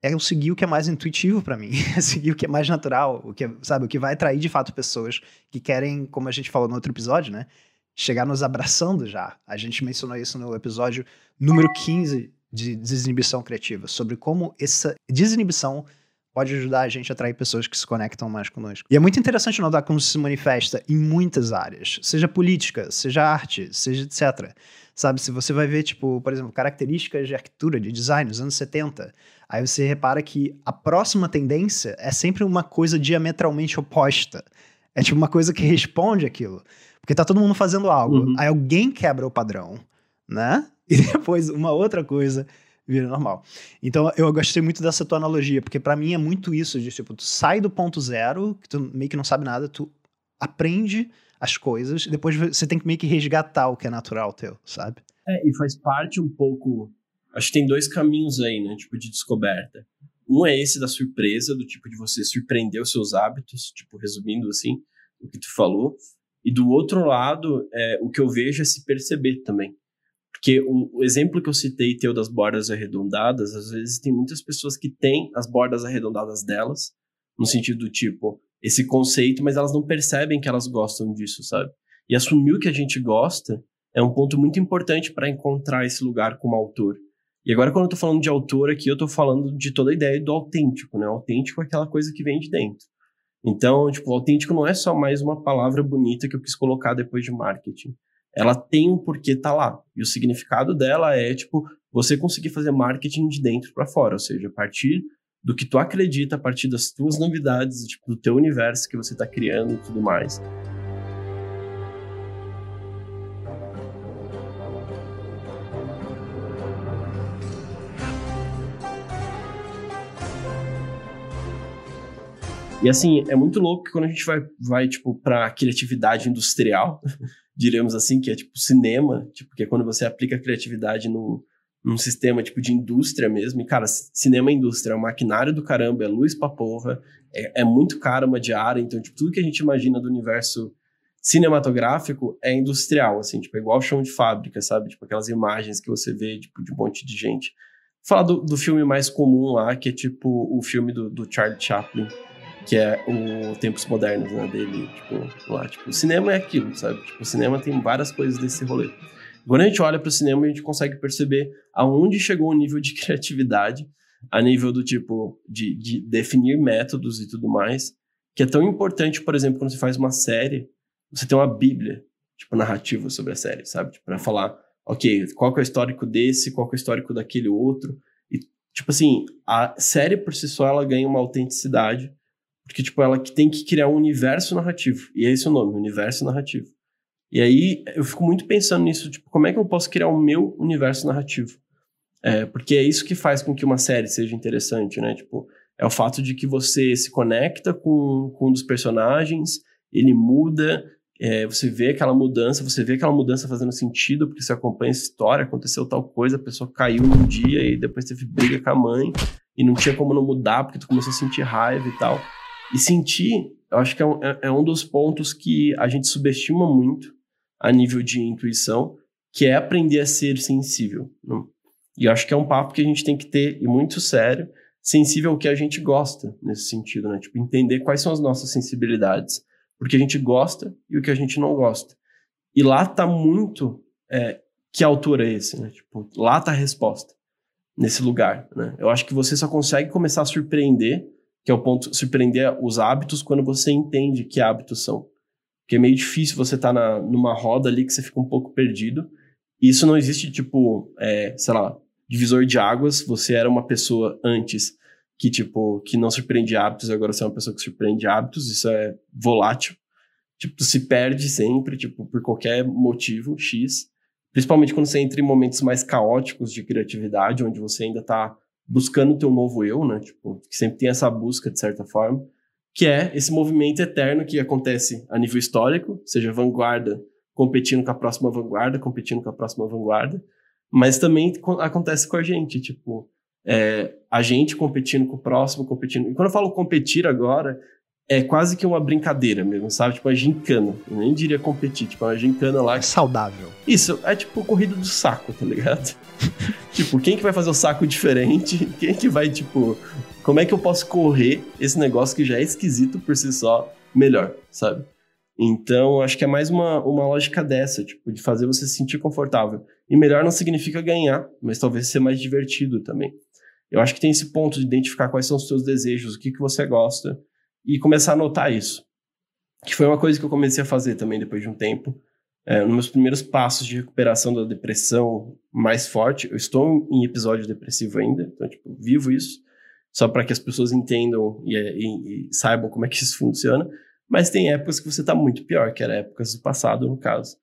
É 0.01 0.13
eu 0.13 0.19
seguir 0.19 0.51
o 0.51 0.55
que 0.55 0.63
é 0.63 0.67
mais 0.67 0.87
intuitivo 0.87 1.41
para 1.41 1.57
mim, 1.57 1.71
é 1.95 2.01
seguir 2.01 2.31
o 2.31 2.35
que 2.35 2.45
é 2.45 2.49
mais 2.49 2.67
natural, 2.69 3.21
o 3.23 3.33
que 3.33 3.45
é, 3.45 3.51
sabe, 3.61 3.85
o 3.85 3.87
que 3.87 3.99
vai 3.99 4.13
atrair 4.13 4.39
de 4.39 4.49
fato 4.49 4.73
pessoas 4.73 5.19
que 5.49 5.59
querem, 5.59 6.05
como 6.05 6.27
a 6.27 6.31
gente 6.31 6.49
falou 6.49 6.67
no 6.67 6.75
outro 6.75 6.91
episódio, 6.91 7.31
né, 7.31 7.47
chegar 7.95 8.25
nos 8.25 8.43
abraçando 8.43 9.07
já. 9.07 9.35
A 9.45 9.57
gente 9.57 9.83
mencionou 9.83 10.15
isso 10.17 10.37
no 10.37 10.55
episódio 10.55 11.05
número 11.39 11.71
15 11.73 12.31
de 12.51 12.75
desinibição 12.75 13.41
criativa, 13.43 13.87
sobre 13.87 14.15
como 14.15 14.55
essa 14.59 14.95
desinibição 15.09 15.85
pode 16.37 16.53
ajudar 16.53 16.81
a 16.81 16.87
gente 16.87 17.11
a 17.11 17.13
atrair 17.13 17.33
pessoas 17.33 17.65
que 17.65 17.75
se 17.75 17.85
conectam 17.85 18.29
mais 18.29 18.47
conosco. 18.47 18.87
E 18.91 18.95
é 18.95 18.99
muito 18.99 19.19
interessante 19.19 19.59
notar 19.59 19.81
como 19.81 19.99
se 19.99 20.15
manifesta 20.19 20.83
em 20.87 20.95
muitas 20.95 21.51
áreas, 21.51 21.99
seja 22.03 22.27
política, 22.27 22.91
seja 22.91 23.23
arte, 23.23 23.69
seja 23.73 24.03
etc. 24.03 24.55
Sabe, 24.93 25.19
se 25.19 25.31
você 25.31 25.51
vai 25.51 25.65
ver, 25.65 25.81
tipo, 25.81 26.21
por 26.21 26.31
exemplo, 26.31 26.51
características 26.51 27.27
de 27.27 27.33
arquitetura, 27.33 27.79
de 27.79 27.91
design 27.91 28.27
nos 28.27 28.39
anos 28.39 28.53
70, 28.55 29.11
aí 29.49 29.65
você 29.65 29.87
repara 29.87 30.21
que 30.21 30.59
a 30.65 30.71
próxima 30.71 31.29
tendência 31.29 31.95
é 31.99 32.11
sempre 32.11 32.43
uma 32.43 32.63
coisa 32.63 32.97
diametralmente 32.99 33.79
oposta. 33.79 34.43
É 34.93 35.01
tipo 35.01 35.17
uma 35.17 35.27
coisa 35.27 35.53
que 35.53 35.63
responde 35.63 36.25
aquilo. 36.25 36.63
Porque 37.01 37.15
tá 37.15 37.23
todo 37.23 37.39
mundo 37.39 37.53
fazendo 37.53 37.89
algo, 37.89 38.17
uhum. 38.17 38.35
aí 38.37 38.47
alguém 38.47 38.91
quebra 38.91 39.25
o 39.25 39.31
padrão, 39.31 39.79
né? 40.27 40.67
E 40.89 40.95
depois 40.95 41.49
uma 41.49 41.69
outra 41.69 42.01
coisa 42.01 42.47
vira 42.87 43.09
normal. 43.09 43.43
Então 43.83 44.09
eu 44.15 44.31
gostei 44.31 44.61
muito 44.61 44.81
dessa 44.81 45.03
tua 45.03 45.17
analogia, 45.17 45.61
porque 45.61 45.81
para 45.81 45.97
mim 45.97 46.13
é 46.13 46.17
muito 46.17 46.53
isso 46.53 46.79
de 46.79 46.89
tipo, 46.89 47.13
tu 47.13 47.23
sai 47.23 47.59
do 47.59 47.69
ponto 47.69 47.99
zero, 47.99 48.57
que 48.61 48.69
tu 48.69 48.79
meio 48.79 49.09
que 49.09 49.17
não 49.17 49.23
sabe 49.23 49.43
nada, 49.43 49.67
tu 49.67 49.91
aprende 50.39 51.11
as 51.39 51.57
coisas, 51.57 52.07
depois 52.07 52.35
você 52.35 52.65
tem 52.65 52.79
que 52.79 52.87
meio 52.87 52.97
que 52.97 53.05
resgatar 53.05 53.67
o 53.67 53.75
que 53.75 53.87
é 53.87 53.89
natural 53.89 54.31
teu, 54.31 54.57
sabe? 54.63 55.01
É, 55.27 55.47
e 55.47 55.55
faz 55.55 55.75
parte 55.75 56.21
um 56.21 56.29
pouco. 56.29 56.91
Acho 57.37 57.47
que 57.47 57.53
tem 57.53 57.67
dois 57.67 57.87
caminhos 57.87 58.39
aí, 58.39 58.63
né? 58.63 58.75
Tipo, 58.75 58.97
de 58.97 59.11
descoberta. 59.11 59.85
Um 60.27 60.45
é 60.45 60.59
esse 60.59 60.79
da 60.79 60.87
surpresa, 60.87 61.55
do 61.55 61.65
tipo 61.65 61.87
de 61.87 61.95
você 61.95 62.23
surpreender 62.23 62.81
os 62.81 62.91
seus 62.91 63.13
hábitos, 63.13 63.71
tipo, 63.71 63.95
resumindo 63.97 64.49
assim, 64.49 64.81
o 65.21 65.29
que 65.29 65.39
tu 65.39 65.53
falou. 65.55 65.95
E 66.43 66.51
do 66.51 66.67
outro 66.69 67.05
lado, 67.05 67.67
é, 67.71 67.99
o 68.01 68.09
que 68.09 68.19
eu 68.19 68.27
vejo 68.27 68.63
é 68.63 68.65
se 68.65 68.83
perceber 68.83 69.43
também. 69.43 69.75
Porque 70.31 70.59
o, 70.61 70.89
o, 70.93 71.03
exemplo 71.03 71.41
que 71.41 71.47
eu 71.47 71.53
citei, 71.53 71.95
teu 71.95 72.11
das 72.13 72.27
bordas 72.27 72.71
arredondadas, 72.71 73.53
às 73.53 73.69
vezes 73.69 73.99
tem 73.99 74.11
muitas 74.11 74.41
pessoas 74.41 74.75
que 74.75 74.89
têm 74.89 75.29
as 75.35 75.49
bordas 75.49 75.85
arredondadas 75.85 76.43
delas, 76.43 76.91
no 77.37 77.45
sentido 77.45 77.79
do 77.79 77.91
tipo, 77.91 78.41
esse 78.61 78.85
conceito, 78.87 79.43
mas 79.43 79.57
elas 79.57 79.73
não 79.73 79.85
percebem 79.85 80.41
que 80.41 80.49
elas 80.49 80.65
gostam 80.65 81.13
disso, 81.13 81.43
sabe? 81.43 81.71
E 82.09 82.15
assumir 82.15 82.53
o 82.53 82.59
que 82.59 82.67
a 82.67 82.73
gente 82.73 82.99
gosta 82.99 83.63
é 83.95 84.01
um 84.01 84.13
ponto 84.13 84.39
muito 84.39 84.59
importante 84.59 85.13
para 85.13 85.29
encontrar 85.29 85.85
esse 85.85 86.03
lugar 86.03 86.39
como 86.39 86.55
autor. 86.55 86.97
E 87.47 87.53
agora, 87.53 87.71
quando 87.71 87.85
eu 87.85 87.89
tô 87.89 87.95
falando 87.95 88.19
de 88.19 88.27
autor 88.27 88.69
aqui, 88.69 88.89
eu 88.89 88.97
tô 88.97 89.07
falando 89.07 89.55
de 89.55 89.73
toda 89.73 89.91
a 89.91 89.93
ideia 89.93 90.21
do 90.21 90.33
autêntico, 90.33 90.99
né? 90.99 91.07
O 91.07 91.11
autêntico 91.11 91.61
é 91.61 91.65
aquela 91.65 91.87
coisa 91.87 92.11
que 92.13 92.21
vem 92.21 92.39
de 92.39 92.49
dentro. 92.49 92.85
Então, 93.45 93.89
tipo, 93.89 94.11
autêntico 94.11 94.53
não 94.53 94.67
é 94.67 94.73
só 94.73 94.93
mais 94.93 95.21
uma 95.21 95.41
palavra 95.41 95.81
bonita 95.81 96.27
que 96.27 96.35
eu 96.35 96.41
quis 96.41 96.53
colocar 96.53 96.93
depois 96.93 97.23
de 97.23 97.31
marketing. 97.31 97.95
Ela 98.35 98.53
tem 98.53 98.91
um 98.91 98.97
porquê 98.97 99.33
tá 99.33 99.53
lá. 99.53 99.79
E 99.95 100.01
o 100.01 100.05
significado 100.05 100.75
dela 100.75 101.15
é, 101.15 101.33
tipo, 101.33 101.63
você 101.89 102.17
conseguir 102.17 102.49
fazer 102.49 102.71
marketing 102.71 103.29
de 103.29 103.41
dentro 103.41 103.73
para 103.73 103.87
fora, 103.87 104.15
ou 104.15 104.19
seja, 104.19 104.49
a 104.49 104.51
partir 104.51 105.01
do 105.41 105.55
que 105.55 105.65
tu 105.65 105.77
acredita, 105.77 106.35
a 106.35 106.39
partir 106.39 106.67
das 106.67 106.91
tuas 106.91 107.17
novidades, 107.17 107.85
tipo, 107.85 108.07
do 108.09 108.17
teu 108.17 108.35
universo 108.35 108.89
que 108.89 108.97
você 108.97 109.13
está 109.13 109.25
criando 109.25 109.75
e 109.75 109.77
tudo 109.77 110.01
mais. 110.01 110.41
E 122.83 122.89
assim, 122.89 123.23
é 123.27 123.35
muito 123.35 123.59
louco 123.59 123.85
que 123.85 123.91
quando 123.91 124.03
a 124.05 124.07
gente 124.07 124.23
vai, 124.23 124.45
vai 124.59 124.87
tipo, 124.87 125.15
pra 125.15 125.49
criatividade 125.49 126.29
industrial, 126.29 127.01
diremos 127.57 127.95
assim, 127.95 128.21
que 128.21 128.29
é 128.29 128.35
tipo 128.35 128.57
cinema, 128.57 129.27
tipo, 129.33 129.55
que 129.55 129.63
é 129.63 129.65
quando 129.65 129.83
você 129.83 130.05
aplica 130.05 130.35
a 130.35 130.39
criatividade 130.39 131.09
no, 131.09 131.43
num 131.83 131.97
sistema 131.97 132.43
tipo 132.43 132.61
de 132.61 132.71
indústria 132.71 133.27
mesmo. 133.27 133.61
E, 133.61 133.65
cara, 133.65 133.87
cinema 133.87 134.51
é 134.51 134.53
indústria, 134.53 134.93
é 134.93 134.95
o 134.95 135.01
maquinário 135.01 135.53
do 135.53 135.63
caramba, 135.63 136.03
é 136.03 136.07
luz 136.07 136.35
pra 136.35 136.49
porra, 136.49 137.01
é, 137.33 137.61
é 137.61 137.63
muito 137.63 137.99
caro 137.99 138.27
uma 138.27 138.39
diária, 138.39 138.79
então, 138.79 139.01
tipo, 139.01 139.17
tudo 139.17 139.31
que 139.31 139.39
a 139.39 139.43
gente 139.43 139.59
imagina 139.59 139.99
do 139.99 140.07
universo 140.07 140.71
cinematográfico 141.19 142.37
é 142.43 142.53
industrial, 142.53 143.19
assim, 143.19 143.41
tipo, 143.41 143.57
é 143.57 143.59
igual 143.59 143.81
chão 143.81 144.03
de 144.03 144.11
fábrica, 144.11 144.61
sabe? 144.61 144.89
Tipo, 144.89 145.03
aquelas 145.03 145.29
imagens 145.29 145.81
que 145.81 145.89
você 145.89 146.13
vê, 146.13 146.39
tipo, 146.39 146.63
de 146.63 146.71
um 146.71 146.75
monte 146.75 147.05
de 147.05 147.17
gente. 147.17 147.53
Falar 148.07 148.23
do, 148.23 148.41
do 148.41 148.55
filme 148.55 148.83
mais 148.85 149.09
comum 149.09 149.51
lá, 149.53 149.75
que 149.75 149.89
é 149.89 149.91
tipo 149.91 150.29
o 150.55 150.61
filme 150.61 150.93
do, 150.93 151.09
do 151.09 151.27
Charlie 151.29 151.59
Chaplin, 151.59 152.07
que 152.67 152.75
é 152.75 153.01
o 153.07 153.55
Tempos 153.55 153.85
Modernos, 153.85 154.29
né, 154.29 154.45
dele, 154.47 154.87
tipo, 154.87 155.53
lá, 155.53 155.67
tipo, 155.69 155.89
o 155.89 155.93
cinema 155.93 156.33
é 156.33 156.35
aquilo, 156.35 156.75
sabe? 156.75 157.01
Tipo, 157.01 157.23
o 157.23 157.25
cinema 157.25 157.61
tem 157.61 157.81
várias 157.81 158.11
coisas 158.11 158.37
desse 158.37 158.65
rolê. 158.65 158.91
Quando 159.47 159.61
a 159.61 159.63
gente 159.63 159.81
olha 159.81 159.97
para 159.97 160.09
o 160.09 160.11
cinema, 160.11 160.45
a 160.45 160.49
gente 160.49 160.61
consegue 160.61 160.97
perceber 160.97 161.49
aonde 161.73 162.19
chegou 162.19 162.51
o 162.51 162.53
nível 162.53 162.81
de 162.81 162.93
criatividade, 162.99 163.87
a 164.29 164.41
nível 164.41 164.73
do 164.73 164.83
tipo, 164.83 165.41
de, 165.47 165.75
de 165.75 166.01
definir 166.01 166.57
métodos 166.57 167.21
e 167.21 167.29
tudo 167.29 167.47
mais, 167.47 167.93
que 168.35 168.43
é 168.43 168.45
tão 168.45 168.61
importante, 168.61 169.21
por 169.21 169.33
exemplo, 169.33 169.59
quando 169.59 169.71
você 169.71 169.77
faz 169.77 169.95
uma 169.95 170.11
série, 170.11 170.69
você 171.09 171.25
tem 171.25 171.37
uma 171.37 171.47
bíblia, 171.47 172.03
tipo, 172.37 172.55
narrativa 172.57 173.09
sobre 173.09 173.31
a 173.31 173.35
série, 173.35 173.65
sabe? 173.65 173.91
Tipo, 173.91 174.19
falar, 174.19 174.57
ok, 174.85 175.25
qual 175.35 175.53
que 175.53 175.61
é 175.61 175.61
o 175.61 175.63
histórico 175.63 176.05
desse, 176.05 176.51
qual 176.51 176.67
que 176.67 176.75
é 176.75 176.77
o 176.77 176.81
histórico 176.81 177.13
daquele 177.13 177.47
outro, 177.47 177.97
e, 178.29 178.39
tipo 178.73 178.91
assim, 178.91 179.23
a 179.47 179.73
série 179.77 180.17
por 180.17 180.35
si 180.35 180.49
só, 180.49 180.67
ela 180.67 180.83
ganha 180.83 181.07
uma 181.07 181.19
autenticidade, 181.19 182.11
porque, 182.67 182.83
tipo, 182.83 183.01
ela 183.01 183.17
tem 183.17 183.49
que 183.49 183.65
criar 183.65 183.87
um 183.87 183.95
universo 183.95 184.53
narrativo. 184.53 185.09
E 185.15 185.25
é 185.25 185.31
esse 185.31 185.47
o 185.47 185.51
nome, 185.51 185.73
universo 185.73 186.25
narrativo. 186.25 186.67
E 187.31 187.41
aí 187.41 187.83
eu 187.95 188.03
fico 188.03 188.23
muito 188.23 188.45
pensando 188.45 188.83
nisso, 188.83 189.09
tipo, 189.09 189.29
como 189.29 189.47
é 189.47 189.53
que 189.53 189.59
eu 189.59 189.65
posso 189.65 189.89
criar 189.89 190.07
o 190.07 190.19
meu 190.19 190.55
universo 190.59 191.07
narrativo? 191.07 191.57
É, 192.23 192.45
porque 192.45 192.75
é 192.75 192.83
isso 192.83 193.05
que 193.05 193.15
faz 193.15 193.41
com 193.41 193.55
que 193.55 193.65
uma 193.65 193.77
série 193.77 194.07
seja 194.07 194.35
interessante, 194.35 194.99
né? 194.99 195.13
Tipo, 195.15 195.47
é 195.79 195.85
o 195.85 195.89
fato 195.89 196.21
de 196.21 196.33
que 196.33 196.47
você 196.47 196.95
se 196.95 197.09
conecta 197.11 197.73
com, 197.73 198.33
com 198.37 198.49
um 198.49 198.51
dos 198.51 198.63
personagens, 198.63 199.59
ele 199.91 200.13
muda, 200.13 200.83
é, 201.19 201.45
você 201.45 201.69
vê 201.69 201.89
aquela 201.89 202.13
mudança, 202.13 202.63
você 202.63 202.83
vê 202.83 202.93
aquela 202.93 203.11
mudança 203.11 203.47
fazendo 203.47 203.71
sentido, 203.71 204.27
porque 204.27 204.41
você 204.41 204.53
acompanha 204.53 204.89
a 204.89 204.91
história, 204.91 205.45
aconteceu 205.45 205.85
tal 205.85 206.03
coisa, 206.03 206.37
a 206.37 206.39
pessoa 206.39 206.71
caiu 206.71 207.03
num 207.03 207.25
dia 207.27 207.61
e 207.61 207.77
depois 207.77 208.05
teve 208.05 208.25
briga 208.25 208.59
com 208.61 208.69
a 208.69 208.75
mãe, 208.75 209.11
e 209.55 209.63
não 209.63 209.73
tinha 209.73 209.95
como 209.95 210.13
não 210.13 210.23
mudar, 210.23 210.63
porque 210.63 210.79
tu 210.79 210.87
começou 210.87 211.11
a 211.11 211.15
sentir 211.15 211.41
raiva 211.41 211.87
e 211.87 211.97
tal. 211.97 212.19
E 212.73 212.77
sentir, 212.77 213.51
eu 213.71 213.77
acho 213.77 213.95
que 213.95 214.01
é 214.01 214.05
um, 214.05 214.23
é, 214.23 214.39
é 214.43 214.51
um 214.51 214.63
dos 214.63 214.83
pontos 214.83 215.33
que 215.33 215.75
a 215.77 215.87
gente 215.87 216.07
subestima 216.07 216.67
muito 216.67 217.13
a 217.59 217.71
nível 217.71 218.01
de 218.01 218.21
intuição, 218.21 218.97
que 219.33 219.45
é 219.45 219.55
aprender 219.55 219.99
a 219.99 220.05
ser 220.05 220.37
sensível. 220.37 221.09
Né? 221.23 221.43
E 221.97 222.07
acho 222.07 222.27
que 222.27 222.33
é 222.33 222.37
um 222.37 222.47
papo 222.47 222.73
que 222.73 222.81
a 222.81 222.85
gente 222.85 223.03
tem 223.03 223.17
que 223.17 223.25
ter, 223.25 223.61
e 223.61 223.67
muito 223.67 223.99
sério, 223.99 224.47
sensível 224.81 225.31
ao 225.31 225.37
que 225.37 225.47
a 225.47 225.55
gente 225.55 225.81
gosta, 225.81 226.35
nesse 226.41 226.69
sentido, 226.69 227.09
né? 227.09 227.19
Tipo, 227.19 227.37
entender 227.39 227.81
quais 227.81 228.01
são 228.01 228.13
as 228.13 228.21
nossas 228.21 228.51
sensibilidades, 228.51 229.41
porque 229.77 229.95
a 229.95 229.99
gente 229.99 230.17
gosta 230.17 230.73
e 230.89 230.97
o 230.97 231.01
que 231.01 231.11
a 231.11 231.15
gente 231.15 231.39
não 231.39 231.53
gosta. 231.55 231.95
E 232.55 232.63
lá 232.63 232.85
tá 232.85 233.05
muito 233.05 233.83
é, 234.09 234.39
que 234.71 234.83
autor 234.83 235.19
é 235.19 235.29
esse, 235.29 235.59
né? 235.59 235.69
Tipo, 235.71 236.09
lá 236.15 236.39
tá 236.39 236.51
a 236.51 236.55
resposta, 236.55 237.13
nesse 237.77 238.01
lugar, 238.01 238.47
né? 238.55 238.75
Eu 238.79 238.89
acho 238.89 239.05
que 239.05 239.13
você 239.13 239.35
só 239.35 239.47
consegue 239.47 239.89
começar 239.89 240.21
a 240.21 240.25
surpreender 240.25 241.05
que 241.47 241.51
é 241.51 241.53
o 241.53 241.63
ponto 241.63 241.95
surpreender 241.95 242.61
os 242.61 242.77
hábitos 242.77 243.23
quando 243.23 243.41
você 243.41 243.71
entende 243.71 244.25
que 244.25 244.41
hábitos 244.41 244.83
são. 244.83 245.07
Porque 245.63 245.77
é 245.77 245.79
meio 245.79 245.95
difícil 245.95 246.35
você 246.35 246.55
estar 246.55 246.73
tá 246.73 247.01
numa 247.01 247.33
roda 247.33 247.69
ali 247.69 247.85
que 247.85 247.93
você 247.93 248.01
fica 248.01 248.19
um 248.19 248.27
pouco 248.27 248.51
perdido. 248.51 249.09
E 249.61 249.69
isso 249.69 249.87
não 249.87 249.95
existe, 249.95 250.29
tipo, 250.29 250.93
é, 250.99 251.37
sei 251.37 251.53
lá, 251.53 251.73
divisor 252.05 252.45
de 252.45 252.59
águas. 252.59 253.01
Você 253.01 253.33
era 253.33 253.49
uma 253.49 253.65
pessoa 253.65 254.19
antes 254.25 254.73
que, 255.17 255.31
tipo, 255.31 255.79
que 255.85 255.95
não 255.95 256.11
surpreende 256.11 256.57
hábitos, 256.57 256.89
agora 256.89 257.13
você 257.13 257.23
é 257.23 257.27
uma 257.27 257.33
pessoa 257.33 257.55
que 257.55 257.61
surpreende 257.61 258.05
hábitos. 258.05 258.51
Isso 258.51 258.67
é 258.67 258.97
volátil. 259.13 259.73
Tipo, 260.37 260.61
se 260.61 260.81
perde 260.85 261.29
sempre, 261.29 261.77
tipo, 261.77 262.05
por 262.07 262.21
qualquer 262.21 262.67
motivo 262.67 263.39
X. 263.39 263.89
Principalmente 264.33 264.73
quando 264.73 264.87
você 264.87 264.99
entra 264.99 265.21
em 265.21 265.23
momentos 265.23 265.61
mais 265.61 265.81
caóticos 265.81 266.51
de 266.51 266.61
criatividade, 266.65 267.41
onde 267.41 267.57
você 267.57 267.85
ainda 267.85 268.01
está 268.01 268.37
buscando 268.67 269.13
o 269.13 269.17
teu 269.17 269.29
novo 269.29 269.63
eu, 269.63 269.85
né? 269.85 269.99
Tipo, 269.99 270.41
que 270.49 270.55
sempre 270.55 270.77
tem 270.77 270.89
essa 270.89 271.09
busca, 271.09 271.49
de 271.49 271.59
certa 271.59 271.85
forma, 271.85 272.23
que 272.73 272.85
é 272.85 273.11
esse 273.15 273.31
movimento 273.31 273.81
eterno 273.81 274.25
que 274.25 274.39
acontece 274.39 275.05
a 275.09 275.17
nível 275.17 275.39
histórico, 275.39 276.01
seja 276.05 276.31
vanguarda 276.31 277.01
competindo 277.33 277.83
com 277.83 277.91
a 277.91 277.95
próxima 277.95 278.31
vanguarda, 278.31 278.79
competindo 278.79 279.21
com 279.21 279.29
a 279.29 279.33
próxima 279.33 279.67
vanguarda, 279.67 280.23
mas 280.71 280.97
também 280.97 281.33
acontece 281.59 282.07
com 282.07 282.17
a 282.17 282.23
gente, 282.23 282.59
tipo, 282.59 283.07
é, 283.45 283.93
a 284.09 284.23
gente 284.23 284.55
competindo 284.55 285.07
com 285.07 285.15
o 285.15 285.19
próximo, 285.19 285.65
competindo. 285.65 286.09
E 286.09 286.15
quando 286.15 286.29
eu 286.29 286.33
falo 286.33 286.51
competir 286.51 287.05
agora, 287.05 287.59
é 288.09 288.21
quase 288.21 288.55
que 288.55 288.65
uma 288.65 288.79
brincadeira 288.79 289.43
mesmo, 289.43 289.69
sabe? 289.69 289.95
Tipo, 289.95 290.07
a 290.07 290.15
gincana. 290.15 290.73
Eu 290.89 290.97
nem 290.97 291.13
diria 291.13 291.37
competir, 291.37 291.87
tipo, 291.87 292.05
uma 292.05 292.15
gincana 292.17 292.61
lá. 292.61 292.77
É 292.77 292.81
saudável. 292.81 293.49
Isso, 293.67 293.99
é 294.03 294.15
tipo 294.15 294.45
corrida 294.45 294.75
do 294.75 294.85
saco, 294.85 295.33
tá 295.33 295.45
ligado? 295.45 295.93
tipo, 296.71 296.99
quem 296.99 297.17
que 297.17 297.23
vai 297.23 297.33
fazer 297.33 297.49
o 297.49 297.53
saco 297.53 297.85
diferente? 297.85 298.65
Quem 298.79 298.93
que 298.93 299.09
vai, 299.09 299.29
tipo, 299.29 299.77
como 300.23 300.39
é 300.39 300.45
que 300.45 300.53
eu 300.53 300.57
posso 300.57 300.87
correr 300.87 301.43
esse 301.59 301.77
negócio 301.77 302.15
que 302.15 302.23
já 302.23 302.37
é 302.37 302.41
esquisito 302.41 302.97
por 302.99 303.15
si 303.15 303.31
só 303.33 303.73
melhor, 303.93 304.33
sabe? 304.49 304.85
Então, 305.37 306.01
acho 306.01 306.17
que 306.17 306.23
é 306.23 306.27
mais 306.27 306.49
uma, 306.49 306.83
uma 306.83 307.07
lógica 307.07 307.43
dessa, 307.43 307.83
tipo, 307.83 308.11
de 308.11 308.21
fazer 308.21 308.47
você 308.47 308.65
se 308.65 308.75
sentir 308.75 308.97
confortável. 308.99 309.65
E 309.89 309.97
melhor 309.97 310.23
não 310.23 310.31
significa 310.31 310.81
ganhar, 310.81 311.27
mas 311.41 311.59
talvez 311.59 311.89
ser 311.89 311.99
mais 311.99 312.19
divertido 312.19 312.79
também. 312.79 313.13
Eu 313.69 313.81
acho 313.81 313.93
que 313.93 314.01
tem 314.01 314.09
esse 314.09 314.31
ponto 314.31 314.59
de 314.59 314.65
identificar 314.65 315.09
quais 315.09 315.25
são 315.25 315.35
os 315.37 315.47
seus 315.47 315.63
desejos, 315.63 316.15
o 316.15 316.19
que, 316.19 316.31
que 316.31 316.39
você 316.39 316.65
gosta, 316.65 317.19
e 317.65 317.79
começar 317.79 318.13
a 318.13 318.15
notar 318.15 318.51
isso. 318.51 318.85
Que 319.65 319.75
foi 319.75 319.85
uma 319.85 319.99
coisa 319.99 320.19
que 320.19 320.25
eu 320.25 320.29
comecei 320.29 320.63
a 320.63 320.65
fazer 320.65 320.95
também 320.95 321.19
depois 321.19 321.41
de 321.41 321.49
um 321.49 321.53
tempo. 321.53 321.99
É, 322.45 322.61
nos 322.61 322.73
meus 322.73 322.89
primeiros 322.89 323.21
passos 323.21 323.67
de 323.67 323.75
recuperação 323.75 324.33
da 324.33 324.45
depressão 324.45 325.37
mais 325.51 325.85
forte, 325.85 326.29
eu 326.29 326.37
estou 326.37 326.87
em 326.89 327.03
episódio 327.03 327.45
depressivo 327.45 327.99
ainda, 327.99 328.23
então, 328.23 328.47
tipo, 328.47 328.73
vivo 328.79 329.11
isso, 329.11 329.41
só 329.91 330.07
para 330.07 330.23
que 330.23 330.31
as 330.31 330.39
pessoas 330.39 330.71
entendam 330.71 331.43
e, 331.45 331.57
e, 331.57 332.27
e, 332.29 332.33
saibam 332.33 332.69
como 332.69 332.85
é 332.85 332.87
que 332.87 332.95
isso 332.95 333.17
funciona. 333.17 333.67
Mas 334.07 334.29
tem 334.29 334.53
épocas 334.53 334.79
que 334.79 334.89
você 334.89 335.01
está 335.01 335.13
muito 335.13 335.43
pior, 335.43 335.73
que 335.73 335.83
eram 335.83 335.95
épocas 335.95 336.35
do 336.35 336.41
passado, 336.41 336.87
no 336.87 336.97
caso. 336.97 337.35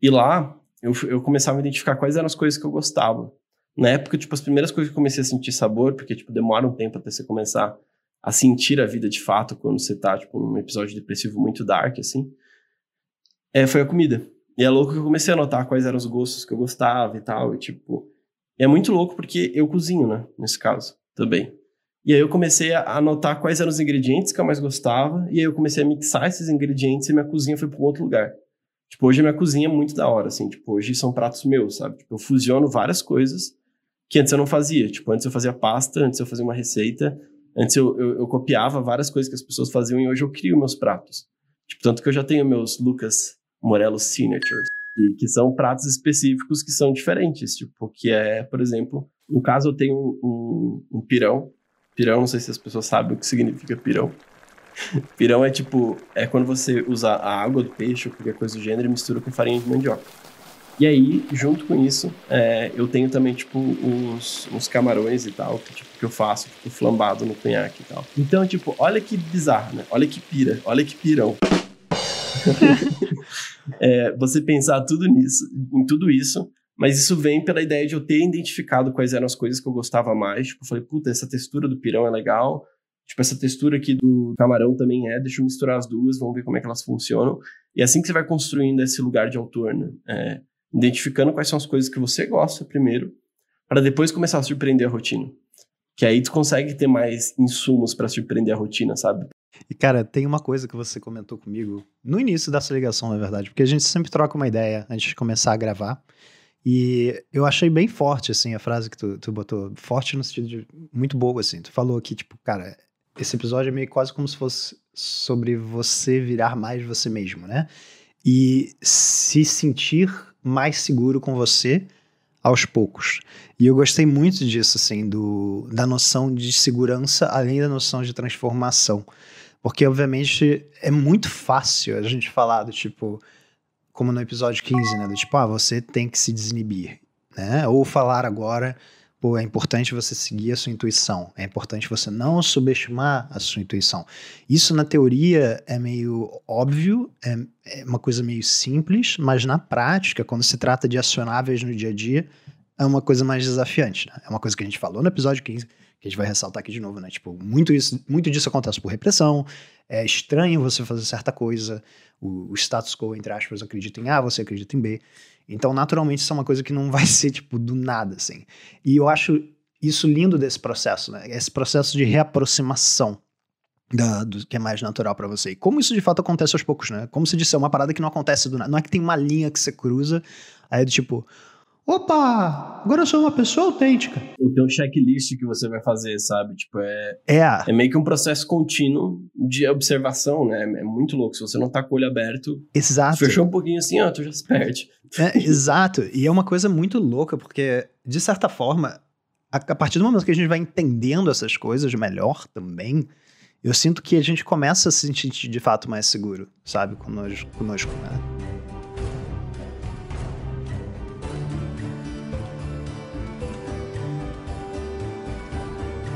E 0.00 0.08
lá, 0.08 0.56
eu, 0.80 0.92
eu 1.08 1.20
começava 1.20 1.58
a 1.58 1.60
identificar 1.60 1.96
quais 1.96 2.16
eram 2.16 2.26
as 2.26 2.34
coisas 2.36 2.56
que 2.60 2.64
eu 2.64 2.70
gostava. 2.70 3.32
Na 3.76 3.88
época, 3.88 4.16
tipo, 4.16 4.32
as 4.32 4.40
primeiras 4.40 4.70
coisas 4.70 4.88
que 4.88 4.92
eu 4.92 4.96
comecei 4.96 5.22
a 5.22 5.24
sentir 5.24 5.50
sabor, 5.50 5.94
porque, 5.94 6.14
tipo, 6.14 6.32
demora 6.32 6.66
um 6.68 6.72
tempo 6.72 6.98
até 6.98 7.10
você 7.10 7.24
começar 7.24 7.76
a 8.26 8.32
sentir 8.32 8.80
a 8.80 8.86
vida 8.86 9.08
de 9.08 9.20
fato 9.20 9.54
quando 9.54 9.80
você 9.80 9.94
tá, 9.94 10.18
tipo, 10.18 10.40
num 10.40 10.58
episódio 10.58 10.96
depressivo 10.96 11.40
muito 11.40 11.64
dark, 11.64 11.96
assim, 12.00 12.28
é, 13.54 13.68
foi 13.68 13.82
a 13.82 13.86
comida. 13.86 14.28
E 14.58 14.64
é 14.64 14.68
louco 14.68 14.92
que 14.92 14.98
eu 14.98 15.04
comecei 15.04 15.32
a 15.32 15.36
notar 15.36 15.68
quais 15.68 15.86
eram 15.86 15.96
os 15.96 16.06
gostos 16.06 16.44
que 16.44 16.52
eu 16.52 16.58
gostava 16.58 17.16
e 17.16 17.20
tal, 17.20 17.54
e 17.54 17.58
tipo... 17.58 18.10
É 18.58 18.66
muito 18.66 18.90
louco 18.90 19.14
porque 19.14 19.52
eu 19.54 19.68
cozinho, 19.68 20.08
né, 20.08 20.26
nesse 20.36 20.58
caso, 20.58 20.96
também. 21.14 21.54
E 22.04 22.12
aí 22.12 22.18
eu 22.18 22.28
comecei 22.28 22.72
a 22.72 22.96
anotar 22.96 23.40
quais 23.40 23.60
eram 23.60 23.68
os 23.68 23.78
ingredientes 23.78 24.32
que 24.32 24.40
eu 24.40 24.44
mais 24.44 24.58
gostava, 24.58 25.24
e 25.30 25.38
aí 25.38 25.44
eu 25.44 25.52
comecei 25.52 25.84
a 25.84 25.86
mixar 25.86 26.26
esses 26.26 26.48
ingredientes 26.48 27.08
e 27.08 27.12
minha 27.12 27.24
cozinha 27.24 27.56
foi 27.56 27.68
para 27.68 27.78
um 27.78 27.84
outro 27.84 28.02
lugar. 28.02 28.32
Tipo, 28.90 29.06
hoje 29.06 29.20
a 29.20 29.22
minha 29.22 29.34
cozinha 29.34 29.68
é 29.68 29.70
muito 29.70 29.94
da 29.94 30.08
hora, 30.08 30.28
assim. 30.28 30.48
Tipo, 30.48 30.72
hoje 30.72 30.94
são 30.96 31.12
pratos 31.12 31.44
meus, 31.44 31.76
sabe? 31.76 31.98
Tipo, 31.98 32.14
eu 32.14 32.18
fusiono 32.18 32.68
várias 32.68 33.02
coisas 33.02 33.54
que 34.08 34.18
antes 34.18 34.32
eu 34.32 34.38
não 34.38 34.46
fazia. 34.46 34.88
Tipo, 34.88 35.12
antes 35.12 35.26
eu 35.26 35.30
fazia 35.30 35.52
pasta, 35.52 36.00
antes 36.00 36.18
eu 36.18 36.26
fazia 36.26 36.44
uma 36.44 36.54
receita, 36.54 37.20
antes 37.56 37.76
eu, 37.76 37.98
eu, 37.98 38.18
eu 38.20 38.26
copiava 38.26 38.80
várias 38.80 39.10
coisas 39.10 39.28
que 39.28 39.34
as 39.34 39.42
pessoas 39.42 39.70
faziam 39.70 40.00
e 40.00 40.08
hoje 40.08 40.22
eu 40.22 40.30
crio 40.30 40.58
meus 40.58 40.74
pratos. 40.74 41.26
Tipo, 41.66 41.82
tanto 41.82 42.02
que 42.02 42.08
eu 42.08 42.12
já 42.12 42.22
tenho 42.22 42.44
meus 42.44 42.78
Lucas 42.78 43.36
Morelos 43.62 44.04
Signatures, 44.04 44.68
e 44.96 45.14
que 45.14 45.28
são 45.28 45.52
pratos 45.54 45.84
específicos 45.84 46.62
que 46.62 46.70
são 46.70 46.92
diferentes. 46.92 47.54
Tipo, 47.54 47.90
que 47.92 48.10
é, 48.10 48.42
por 48.44 48.60
exemplo, 48.60 49.08
no 49.28 49.42
caso 49.42 49.68
eu 49.68 49.76
tenho 49.76 49.96
um, 50.22 50.86
um 50.92 51.00
pirão. 51.00 51.52
Pirão, 51.94 52.20
não 52.20 52.26
sei 52.26 52.40
se 52.40 52.50
as 52.50 52.58
pessoas 52.58 52.86
sabem 52.86 53.16
o 53.16 53.18
que 53.18 53.26
significa 53.26 53.76
pirão. 53.76 54.10
Pirão 55.16 55.42
é 55.42 55.50
tipo, 55.50 55.96
é 56.14 56.26
quando 56.26 56.44
você 56.44 56.84
usa 56.86 57.10
a 57.10 57.34
água 57.34 57.62
do 57.62 57.70
peixe 57.70 58.08
ou 58.08 58.14
qualquer 58.14 58.34
coisa 58.34 58.56
do 58.56 58.62
gênero 58.62 58.86
e 58.86 58.90
mistura 58.90 59.22
com 59.22 59.30
farinha 59.30 59.58
de 59.58 59.66
mandioca. 59.66 60.02
E 60.78 60.86
aí, 60.86 61.24
junto 61.32 61.64
com 61.64 61.82
isso, 61.84 62.12
é, 62.28 62.70
eu 62.74 62.86
tenho 62.86 63.08
também, 63.08 63.32
tipo, 63.32 63.58
uns, 63.58 64.46
uns 64.52 64.68
camarões 64.68 65.26
e 65.26 65.32
tal, 65.32 65.58
que, 65.58 65.74
tipo, 65.74 65.88
que 65.98 66.04
eu 66.04 66.10
faço, 66.10 66.48
tipo, 66.48 66.68
flambado 66.68 67.24
no 67.24 67.34
cunhaque 67.34 67.82
e 67.82 67.84
tal. 67.86 68.04
Então, 68.16 68.46
tipo, 68.46 68.74
olha 68.78 69.00
que 69.00 69.16
bizarro, 69.16 69.74
né? 69.74 69.86
Olha 69.90 70.06
que 70.06 70.20
pira, 70.20 70.60
olha 70.66 70.84
que 70.84 70.94
pirão. 70.94 71.34
é, 73.80 74.12
você 74.18 74.42
pensar 74.42 74.82
tudo 74.82 75.06
nisso, 75.06 75.44
em 75.74 75.86
tudo 75.86 76.10
isso, 76.10 76.50
mas 76.76 76.98
isso 76.98 77.16
vem 77.16 77.42
pela 77.42 77.62
ideia 77.62 77.86
de 77.86 77.94
eu 77.94 78.04
ter 78.04 78.22
identificado 78.22 78.92
quais 78.92 79.14
eram 79.14 79.24
as 79.24 79.34
coisas 79.34 79.58
que 79.58 79.66
eu 79.66 79.72
gostava 79.72 80.14
mais. 80.14 80.48
Tipo, 80.48 80.62
eu 80.62 80.68
falei, 80.68 80.84
puta, 80.84 81.10
essa 81.10 81.26
textura 81.26 81.66
do 81.66 81.80
pirão 81.80 82.06
é 82.06 82.10
legal, 82.10 82.66
Tipo, 83.06 83.20
essa 83.20 83.38
textura 83.38 83.76
aqui 83.76 83.94
do 83.94 84.34
camarão 84.36 84.74
também 84.74 85.08
é, 85.08 85.20
deixa 85.20 85.40
eu 85.40 85.44
misturar 85.44 85.78
as 85.78 85.86
duas, 85.86 86.18
vamos 86.18 86.34
ver 86.34 86.42
como 86.42 86.56
é 86.56 86.60
que 86.60 86.66
elas 86.66 86.82
funcionam. 86.82 87.38
E 87.74 87.80
é 87.80 87.84
assim 87.84 88.00
que 88.00 88.08
você 88.08 88.12
vai 88.12 88.26
construindo 88.26 88.82
esse 88.82 89.00
lugar 89.00 89.30
de 89.30 89.38
autor, 89.38 89.72
né? 89.72 89.92
É, 90.08 90.40
identificando 90.72 91.32
quais 91.32 91.48
são 91.48 91.56
as 91.56 91.66
coisas 91.66 91.88
que 91.88 91.98
você 91.98 92.26
gosta 92.26 92.64
primeiro, 92.64 93.12
para 93.68 93.80
depois 93.80 94.12
começar 94.12 94.38
a 94.38 94.42
surpreender 94.42 94.86
a 94.86 94.90
rotina. 94.90 95.30
Que 95.96 96.04
aí 96.04 96.22
tu 96.22 96.30
consegue 96.30 96.74
ter 96.74 96.86
mais 96.86 97.34
insumos 97.38 97.94
para 97.94 98.08
surpreender 98.08 98.54
a 98.54 98.56
rotina, 98.56 98.96
sabe? 98.96 99.26
E 99.70 99.74
cara, 99.74 100.04
tem 100.04 100.26
uma 100.26 100.38
coisa 100.38 100.68
que 100.68 100.76
você 100.76 101.00
comentou 101.00 101.38
comigo 101.38 101.82
no 102.04 102.20
início 102.20 102.52
dessa 102.52 102.74
ligação, 102.74 103.08
na 103.08 103.16
verdade, 103.16 103.50
porque 103.50 103.62
a 103.62 103.66
gente 103.66 103.84
sempre 103.84 104.10
troca 104.10 104.36
uma 104.36 104.46
ideia 104.46 104.86
antes 104.90 105.08
de 105.08 105.14
começar 105.14 105.52
a 105.52 105.56
gravar. 105.56 106.02
E 106.64 107.22
eu 107.32 107.46
achei 107.46 107.70
bem 107.70 107.86
forte, 107.86 108.32
assim, 108.32 108.54
a 108.54 108.58
frase 108.58 108.90
que 108.90 108.96
tu, 108.96 109.16
tu 109.18 109.30
botou. 109.30 109.72
Forte 109.76 110.16
no 110.16 110.24
sentido 110.24 110.48
de 110.48 110.66
muito 110.92 111.16
boa, 111.16 111.40
assim. 111.40 111.62
Tu 111.62 111.70
falou 111.70 112.00
que, 112.00 112.14
tipo, 112.14 112.36
cara, 112.42 112.76
esse 113.18 113.36
episódio 113.36 113.68
é 113.68 113.72
meio 113.72 113.88
quase 113.88 114.12
como 114.12 114.26
se 114.26 114.36
fosse 114.36 114.76
sobre 114.92 115.56
você 115.56 116.18
virar 116.18 116.56
mais 116.56 116.84
você 116.84 117.08
mesmo, 117.08 117.46
né? 117.46 117.68
E 118.24 118.74
se 118.82 119.44
sentir 119.44 120.12
mais 120.46 120.78
seguro 120.78 121.20
com 121.20 121.34
você 121.34 121.82
aos 122.42 122.64
poucos. 122.64 123.20
E 123.58 123.66
eu 123.66 123.74
gostei 123.74 124.06
muito 124.06 124.44
disso, 124.46 124.78
assim, 124.78 125.08
do, 125.08 125.68
da 125.72 125.84
noção 125.86 126.32
de 126.32 126.52
segurança, 126.52 127.26
além 127.26 127.60
da 127.60 127.68
noção 127.68 128.02
de 128.02 128.12
transformação. 128.12 129.04
Porque, 129.60 129.84
obviamente, 129.84 130.64
é 130.80 130.90
muito 130.90 131.28
fácil 131.28 131.98
a 131.98 132.02
gente 132.02 132.30
falar 132.30 132.62
do 132.62 132.70
tipo, 132.70 133.20
como 133.92 134.12
no 134.12 134.20
episódio 134.20 134.62
15, 134.62 134.96
né? 134.96 135.08
Do 135.08 135.14
tipo, 135.14 135.36
ah, 135.36 135.46
você 135.46 135.80
tem 135.80 136.08
que 136.08 136.18
se 136.18 136.32
desinibir, 136.32 137.00
né? 137.36 137.66
Ou 137.66 137.84
falar 137.84 138.24
agora 138.24 138.76
Pô, 139.26 139.36
é 139.36 139.42
importante 139.42 139.92
você 139.92 140.14
seguir 140.14 140.52
a 140.52 140.56
sua 140.56 140.70
intuição, 140.70 141.32
é 141.36 141.42
importante 141.42 141.90
você 141.90 142.12
não 142.12 142.40
subestimar 142.40 143.26
a 143.28 143.40
sua 143.40 143.60
intuição. 143.60 144.06
Isso 144.48 144.72
na 144.72 144.84
teoria 144.84 145.60
é 145.66 145.80
meio 145.80 146.30
óbvio, 146.46 147.10
é, 147.24 147.36
é 147.64 147.84
uma 147.84 147.98
coisa 147.98 148.22
meio 148.22 148.44
simples, 148.44 149.16
mas 149.18 149.44
na 149.44 149.58
prática, 149.58 150.24
quando 150.24 150.44
se 150.44 150.56
trata 150.56 150.88
de 150.88 150.96
acionáveis 150.96 151.60
no 151.64 151.74
dia 151.74 151.88
a 151.88 151.92
dia, 151.92 152.28
é 152.78 152.86
uma 152.86 153.02
coisa 153.02 153.24
mais 153.24 153.42
desafiante. 153.42 154.06
Né? 154.06 154.12
É 154.24 154.30
uma 154.30 154.38
coisa 154.38 154.56
que 154.56 154.62
a 154.62 154.66
gente 154.66 154.78
falou 154.78 155.02
no 155.02 155.08
episódio 155.08 155.42
15, 155.42 155.66
que 155.66 155.72
a 156.04 156.08
gente 156.08 156.16
vai 156.16 156.28
ressaltar 156.28 156.60
aqui 156.60 156.70
de 156.70 156.78
novo, 156.78 157.00
né? 157.00 157.08
Tipo, 157.10 157.36
muito, 157.42 157.72
isso, 157.72 158.00
muito 158.08 158.30
disso 158.30 158.48
acontece 158.48 158.80
por 158.80 158.92
repressão, 158.92 159.44
é 159.88 160.04
estranho 160.04 160.60
você 160.60 160.84
fazer 160.84 161.04
certa 161.04 161.32
coisa, 161.32 161.82
o, 162.20 162.52
o 162.52 162.54
status 162.54 162.94
quo, 162.94 163.16
entre 163.16 163.32
aspas, 163.32 163.60
acredita 163.60 164.00
em 164.00 164.08
A, 164.08 164.20
você 164.20 164.42
acredita 164.42 164.76
em 164.76 164.80
B. 164.80 165.00
Então, 165.48 165.72
naturalmente, 165.72 166.20
isso 166.20 166.32
é 166.32 166.34
uma 166.34 166.44
coisa 166.44 166.62
que 166.62 166.72
não 166.72 166.90
vai 166.92 167.06
ser, 167.06 167.30
tipo, 167.30 167.58
do 167.58 167.74
nada, 167.74 168.16
assim. 168.16 168.44
E 168.84 168.96
eu 168.96 169.08
acho 169.08 169.42
isso 169.80 170.06
lindo 170.06 170.38
desse 170.38 170.58
processo, 170.58 171.12
né? 171.12 171.28
Esse 171.28 171.50
processo 171.50 171.96
de 171.96 172.04
reaproximação 172.04 173.20
da, 173.92 174.24
do 174.24 174.44
que 174.46 174.56
é 174.56 174.58
mais 174.58 174.82
natural 174.82 175.14
para 175.14 175.28
você. 175.28 175.50
E 175.50 175.56
como 175.56 175.78
isso 175.78 175.94
de 175.94 176.00
fato 176.00 176.20
acontece 176.20 176.54
aos 176.54 176.62
poucos, 176.62 176.90
né? 176.90 177.06
Como 177.08 177.26
se 177.26 177.36
disse, 177.36 177.54
é 177.54 177.58
uma 177.58 177.70
parada 177.70 177.94
que 177.94 178.00
não 178.00 178.08
acontece 178.08 178.48
do 178.48 178.58
nada. 178.58 178.70
Não 178.70 178.78
é 178.78 178.82
que 178.82 178.90
tem 178.90 179.00
uma 179.00 179.16
linha 179.16 179.50
que 179.50 179.60
você 179.60 179.70
cruza, 179.70 180.22
aí 180.70 180.82
é 180.82 180.84
do 180.84 180.90
tipo, 180.90 181.26
Opa, 181.86 182.82
agora 182.84 183.02
eu 183.02 183.06
sou 183.06 183.20
uma 183.20 183.30
pessoa 183.30 183.66
autêntica. 183.66 184.20
Ou 184.40 184.52
tem 184.52 184.64
um 184.64 184.68
checklist 184.68 185.36
que 185.38 185.46
você 185.46 185.68
vai 185.68 185.80
fazer, 185.80 186.18
sabe? 186.18 186.56
Tipo, 186.56 186.80
é. 186.80 187.18
É. 187.28 187.40
É 187.68 187.72
meio 187.72 187.88
que 187.88 187.96
um 187.96 188.02
processo 188.02 188.44
contínuo 188.44 189.24
de 189.32 189.68
observação, 189.68 190.44
né? 190.48 190.62
É 190.62 190.82
muito 190.82 191.16
louco. 191.16 191.36
Se 191.36 191.42
você 191.42 191.56
não 191.58 191.70
tá 191.70 191.84
com 191.84 191.94
o 191.94 191.98
olho 191.98 192.08
aberto. 192.08 192.60
Exato. 192.74 193.18
Fechou 193.18 193.44
um 193.44 193.50
pouquinho 193.50 193.78
assim, 193.78 194.00
ó, 194.00 194.10
tu 194.10 194.24
já 194.24 194.32
se 194.32 194.44
perde. 194.44 194.88
É, 195.16 195.38
exato. 195.38 196.02
E 196.12 196.26
é 196.26 196.30
uma 196.30 196.42
coisa 196.42 196.68
muito 196.68 196.98
louca, 196.98 197.38
porque, 197.38 197.88
de 198.04 198.20
certa 198.20 198.48
forma, 198.48 199.00
a, 199.52 199.58
a 199.58 199.74
partir 199.76 200.00
do 200.00 200.04
momento 200.04 200.24
que 200.24 200.32
a 200.32 200.34
gente 200.34 200.48
vai 200.48 200.58
entendendo 200.58 201.30
essas 201.30 201.56
coisas 201.56 201.94
melhor 201.94 202.48
também, 202.48 203.06
eu 203.62 203.72
sinto 203.72 204.02
que 204.02 204.16
a 204.16 204.22
gente 204.22 204.44
começa 204.44 204.88
a 204.88 204.92
se 204.92 205.06
sentir 205.06 205.48
de 205.48 205.60
fato 205.60 205.88
mais 205.88 206.06
seguro, 206.06 206.48
sabe? 206.64 206.96
Conosco, 206.96 207.48
conosco 207.56 207.92
né? 207.92 208.65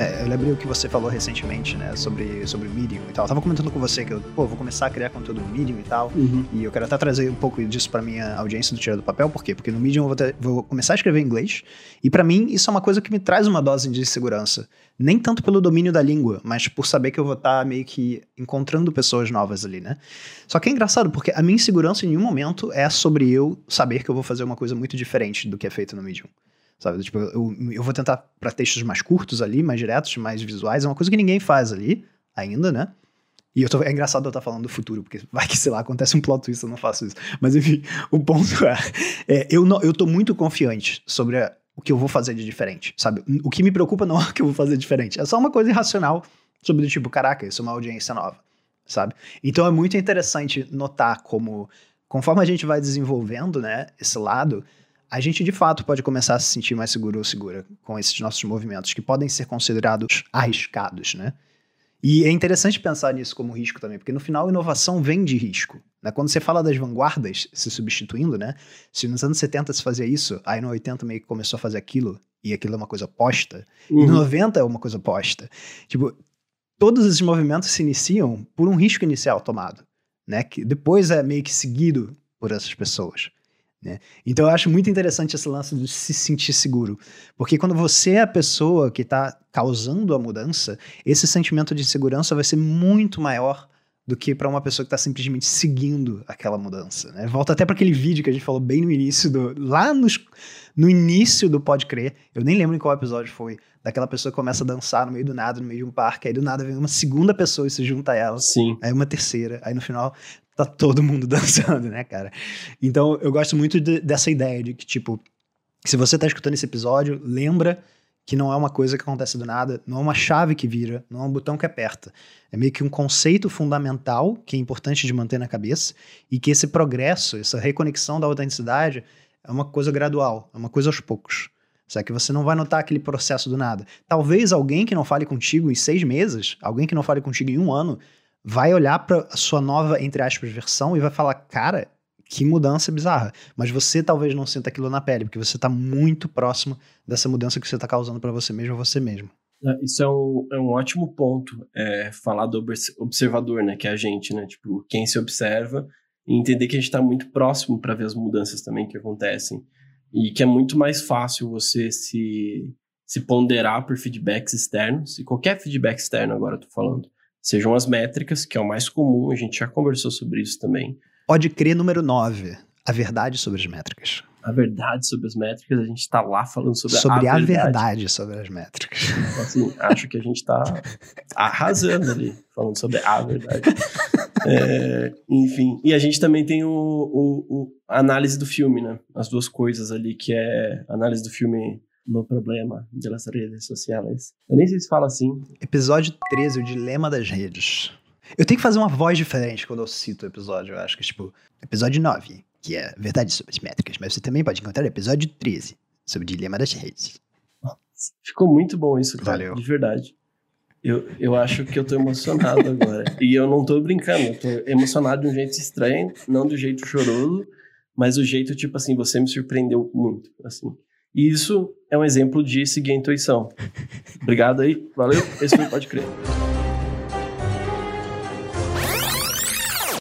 É, 0.00 0.22
eu 0.22 0.28
lembrei 0.28 0.50
o 0.50 0.56
que 0.56 0.66
você 0.66 0.88
falou 0.88 1.10
recentemente, 1.10 1.76
né, 1.76 1.94
sobre, 1.94 2.46
sobre 2.46 2.66
o 2.66 2.70
Medium 2.70 3.02
e 3.10 3.12
tal. 3.12 3.26
Eu 3.26 3.28
tava 3.28 3.42
comentando 3.42 3.70
com 3.70 3.78
você 3.78 4.02
que 4.02 4.14
eu, 4.14 4.20
pô, 4.34 4.46
vou 4.46 4.56
começar 4.56 4.86
a 4.86 4.90
criar 4.90 5.10
conteúdo 5.10 5.42
no 5.42 5.48
Medium 5.48 5.78
e 5.78 5.82
tal. 5.82 6.10
Uhum. 6.16 6.42
E 6.54 6.64
eu 6.64 6.72
quero 6.72 6.86
até 6.86 6.96
trazer 6.96 7.28
um 7.28 7.34
pouco 7.34 7.62
disso 7.66 7.90
pra 7.90 8.00
minha 8.00 8.34
audiência 8.36 8.74
do 8.74 8.80
Tira 8.80 8.96
do 8.96 9.02
Papel. 9.02 9.28
Por 9.28 9.44
quê? 9.44 9.54
Porque 9.54 9.70
no 9.70 9.78
Medium 9.78 10.04
eu 10.04 10.06
vou, 10.06 10.16
ter, 10.16 10.34
vou 10.40 10.62
começar 10.62 10.94
a 10.94 10.96
escrever 10.96 11.20
em 11.20 11.24
inglês. 11.24 11.62
E 12.02 12.08
para 12.08 12.24
mim, 12.24 12.46
isso 12.48 12.70
é 12.70 12.72
uma 12.72 12.80
coisa 12.80 12.98
que 13.02 13.12
me 13.12 13.18
traz 13.18 13.46
uma 13.46 13.60
dose 13.60 13.90
de 13.90 14.06
segurança. 14.06 14.66
Nem 14.98 15.18
tanto 15.18 15.42
pelo 15.42 15.60
domínio 15.60 15.92
da 15.92 16.00
língua, 16.00 16.40
mas 16.42 16.66
por 16.66 16.86
saber 16.86 17.10
que 17.10 17.20
eu 17.20 17.24
vou 17.24 17.34
estar 17.34 17.58
tá 17.58 17.64
meio 17.66 17.84
que 17.84 18.22
encontrando 18.38 18.90
pessoas 18.90 19.30
novas 19.30 19.66
ali, 19.66 19.82
né? 19.82 19.98
Só 20.48 20.58
que 20.58 20.70
é 20.70 20.72
engraçado, 20.72 21.10
porque 21.10 21.30
a 21.34 21.42
minha 21.42 21.56
insegurança 21.56 22.06
em 22.06 22.08
nenhum 22.08 22.22
momento 22.22 22.72
é 22.72 22.88
sobre 22.88 23.30
eu 23.30 23.58
saber 23.68 24.02
que 24.02 24.10
eu 24.10 24.14
vou 24.14 24.24
fazer 24.24 24.44
uma 24.44 24.56
coisa 24.56 24.74
muito 24.74 24.96
diferente 24.96 25.46
do 25.46 25.58
que 25.58 25.66
é 25.66 25.70
feito 25.70 25.94
no 25.94 26.02
Medium. 26.02 26.26
Sabe? 26.80 27.02
Tipo, 27.02 27.18
eu, 27.18 27.54
eu 27.70 27.82
vou 27.82 27.92
tentar 27.92 28.16
para 28.40 28.50
textos 28.50 28.82
mais 28.82 29.02
curtos 29.02 29.42
ali, 29.42 29.62
mais 29.62 29.78
diretos, 29.78 30.16
mais 30.16 30.40
visuais. 30.40 30.84
É 30.84 30.88
uma 30.88 30.94
coisa 30.94 31.10
que 31.10 31.16
ninguém 31.16 31.38
faz 31.38 31.72
ali 31.72 32.04
ainda, 32.34 32.72
né? 32.72 32.88
E 33.54 33.62
eu 33.62 33.68
tô, 33.68 33.82
é 33.82 33.90
engraçado 33.92 34.24
eu 34.24 34.30
estar 34.30 34.40
falando 34.40 34.62
do 34.62 34.68
futuro, 34.68 35.02
porque 35.02 35.20
vai 35.30 35.46
que, 35.46 35.58
sei 35.58 35.70
lá, 35.70 35.80
acontece 35.80 36.16
um 36.16 36.20
plot 36.20 36.44
twist, 36.44 36.64
eu 36.64 36.70
não 36.70 36.76
faço 36.76 37.06
isso. 37.06 37.16
Mas 37.40 37.54
enfim, 37.54 37.82
o 38.10 38.18
ponto 38.18 38.64
é, 38.64 38.76
é 39.28 39.48
eu, 39.50 39.64
não, 39.66 39.82
eu 39.82 39.92
tô 39.92 40.06
muito 40.06 40.34
confiante 40.34 41.02
sobre 41.06 41.36
a, 41.38 41.52
o 41.76 41.82
que 41.82 41.92
eu 41.92 41.98
vou 41.98 42.08
fazer 42.08 42.32
de 42.34 42.44
diferente, 42.44 42.94
sabe? 42.96 43.22
O 43.44 43.50
que 43.50 43.62
me 43.62 43.70
preocupa 43.70 44.06
não 44.06 44.20
é 44.20 44.24
o 44.24 44.32
que 44.32 44.40
eu 44.40 44.46
vou 44.46 44.54
fazer 44.54 44.76
diferente, 44.76 45.20
é 45.20 45.24
só 45.24 45.38
uma 45.38 45.50
coisa 45.50 45.68
irracional 45.70 46.24
sobre 46.62 46.84
do 46.84 46.90
tipo, 46.90 47.10
caraca, 47.10 47.46
isso 47.46 47.60
é 47.60 47.62
uma 47.62 47.72
audiência 47.72 48.14
nova, 48.14 48.38
sabe? 48.86 49.14
Então 49.42 49.66
é 49.66 49.70
muito 49.70 49.96
interessante 49.96 50.66
notar 50.70 51.22
como, 51.22 51.68
conforme 52.08 52.42
a 52.42 52.44
gente 52.44 52.64
vai 52.64 52.80
desenvolvendo, 52.80 53.60
né, 53.60 53.88
esse 53.98 54.18
lado, 54.18 54.64
a 55.10 55.18
gente 55.18 55.42
de 55.42 55.50
fato 55.50 55.84
pode 55.84 56.02
começar 56.02 56.36
a 56.36 56.38
se 56.38 56.46
sentir 56.46 56.74
mais 56.74 56.90
seguro 56.90 57.18
ou 57.18 57.24
segura 57.24 57.66
com 57.82 57.98
esses 57.98 58.18
nossos 58.20 58.44
movimentos, 58.44 58.94
que 58.94 59.02
podem 59.02 59.28
ser 59.28 59.46
considerados 59.46 60.22
arriscados, 60.32 61.14
né? 61.14 61.34
E 62.02 62.24
é 62.24 62.30
interessante 62.30 62.80
pensar 62.80 63.12
nisso 63.12 63.36
como 63.36 63.52
risco 63.52 63.80
também, 63.80 63.98
porque 63.98 64.12
no 64.12 64.20
final 64.20 64.48
inovação 64.48 65.02
vem 65.02 65.22
de 65.22 65.36
risco. 65.36 65.82
Né? 66.02 66.10
Quando 66.10 66.28
você 66.28 66.40
fala 66.40 66.62
das 66.62 66.76
vanguardas 66.76 67.48
se 67.52 67.70
substituindo, 67.70 68.38
né? 68.38 68.54
Se 68.90 69.06
nos 69.06 69.22
anos 69.22 69.36
70 69.36 69.72
se 69.72 69.82
fazia 69.82 70.06
isso, 70.06 70.40
aí 70.46 70.60
no 70.60 70.68
80 70.68 71.04
meio 71.04 71.20
que 71.20 71.26
começou 71.26 71.58
a 71.58 71.60
fazer 71.60 71.76
aquilo, 71.76 72.18
e 72.42 72.54
aquilo 72.54 72.74
é 72.74 72.76
uma 72.76 72.86
coisa 72.86 73.06
posta, 73.06 73.66
uhum. 73.90 74.04
e 74.04 74.06
no 74.06 74.14
90 74.14 74.60
é 74.60 74.62
uma 74.62 74.78
coisa 74.78 74.98
posta. 74.98 75.50
Tipo, 75.88 76.16
todos 76.78 77.04
esses 77.04 77.20
movimentos 77.20 77.70
se 77.70 77.82
iniciam 77.82 78.46
por 78.56 78.66
um 78.66 78.76
risco 78.76 79.04
inicial 79.04 79.40
tomado, 79.40 79.84
né? 80.26 80.42
Que 80.42 80.64
depois 80.64 81.10
é 81.10 81.22
meio 81.22 81.42
que 81.42 81.52
seguido 81.52 82.16
por 82.38 82.50
essas 82.50 82.72
pessoas. 82.72 83.30
Né? 83.82 83.98
Então 84.26 84.46
eu 84.46 84.50
acho 84.50 84.68
muito 84.68 84.90
interessante 84.90 85.34
esse 85.34 85.48
lance 85.48 85.74
de 85.74 85.88
se 85.88 86.12
sentir 86.12 86.52
seguro, 86.52 86.98
porque 87.36 87.56
quando 87.56 87.74
você 87.74 88.12
é 88.12 88.20
a 88.20 88.26
pessoa 88.26 88.90
que 88.90 89.02
está 89.02 89.38
causando 89.50 90.14
a 90.14 90.18
mudança, 90.18 90.78
esse 91.04 91.26
sentimento 91.26 91.74
de 91.74 91.84
segurança 91.84 92.34
vai 92.34 92.44
ser 92.44 92.56
muito 92.56 93.20
maior 93.20 93.68
do 94.06 94.16
que 94.16 94.34
para 94.34 94.48
uma 94.48 94.60
pessoa 94.60 94.84
que 94.84 94.88
está 94.88 94.98
simplesmente 94.98 95.46
seguindo 95.46 96.22
aquela 96.26 96.58
mudança. 96.58 97.12
Né? 97.12 97.26
Volta 97.26 97.52
até 97.52 97.64
para 97.64 97.74
aquele 97.74 97.92
vídeo 97.92 98.24
que 98.24 98.30
a 98.30 98.32
gente 98.32 98.44
falou 98.44 98.60
bem 98.60 98.80
no 98.80 98.90
início 98.90 99.30
do, 99.30 99.54
lá 99.56 99.94
nos, 99.94 100.18
no 100.76 100.90
início 100.90 101.48
do 101.48 101.60
Pode 101.60 101.86
Crer. 101.86 102.14
Eu 102.34 102.42
nem 102.42 102.56
lembro 102.56 102.74
em 102.74 102.78
qual 102.78 102.92
episódio 102.92 103.32
foi. 103.32 103.56
Daquela 103.82 104.06
pessoa 104.06 104.30
que 104.30 104.36
começa 104.36 104.62
a 104.62 104.66
dançar 104.66 105.06
no 105.06 105.12
meio 105.12 105.24
do 105.24 105.32
nada, 105.32 105.58
no 105.60 105.66
meio 105.66 105.78
de 105.78 105.84
um 105.84 105.90
parque, 105.90 106.28
aí 106.28 106.34
do 106.34 106.42
nada 106.42 106.62
vem 106.62 106.76
uma 106.76 106.88
segunda 106.88 107.32
pessoa 107.32 107.66
e 107.66 107.70
se 107.70 107.82
junta 107.84 108.12
a 108.12 108.14
ela. 108.14 108.38
Sim. 108.38 108.76
Aí 108.82 108.92
uma 108.92 109.06
terceira, 109.06 109.58
aí 109.62 109.72
no 109.72 109.80
final 109.80 110.14
tá 110.56 110.64
todo 110.64 111.02
mundo 111.02 111.26
dançando, 111.28 111.88
né, 111.88 112.04
cara? 112.04 112.32
Então 112.80 113.18
eu 113.20 113.30
gosto 113.32 113.56
muito 113.56 113.80
de, 113.80 114.00
dessa 114.00 114.30
ideia 114.30 114.62
de 114.62 114.74
que, 114.74 114.86
tipo, 114.86 115.20
se 115.84 115.96
você 115.96 116.18
tá 116.18 116.26
escutando 116.26 116.54
esse 116.54 116.64
episódio, 116.64 117.20
lembra 117.22 117.82
que 118.26 118.36
não 118.36 118.52
é 118.52 118.56
uma 118.56 118.70
coisa 118.70 118.96
que 118.96 119.02
acontece 119.02 119.36
do 119.36 119.44
nada, 119.44 119.82
não 119.86 119.98
é 119.98 120.00
uma 120.00 120.14
chave 120.14 120.54
que 120.54 120.68
vira, 120.68 121.04
não 121.10 121.20
é 121.20 121.24
um 121.24 121.32
botão 121.32 121.56
que 121.56 121.66
aperta. 121.66 122.12
É 122.52 122.56
meio 122.56 122.70
que 122.70 122.84
um 122.84 122.88
conceito 122.88 123.48
fundamental 123.48 124.36
que 124.46 124.56
é 124.56 124.58
importante 124.58 125.06
de 125.06 125.12
manter 125.12 125.38
na 125.38 125.48
cabeça 125.48 125.94
e 126.30 126.38
que 126.38 126.50
esse 126.50 126.68
progresso, 126.68 127.38
essa 127.38 127.58
reconexão 127.58 128.20
da 128.20 128.26
autenticidade 128.26 129.02
é 129.42 129.50
uma 129.50 129.64
coisa 129.64 129.90
gradual, 129.90 130.48
é 130.54 130.58
uma 130.58 130.68
coisa 130.68 130.88
aos 130.88 131.00
poucos. 131.00 131.50
Só 131.88 132.04
que 132.04 132.12
você 132.12 132.32
não 132.32 132.44
vai 132.44 132.54
notar 132.54 132.78
aquele 132.78 133.00
processo 133.00 133.50
do 133.50 133.56
nada. 133.56 133.84
Talvez 134.06 134.52
alguém 134.52 134.86
que 134.86 134.94
não 134.94 135.04
fale 135.04 135.26
contigo 135.26 135.68
em 135.68 135.74
seis 135.74 136.04
meses, 136.04 136.56
alguém 136.62 136.86
que 136.86 136.94
não 136.94 137.02
fale 137.02 137.20
contigo 137.20 137.50
em 137.50 137.58
um 137.58 137.72
ano, 137.72 137.98
vai 138.44 138.72
olhar 138.74 138.98
para 139.00 139.26
a 139.31 139.37
sua 139.37 139.61
nova, 139.61 140.03
entre 140.03 140.22
aspas, 140.22 140.50
versão 140.50 140.96
e 140.96 141.00
vai 141.00 141.11
falar: 141.11 141.35
cara, 141.35 141.88
que 142.31 142.44
mudança 142.44 142.92
bizarra. 142.92 143.33
Mas 143.57 143.70
você 143.70 144.03
talvez 144.03 144.35
não 144.35 144.46
sinta 144.46 144.70
aquilo 144.70 144.88
na 144.88 145.00
pele, 145.00 145.24
porque 145.24 145.38
você 145.38 145.57
está 145.57 145.68
muito 145.68 146.29
próximo 146.29 146.79
dessa 147.07 147.29
mudança 147.29 147.61
que 147.61 147.68
você 147.68 147.74
está 147.74 147.88
causando 147.88 148.20
para 148.20 148.31
você 148.31 148.53
mesmo, 148.53 148.76
você 148.76 149.00
mesmo. 149.00 149.29
É, 149.64 149.85
isso 149.85 150.03
é 150.03 150.09
um, 150.09 150.48
é 150.53 150.59
um 150.59 150.68
ótimo 150.68 151.12
ponto, 151.14 151.66
é, 151.74 152.11
falar 152.12 152.46
do 152.46 152.64
observador, 152.98 153.62
né, 153.62 153.76
que 153.76 153.87
é 153.87 153.90
a 153.90 153.96
gente, 153.96 154.33
né, 154.35 154.46
tipo, 154.46 154.87
quem 154.88 155.07
se 155.07 155.18
observa 155.18 155.87
e 156.26 156.38
entender 156.38 156.66
que 156.66 156.76
a 156.76 156.79
gente 156.79 156.88
está 156.88 157.03
muito 157.03 157.31
próximo 157.31 157.79
para 157.79 157.94
ver 157.94 158.07
as 158.07 158.14
mudanças 158.14 158.62
também 158.62 158.88
que 158.88 158.96
acontecem 158.96 159.62
e 160.14 160.31
que 160.31 160.42
é 160.42 160.46
muito 160.46 160.79
mais 160.79 161.03
fácil 161.03 161.50
você 161.50 161.90
se, 161.90 162.72
se 163.07 163.20
ponderar 163.20 163.87
por 163.87 163.98
feedbacks 163.98 164.55
externos, 164.55 165.18
e 165.18 165.24
qualquer 165.24 165.61
feedback 165.61 165.98
externo 165.98 166.35
agora 166.35 166.57
eu 166.57 166.61
tô 166.61 166.68
falando, 166.70 167.11
sejam 167.42 167.74
as 167.74 167.87
métricas, 167.87 168.44
que 168.44 168.57
é 168.57 168.61
o 168.61 168.66
mais 168.66 168.88
comum, 168.88 169.31
a 169.31 169.37
gente 169.37 169.59
já 169.59 169.66
conversou 169.66 170.11
sobre 170.11 170.40
isso 170.40 170.59
também. 170.59 170.98
Pode 171.26 171.48
crer 171.48 171.74
número 171.74 172.03
9, 172.03 172.57
a 172.87 172.92
verdade 172.92 173.38
sobre 173.38 173.61
as 173.61 173.66
métricas. 173.66 174.22
A 174.42 174.53
verdade 174.53 175.07
sobre 175.07 175.26
as 175.26 175.35
métricas, 175.35 175.79
a 175.79 175.85
gente 175.85 175.98
está 175.98 176.22
lá 176.22 176.46
falando 176.46 176.74
sobre, 176.74 176.96
sobre 176.96 177.29
a, 177.29 177.35
a 177.35 177.38
verdade. 177.38 177.62
verdade 177.62 178.09
sobre 178.09 178.40
as 178.40 178.48
métricas. 178.48 179.11
Então, 179.11 179.42
assim, 179.42 179.74
acho 179.79 180.09
que 180.09 180.16
a 180.16 180.22
gente 180.22 180.37
está 180.37 180.83
arrasando 181.37 182.11
ali, 182.11 182.35
falando 182.55 182.79
sobre 182.79 182.98
a 182.98 183.20
verdade. 183.20 183.62
É, 184.46 185.12
enfim, 185.29 185.79
e 185.85 185.92
a 185.92 185.98
gente 185.98 186.18
também 186.18 186.46
tem 186.46 186.64
o, 186.64 186.70
o, 186.70 187.46
o, 187.50 187.72
a 187.87 187.98
análise 187.98 188.38
do 188.38 188.46
filme, 188.46 188.81
né? 188.81 188.98
As 189.14 189.29
duas 189.29 189.46
coisas 189.46 189.92
ali, 189.92 190.14
que 190.14 190.33
é 190.33 190.85
a 190.88 190.94
análise 190.94 191.22
do 191.22 191.29
filme 191.29 191.83
no 192.10 192.24
problema 192.24 192.86
das 192.92 193.26
redes 193.26 193.66
sociais. 193.66 194.34
Eu 194.48 194.56
nem 194.56 194.66
sei 194.66 194.80
se 194.80 194.88
fala 194.88 195.06
assim. 195.06 195.40
Episódio 195.60 196.12
13, 196.30 196.60
o 196.60 196.64
dilema 196.64 197.08
das 197.08 197.30
redes. 197.30 197.92
Eu 198.36 198.44
tenho 198.44 198.58
que 198.58 198.62
fazer 198.62 198.78
uma 198.78 198.88
voz 198.88 199.16
diferente 199.16 199.66
quando 199.66 199.80
eu 199.80 199.86
cito 199.86 200.26
o 200.26 200.28
episódio, 200.28 200.74
eu 200.74 200.78
acho 200.80 200.96
que, 200.96 201.04
tipo, 201.04 201.32
episódio 201.62 202.02
9, 202.02 202.44
que 202.60 202.76
é 202.76 202.92
verdade 202.98 203.32
sobre 203.32 203.50
as 203.50 203.60
métricas, 203.60 203.96
mas 204.00 204.12
você 204.12 204.20
também 204.20 204.42
pode 204.42 204.60
encontrar 204.60 204.82
o 204.82 204.86
episódio 204.86 205.28
13, 205.28 205.76
sobre 206.04 206.24
o 206.24 206.26
dilema 206.26 206.58
das 206.58 206.72
redes. 206.72 207.20
Ficou 208.24 208.52
muito 208.52 208.76
bom 208.76 208.98
isso, 208.98 209.16
cara, 209.18 209.30
Valeu. 209.30 209.54
de 209.54 209.62
verdade. 209.62 210.16
Eu, 210.82 211.08
eu 211.18 211.36
acho 211.36 211.64
que 211.64 211.78
eu 211.78 211.84
tô 211.84 211.94
emocionado 211.94 212.70
agora. 212.70 213.04
E 213.20 213.34
eu 213.34 213.46
não 213.46 213.64
tô 213.64 213.80
brincando, 213.80 214.24
eu 214.24 214.38
tô 214.38 214.48
emocionado 214.70 215.22
de 215.22 215.28
um 215.28 215.34
jeito 215.34 215.52
estranho, 215.52 216.12
não 216.26 216.46
do 216.46 216.56
jeito 216.56 216.86
choroso, 216.86 217.46
mas 217.94 218.16
do 218.16 218.24
jeito, 218.24 218.56
tipo 218.56 218.76
assim, 218.76 218.96
você 218.96 219.20
me 219.20 219.28
surpreendeu 219.28 219.90
muito, 219.92 220.30
assim. 220.42 220.74
E 221.14 221.28
isso 221.28 221.74
é 221.90 221.98
um 221.98 222.04
exemplo 222.04 222.42
de 222.42 222.64
seguir 222.64 222.92
a 222.92 222.94
intuição. 222.94 223.48
Obrigado 224.22 224.62
aí, 224.62 224.88
valeu, 224.96 225.18
esse 225.42 225.56
foi 225.56 225.66
Pode 225.66 225.88
Crer. 225.88 226.04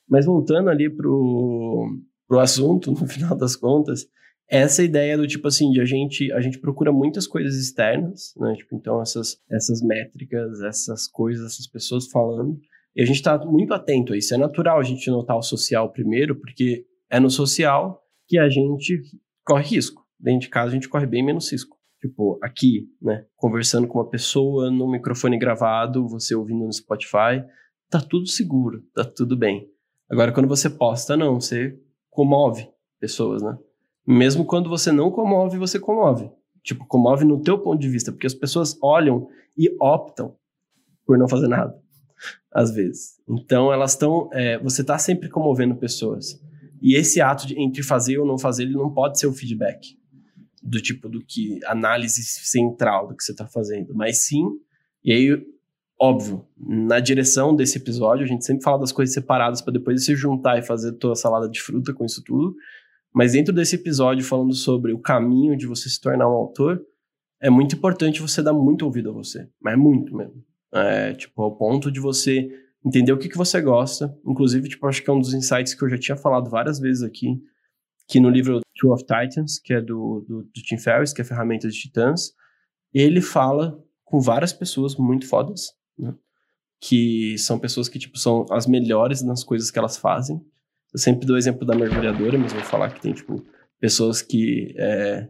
Mas 0.07 0.25
voltando 0.25 0.69
ali 0.69 0.89
pro, 0.89 1.99
pro 2.27 2.39
assunto, 2.39 2.91
no 2.91 3.07
final 3.07 3.35
das 3.35 3.55
contas, 3.55 4.05
essa 4.47 4.83
ideia 4.83 5.17
do 5.17 5.27
tipo 5.27 5.47
assim, 5.47 5.71
de 5.71 5.81
a 5.81 5.85
gente, 5.85 6.31
a 6.31 6.41
gente 6.41 6.59
procura 6.59 6.91
muitas 6.91 7.27
coisas 7.27 7.55
externas, 7.55 8.33
né? 8.37 8.53
Tipo, 8.55 8.75
então 8.75 9.01
essas, 9.01 9.37
essas 9.49 9.81
métricas, 9.81 10.61
essas 10.61 11.07
coisas, 11.07 11.53
essas 11.53 11.67
pessoas 11.67 12.07
falando, 12.07 12.59
e 12.95 13.01
a 13.01 13.05
gente 13.05 13.21
tá 13.21 13.37
muito 13.45 13.73
atento 13.73 14.13
a 14.13 14.17
isso. 14.17 14.33
É 14.33 14.37
natural 14.37 14.79
a 14.79 14.83
gente 14.83 15.09
notar 15.09 15.37
o 15.37 15.43
social 15.43 15.91
primeiro, 15.91 16.35
porque 16.35 16.85
é 17.09 17.19
no 17.19 17.29
social 17.29 17.99
que 18.27 18.37
a 18.37 18.49
gente 18.49 19.01
corre 19.43 19.63
risco. 19.63 20.08
Dentro 20.19 20.41
de 20.41 20.49
casa 20.49 20.67
a 20.67 20.73
gente 20.73 20.89
corre 20.89 21.05
bem 21.05 21.23
menos 21.23 21.51
risco. 21.51 21.79
Tipo, 22.01 22.39
aqui, 22.41 22.87
né? 23.01 23.25
Conversando 23.35 23.87
com 23.87 23.97
uma 23.97 24.09
pessoa, 24.09 24.71
no 24.71 24.89
microfone 24.89 25.37
gravado, 25.37 26.07
você 26.07 26.33
ouvindo 26.33 26.65
no 26.65 26.73
Spotify, 26.73 27.43
tá 27.89 27.99
tudo 27.99 28.27
seguro, 28.27 28.83
tá 28.93 29.03
tudo 29.03 29.37
bem. 29.37 29.67
Agora, 30.09 30.31
quando 30.31 30.47
você 30.47 30.69
posta, 30.69 31.17
não, 31.17 31.39
você 31.39 31.77
comove 32.09 32.69
pessoas, 32.99 33.41
né? 33.41 33.57
Mesmo 34.07 34.45
quando 34.45 34.69
você 34.69 34.91
não 34.91 35.11
comove, 35.11 35.57
você 35.57 35.79
comove. 35.79 36.31
Tipo, 36.63 36.85
comove 36.87 37.25
no 37.25 37.41
teu 37.41 37.59
ponto 37.59 37.79
de 37.79 37.89
vista, 37.89 38.11
porque 38.11 38.27
as 38.27 38.33
pessoas 38.33 38.77
olham 38.81 39.27
e 39.57 39.69
optam 39.79 40.35
por 41.05 41.17
não 41.17 41.27
fazer 41.27 41.47
nada, 41.47 41.73
às 42.53 42.71
vezes. 42.71 43.19
Então, 43.27 43.73
elas 43.73 43.91
estão. 43.91 44.29
É, 44.31 44.57
você 44.59 44.81
está 44.81 44.97
sempre 44.97 45.29
comovendo 45.29 45.75
pessoas. 45.75 46.41
E 46.81 46.95
esse 46.95 47.19
ato 47.19 47.45
de 47.45 47.59
entre 47.59 47.83
fazer 47.83 48.17
ou 48.19 48.25
não 48.25 48.37
fazer, 48.37 48.63
ele 48.63 48.73
não 48.73 48.93
pode 48.93 49.19
ser 49.19 49.27
o 49.27 49.33
feedback 49.33 49.98
do 50.63 50.81
tipo 50.81 51.07
do 51.07 51.23
que 51.23 51.59
análise 51.65 52.23
central 52.23 53.07
do 53.07 53.15
que 53.15 53.23
você 53.23 53.31
está 53.31 53.47
fazendo, 53.47 53.93
mas 53.93 54.25
sim. 54.25 54.45
E 55.03 55.11
aí, 55.11 55.47
óbvio, 55.99 56.45
na 56.57 56.99
direção 56.99 57.55
desse 57.55 57.77
episódio, 57.77 58.23
a 58.23 58.27
gente 58.27 58.45
sempre 58.45 58.63
fala 58.63 58.79
das 58.79 58.91
coisas 58.91 59.13
separadas 59.13 59.61
para 59.61 59.73
depois 59.73 60.03
se 60.03 60.15
juntar 60.15 60.57
e 60.57 60.61
fazer 60.61 60.93
tua 60.93 61.15
salada 61.15 61.49
de 61.49 61.61
fruta 61.61 61.93
com 61.93 62.05
isso 62.05 62.23
tudo. 62.23 62.55
Mas 63.13 63.33
dentro 63.33 63.53
desse 63.53 63.75
episódio, 63.75 64.23
falando 64.23 64.53
sobre 64.53 64.93
o 64.93 64.99
caminho 64.99 65.57
de 65.57 65.65
você 65.65 65.89
se 65.89 65.99
tornar 65.99 66.27
um 66.27 66.33
autor, 66.33 66.81
é 67.41 67.49
muito 67.49 67.75
importante 67.75 68.21
você 68.21 68.43
dar 68.43 68.53
muito 68.53 68.85
ouvido 68.85 69.09
a 69.09 69.13
você. 69.13 69.47
Mas 69.61 69.77
muito 69.77 70.15
mesmo. 70.15 70.43
É, 70.73 71.13
tipo, 71.13 71.41
ao 71.41 71.55
ponto 71.55 71.91
de 71.91 71.99
você 71.99 72.49
entender 72.85 73.11
o 73.11 73.17
que, 73.17 73.29
que 73.29 73.37
você 73.37 73.61
gosta. 73.61 74.15
Inclusive, 74.25 74.69
tipo, 74.69 74.85
acho 74.87 75.03
que 75.03 75.09
é 75.09 75.13
um 75.13 75.19
dos 75.19 75.33
insights 75.33 75.73
que 75.73 75.83
eu 75.83 75.89
já 75.89 75.97
tinha 75.97 76.17
falado 76.17 76.49
várias 76.49 76.79
vezes 76.79 77.03
aqui, 77.03 77.41
que 78.09 78.19
no 78.19 78.29
livro 78.29 78.59
Two 78.75 78.91
of 78.91 79.03
Titans, 79.05 79.59
que 79.59 79.71
é 79.71 79.79
do, 79.79 80.25
do, 80.27 80.41
do 80.41 80.61
Tim 80.63 80.79
Ferriss, 80.79 81.13
que 81.13 81.21
é 81.21 81.23
Ferramentas 81.23 81.75
de 81.75 81.81
Titãs, 81.81 82.33
ele 82.91 83.21
fala 83.21 83.79
com 84.03 84.19
várias 84.19 84.51
pessoas 84.51 84.95
muito 84.95 85.27
fodas, 85.27 85.73
né? 85.97 86.15
Que 86.81 87.37
são 87.37 87.59
pessoas 87.59 87.87
que, 87.87 87.99
tipo, 87.99 88.17
são 88.17 88.47
as 88.49 88.65
melhores 88.65 89.21
nas 89.21 89.43
coisas 89.43 89.69
que 89.69 89.77
elas 89.77 89.95
fazem. 89.95 90.41
Eu 90.91 90.97
sempre 90.97 91.27
dou 91.27 91.35
o 91.35 91.37
exemplo 91.37 91.67
da 91.67 91.75
mergulhadora, 91.75 92.35
mas 92.35 92.51
vou 92.51 92.63
falar 92.63 92.91
que 92.91 92.99
tem, 92.99 93.13
tipo, 93.13 93.45
pessoas 93.79 94.23
que 94.23 94.73
é, 94.75 95.29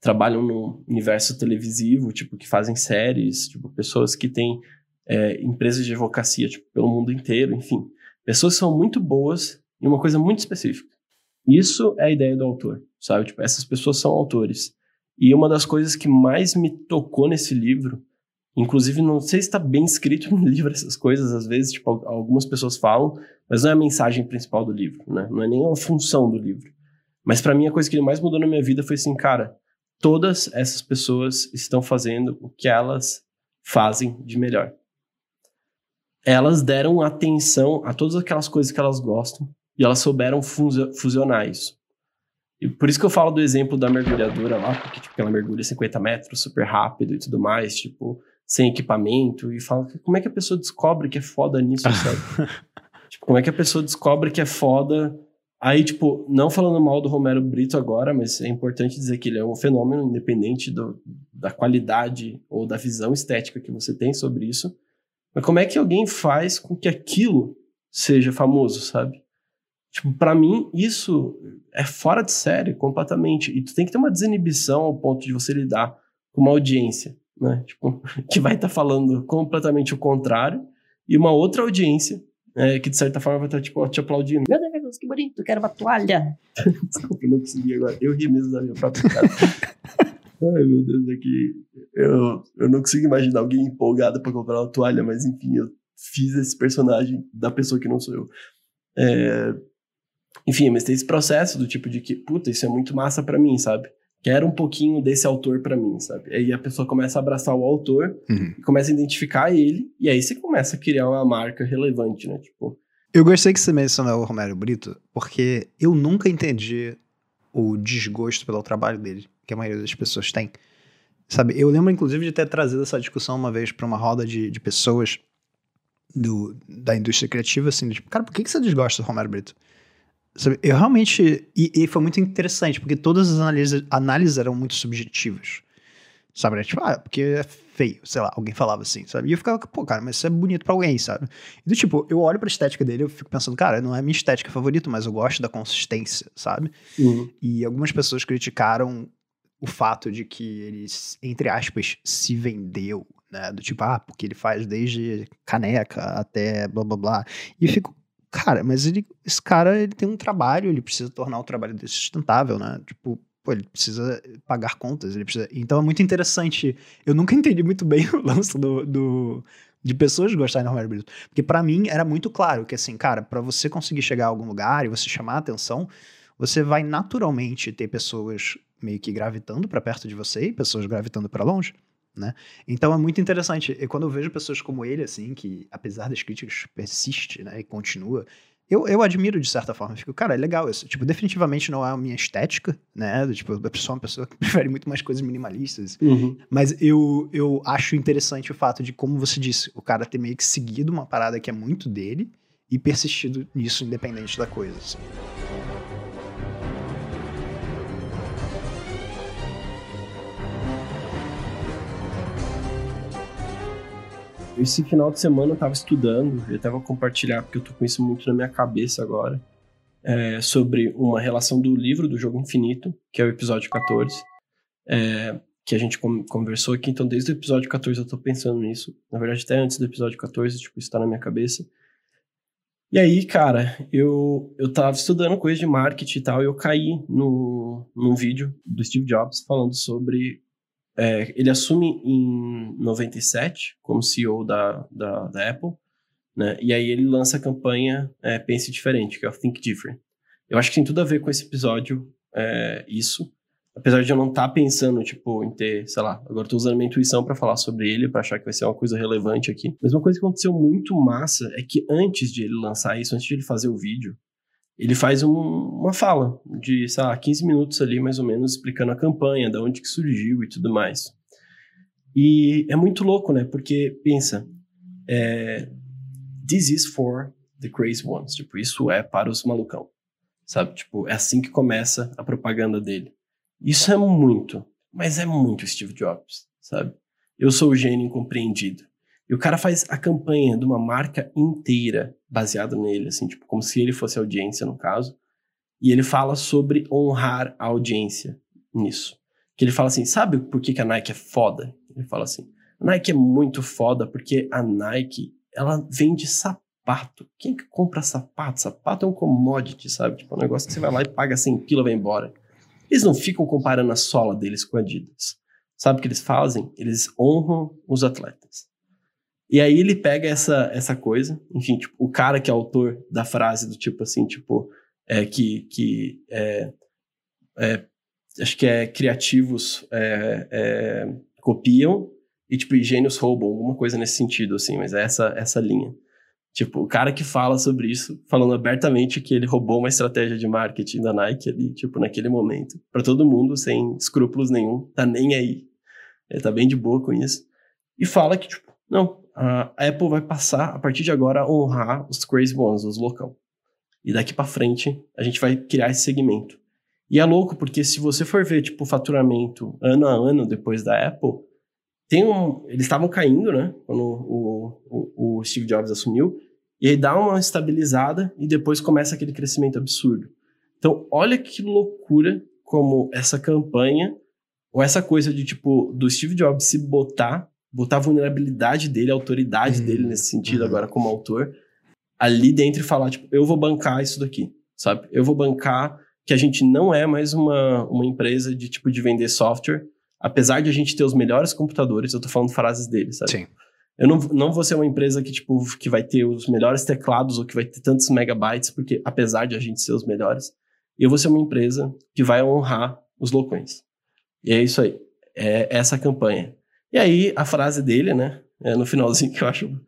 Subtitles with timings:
[0.00, 4.60] trabalham no universo televisivo, tipo, que fazem séries, tipo, pessoas que têm
[5.06, 7.84] é, empresas de advocacia, tipo, pelo mundo inteiro, enfim.
[8.24, 10.93] Pessoas que são muito boas em uma coisa muito específica.
[11.46, 13.26] Isso é a ideia do autor, sabe?
[13.26, 14.74] Tipo, essas pessoas são autores.
[15.18, 18.02] E uma das coisas que mais me tocou nesse livro,
[18.56, 22.46] inclusive não sei se está bem escrito no livro essas coisas, às vezes, tipo, algumas
[22.46, 23.14] pessoas falam,
[23.48, 25.28] mas não é a mensagem principal do livro, né?
[25.30, 26.72] Não é nem a função do livro.
[27.22, 29.56] Mas para mim a coisa que mais mudou na minha vida foi assim, cara,
[30.00, 33.22] todas essas pessoas estão fazendo o que elas
[33.62, 34.72] fazem de melhor.
[36.24, 41.76] Elas deram atenção a todas aquelas coisas que elas gostam e elas souberam fusionar isso.
[42.60, 45.62] E por isso que eu falo do exemplo da mergulhadora lá, porque tipo, ela mergulha
[45.62, 50.28] 50 metros super rápido e tudo mais, tipo, sem equipamento, e fala como é que
[50.28, 52.50] a pessoa descobre que é foda nisso, sabe?
[53.08, 55.18] tipo, como é que a pessoa descobre que é foda
[55.64, 59.38] Aí, tipo, não falando mal do Romero Brito agora, mas é importante dizer que ele
[59.38, 61.00] é um fenômeno independente do,
[61.32, 64.76] da qualidade ou da visão estética que você tem sobre isso.
[65.34, 67.56] Mas como é que alguém faz com que aquilo
[67.90, 69.23] seja famoso, sabe?
[69.94, 71.38] Tipo, pra mim, isso
[71.72, 73.56] é fora de série, completamente.
[73.56, 75.96] E tu tem que ter uma desinibição ao ponto de você lidar
[76.32, 77.62] com uma audiência, né?
[77.64, 80.66] Tipo, que vai estar tá falando completamente o contrário,
[81.08, 82.20] e uma outra audiência
[82.56, 84.42] é, que de certa forma vai estar, tipo, te aplaudindo.
[84.48, 86.36] Meu Deus, que bonito, quero uma toalha.
[86.90, 87.96] Desculpa, não consegui agora.
[88.00, 89.28] Eu ri mesmo da minha própria cara.
[90.42, 91.54] Ai, meu Deus, é que
[91.94, 96.34] eu, eu não consigo imaginar alguém empolgado pra comprar uma toalha, mas enfim, eu fiz
[96.34, 98.28] esse personagem da pessoa que não sou eu.
[98.98, 99.54] É,
[100.46, 103.38] enfim, mas tem esse processo do tipo de que, puta, isso é muito massa para
[103.38, 103.88] mim, sabe?
[104.22, 106.34] Quero um pouquinho desse autor para mim, sabe?
[106.34, 108.54] Aí a pessoa começa a abraçar o autor, Uhum.
[108.64, 112.38] começa a identificar ele, e aí você começa a criar uma marca relevante, né?
[112.38, 112.78] Tipo,
[113.12, 116.96] Eu gostei que você mencionou o Romero Brito, porque eu nunca entendi
[117.52, 120.50] o desgosto pelo trabalho dele, que a maioria das pessoas tem.
[121.28, 124.50] Sabe, eu lembro inclusive de ter trazido essa discussão uma vez para uma roda de,
[124.50, 125.18] de pessoas
[126.14, 129.54] do, da indústria criativa, assim, tipo, cara, por que, que você desgosta do Romero Brito?
[130.36, 131.48] Sabe, eu realmente.
[131.56, 135.62] E, e foi muito interessante, porque todas as análises, análises eram muito subjetivas.
[136.34, 136.56] Sabe?
[136.56, 139.28] Era tipo, ah, porque é feio, sei lá, alguém falava assim, sabe?
[139.28, 141.28] E eu ficava, pô, cara, mas isso é bonito pra alguém, sabe?
[141.64, 144.10] E do tipo, eu olho pra estética dele, eu fico pensando, cara, não é minha
[144.10, 146.72] estética favorita, mas eu gosto da consistência, sabe?
[147.40, 149.08] E algumas pessoas criticaram
[149.60, 150.86] o fato de que ele,
[151.22, 153.52] entre aspas, se vendeu, né?
[153.52, 157.24] Do tipo, ah, porque ele faz desde caneca até blá blá blá.
[157.60, 157.94] E eu fico,
[158.34, 161.86] cara, mas ele, esse cara, ele tem um trabalho, ele precisa tornar o trabalho dele
[161.86, 162.80] sustentável, né?
[162.84, 165.48] Tipo, pô, ele precisa pagar contas, ele precisa.
[165.52, 166.76] Então é muito interessante.
[167.06, 168.84] Eu nunca entendi muito bem o lance do.
[168.84, 169.44] do
[169.84, 171.12] de pessoas gostarem do Romero Brito.
[171.28, 174.46] Porque pra mim era muito claro que, assim, cara, pra você conseguir chegar a algum
[174.46, 175.86] lugar e você chamar a atenção,
[176.38, 181.28] você vai naturalmente ter pessoas meio que gravitando pra perto de você e pessoas gravitando
[181.28, 181.74] pra longe,
[182.16, 182.34] né?
[182.66, 183.76] Então é muito interessante.
[183.78, 187.64] E quando eu vejo pessoas como ele, assim, que apesar das críticas persiste, né, e
[187.64, 188.24] continua,
[188.68, 189.94] eu, eu admiro de certa forma.
[189.94, 190.86] Eu fico, cara, é legal isso.
[190.88, 193.26] Tipo, definitivamente não é a minha estética, né?
[193.32, 195.98] Tipo, eu sou uma pessoa que prefere muito mais coisas minimalistas.
[196.00, 196.36] Uhum.
[196.48, 200.36] Mas eu, eu acho interessante o fato de, como você disse, o cara ter meio
[200.36, 202.30] que seguido uma parada que é muito dele
[202.70, 204.76] e persistido nisso independente da coisa.
[204.78, 204.98] assim.
[214.56, 217.84] Esse final de semana eu tava estudando, eu até vou compartilhar, porque eu tô com
[217.84, 219.40] isso muito na minha cabeça agora,
[220.02, 224.22] é, sobre uma relação do livro do Jogo Infinito, que é o episódio 14,
[224.88, 228.60] é, que a gente con- conversou aqui, então desde o episódio 14 eu tô pensando
[228.60, 231.66] nisso, na verdade até antes do episódio 14, tipo, isso tá na minha cabeça.
[232.92, 237.02] E aí, cara, eu, eu tava estudando coisa de marketing e tal, e eu caí
[237.08, 240.42] no, num vídeo do Steve Jobs falando sobre
[240.96, 245.70] é, ele assume em 97 como CEO da, da, da Apple,
[246.36, 246.56] né?
[246.60, 249.98] E aí ele lança a campanha é, Pense Diferente, que é o Think Different.
[250.48, 253.32] Eu acho que tem tudo a ver com esse episódio, é, isso.
[253.76, 256.86] Apesar de eu não estar pensando, tipo, em ter, sei lá, agora tô usando minha
[256.86, 259.76] intuição para falar sobre ele, para achar que vai ser uma coisa relevante aqui.
[259.82, 263.26] Mas uma coisa que aconteceu muito massa é que antes de ele lançar isso, antes
[263.26, 264.16] de ele fazer o vídeo,
[264.78, 268.92] ele faz um- uma fala de, sei lá, 15 minutos ali, mais ou menos, explicando
[268.92, 271.12] a campanha, da onde que surgiu e tudo mais.
[272.14, 273.44] E é muito louco, né?
[273.44, 274.48] Porque, pensa,
[275.08, 275.68] é,
[276.46, 278.34] this is for the crazy ones.
[278.34, 279.88] Tipo, isso é para os malucão.
[280.46, 280.74] Sabe?
[280.74, 283.12] Tipo, é assim que começa a propaganda dele.
[283.60, 286.92] Isso é muito, mas é muito Steve Jobs, sabe?
[287.38, 288.84] Eu sou o gênio incompreendido.
[289.28, 293.62] E o cara faz a campanha de uma marca inteira baseada nele, assim, tipo, como
[293.62, 295.16] se ele fosse audiência, no caso.
[295.80, 298.38] E ele fala sobre honrar a audiência
[298.74, 299.16] nisso.
[299.56, 301.74] Que ele fala assim, sabe por que, que a Nike é foda?
[301.96, 307.26] Ele fala assim, a Nike é muito foda porque a Nike, ela vende sapato.
[307.38, 308.60] Quem que compra sapato?
[308.60, 310.16] Sapato é um commodity, sabe?
[310.18, 312.32] Tipo, é um negócio que você vai lá e paga 100 pila e vai embora.
[312.90, 315.36] Eles não ficam comparando a sola deles com a Adidas.
[315.76, 316.70] Sabe o que eles fazem?
[316.76, 318.73] Eles honram os atletas.
[319.54, 323.24] E aí ele pega essa, essa coisa, enfim, tipo, o cara que é autor da
[323.24, 324.68] frase do tipo assim, tipo,
[325.06, 326.72] é, que, que é,
[327.60, 327.84] é,
[328.40, 332.10] acho que é criativos é, é, copiam
[332.50, 335.94] e tipo, gênios roubam, alguma coisa nesse sentido, assim, mas é essa, essa linha.
[336.52, 340.48] Tipo, o cara que fala sobre isso, falando abertamente que ele roubou uma estratégia de
[340.48, 345.32] marketing da Nike ali, tipo, naquele momento, para todo mundo, sem escrúpulos nenhum, tá nem
[345.36, 345.62] aí.
[346.28, 347.46] Ele tá bem de boa com isso.
[347.96, 352.08] E fala que, tipo, não, a Apple vai passar, a partir de agora, a honrar
[352.08, 353.36] os crazy ones, os loucão.
[354.04, 356.58] E daqui para frente, a gente vai criar esse segmento.
[357.10, 360.82] E é louco, porque se você for ver, tipo, o faturamento ano a ano depois
[360.82, 361.40] da Apple,
[362.08, 362.64] tem um.
[362.68, 363.74] Eles estavam caindo, né?
[363.86, 366.38] Quando o, o, o Steve Jobs assumiu.
[366.80, 370.28] E aí dá uma estabilizada e depois começa aquele crescimento absurdo.
[370.78, 374.14] Então, olha que loucura como essa campanha,
[374.72, 379.14] ou essa coisa de, tipo, do Steve Jobs se botar, botar a vulnerabilidade dele, a
[379.14, 380.66] autoridade Uhum, dele nesse sentido uhum.
[380.66, 381.52] agora como autor,
[382.16, 385.08] ali dentro e falar, tipo, eu vou bancar isso daqui, sabe?
[385.10, 389.02] Eu vou bancar que a gente não é mais uma, uma empresa de tipo de
[389.02, 389.84] vender software,
[390.20, 393.32] apesar de a gente ter os melhores computadores, eu tô falando frases dele, sabe?
[393.32, 393.46] Sim.
[393.98, 397.38] Eu não, não vou ser uma empresa que, tipo, que vai ter os melhores teclados
[397.38, 400.52] ou que vai ter tantos megabytes, porque apesar de a gente ser os melhores,
[400.98, 403.82] eu vou ser uma empresa que vai honrar os loucões.
[404.42, 404.98] E é isso aí.
[405.36, 406.54] É essa a campanha.
[406.94, 408.40] E aí, a frase dele, né?
[408.62, 409.80] É no finalzinho que eu acho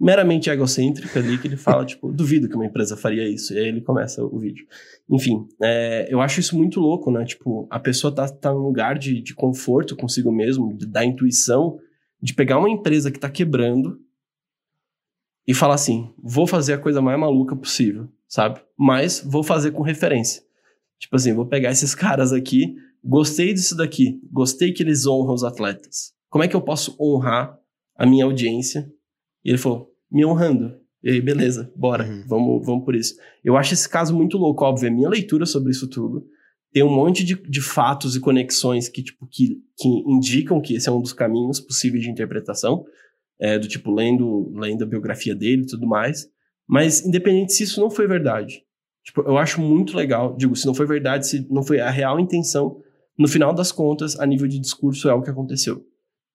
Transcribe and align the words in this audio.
meramente 0.00 0.48
egocêntrica 0.48 1.18
ali, 1.20 1.36
que 1.36 1.46
ele 1.46 1.58
fala, 1.58 1.84
tipo, 1.86 2.10
duvido 2.10 2.48
que 2.48 2.54
uma 2.54 2.64
empresa 2.64 2.96
faria 2.96 3.28
isso. 3.28 3.52
E 3.52 3.58
aí 3.58 3.68
ele 3.68 3.82
começa 3.82 4.24
o 4.24 4.38
vídeo. 4.38 4.66
Enfim, 5.10 5.46
é, 5.62 6.08
eu 6.08 6.22
acho 6.22 6.40
isso 6.40 6.56
muito 6.56 6.80
louco, 6.80 7.10
né? 7.10 7.22
Tipo, 7.26 7.68
a 7.70 7.78
pessoa 7.78 8.14
tá, 8.14 8.26
tá 8.26 8.50
num 8.50 8.60
lugar 8.60 8.98
de, 8.98 9.20
de 9.20 9.34
conforto 9.34 9.94
consigo 9.94 10.32
mesmo, 10.32 10.74
de, 10.74 10.86
da 10.86 11.04
intuição, 11.04 11.78
de 12.18 12.32
pegar 12.32 12.58
uma 12.58 12.70
empresa 12.70 13.10
que 13.10 13.20
tá 13.20 13.28
quebrando 13.28 14.00
e 15.46 15.52
falar 15.52 15.74
assim, 15.74 16.14
vou 16.18 16.46
fazer 16.46 16.72
a 16.72 16.78
coisa 16.78 17.02
mais 17.02 17.20
maluca 17.20 17.54
possível, 17.54 18.08
sabe? 18.26 18.58
Mas 18.74 19.22
vou 19.22 19.42
fazer 19.42 19.72
com 19.72 19.82
referência. 19.82 20.42
Tipo 20.98 21.16
assim, 21.16 21.34
vou 21.34 21.44
pegar 21.44 21.70
esses 21.70 21.94
caras 21.94 22.32
aqui, 22.32 22.74
gostei 23.04 23.52
disso 23.52 23.76
daqui, 23.76 24.18
gostei 24.32 24.72
que 24.72 24.82
eles 24.82 25.06
honram 25.06 25.34
os 25.34 25.44
atletas. 25.44 26.14
Como 26.34 26.42
é 26.42 26.48
que 26.48 26.56
eu 26.56 26.60
posso 26.60 26.96
honrar 27.00 27.56
a 27.96 28.04
minha 28.04 28.24
audiência? 28.24 28.90
E 29.44 29.50
ele 29.50 29.56
falou, 29.56 29.94
me 30.10 30.26
honrando. 30.26 30.74
E 31.00 31.10
aí, 31.10 31.20
beleza, 31.20 31.72
bora, 31.76 32.04
uhum. 32.04 32.24
vamos, 32.26 32.66
vamos 32.66 32.84
por 32.84 32.96
isso. 32.96 33.14
Eu 33.44 33.56
acho 33.56 33.72
esse 33.72 33.88
caso 33.88 34.12
muito 34.12 34.36
louco, 34.36 34.64
óbvio, 34.64 34.88
é 34.88 34.90
minha 34.90 35.08
leitura 35.08 35.46
sobre 35.46 35.70
isso 35.70 35.86
tudo. 35.86 36.26
Tem 36.72 36.82
um 36.82 36.92
monte 36.92 37.22
de, 37.22 37.36
de 37.36 37.60
fatos 37.60 38.16
e 38.16 38.20
conexões 38.20 38.88
que, 38.88 39.00
tipo, 39.00 39.28
que, 39.30 39.62
que 39.78 39.88
indicam 39.88 40.60
que 40.60 40.74
esse 40.74 40.88
é 40.88 40.92
um 40.92 41.00
dos 41.00 41.12
caminhos 41.12 41.60
possíveis 41.60 42.02
de 42.02 42.10
interpretação, 42.10 42.84
é, 43.38 43.56
do 43.56 43.68
tipo, 43.68 43.94
lendo, 43.94 44.50
lendo 44.56 44.82
a 44.82 44.88
biografia 44.88 45.36
dele 45.36 45.62
e 45.62 45.66
tudo 45.66 45.86
mais. 45.86 46.28
Mas, 46.66 47.06
independente 47.06 47.52
se 47.52 47.62
isso 47.62 47.80
não 47.80 47.92
foi 47.92 48.08
verdade, 48.08 48.64
tipo, 49.04 49.20
eu 49.20 49.38
acho 49.38 49.60
muito 49.60 49.96
legal, 49.96 50.36
digo, 50.36 50.56
se 50.56 50.66
não 50.66 50.74
foi 50.74 50.84
verdade, 50.86 51.28
se 51.28 51.46
não 51.48 51.62
foi 51.62 51.78
a 51.78 51.90
real 51.90 52.18
intenção, 52.18 52.82
no 53.16 53.28
final 53.28 53.54
das 53.54 53.70
contas, 53.70 54.18
a 54.18 54.26
nível 54.26 54.48
de 54.48 54.58
discurso, 54.58 55.08
é 55.08 55.14
o 55.14 55.22
que 55.22 55.30
aconteceu. 55.30 55.86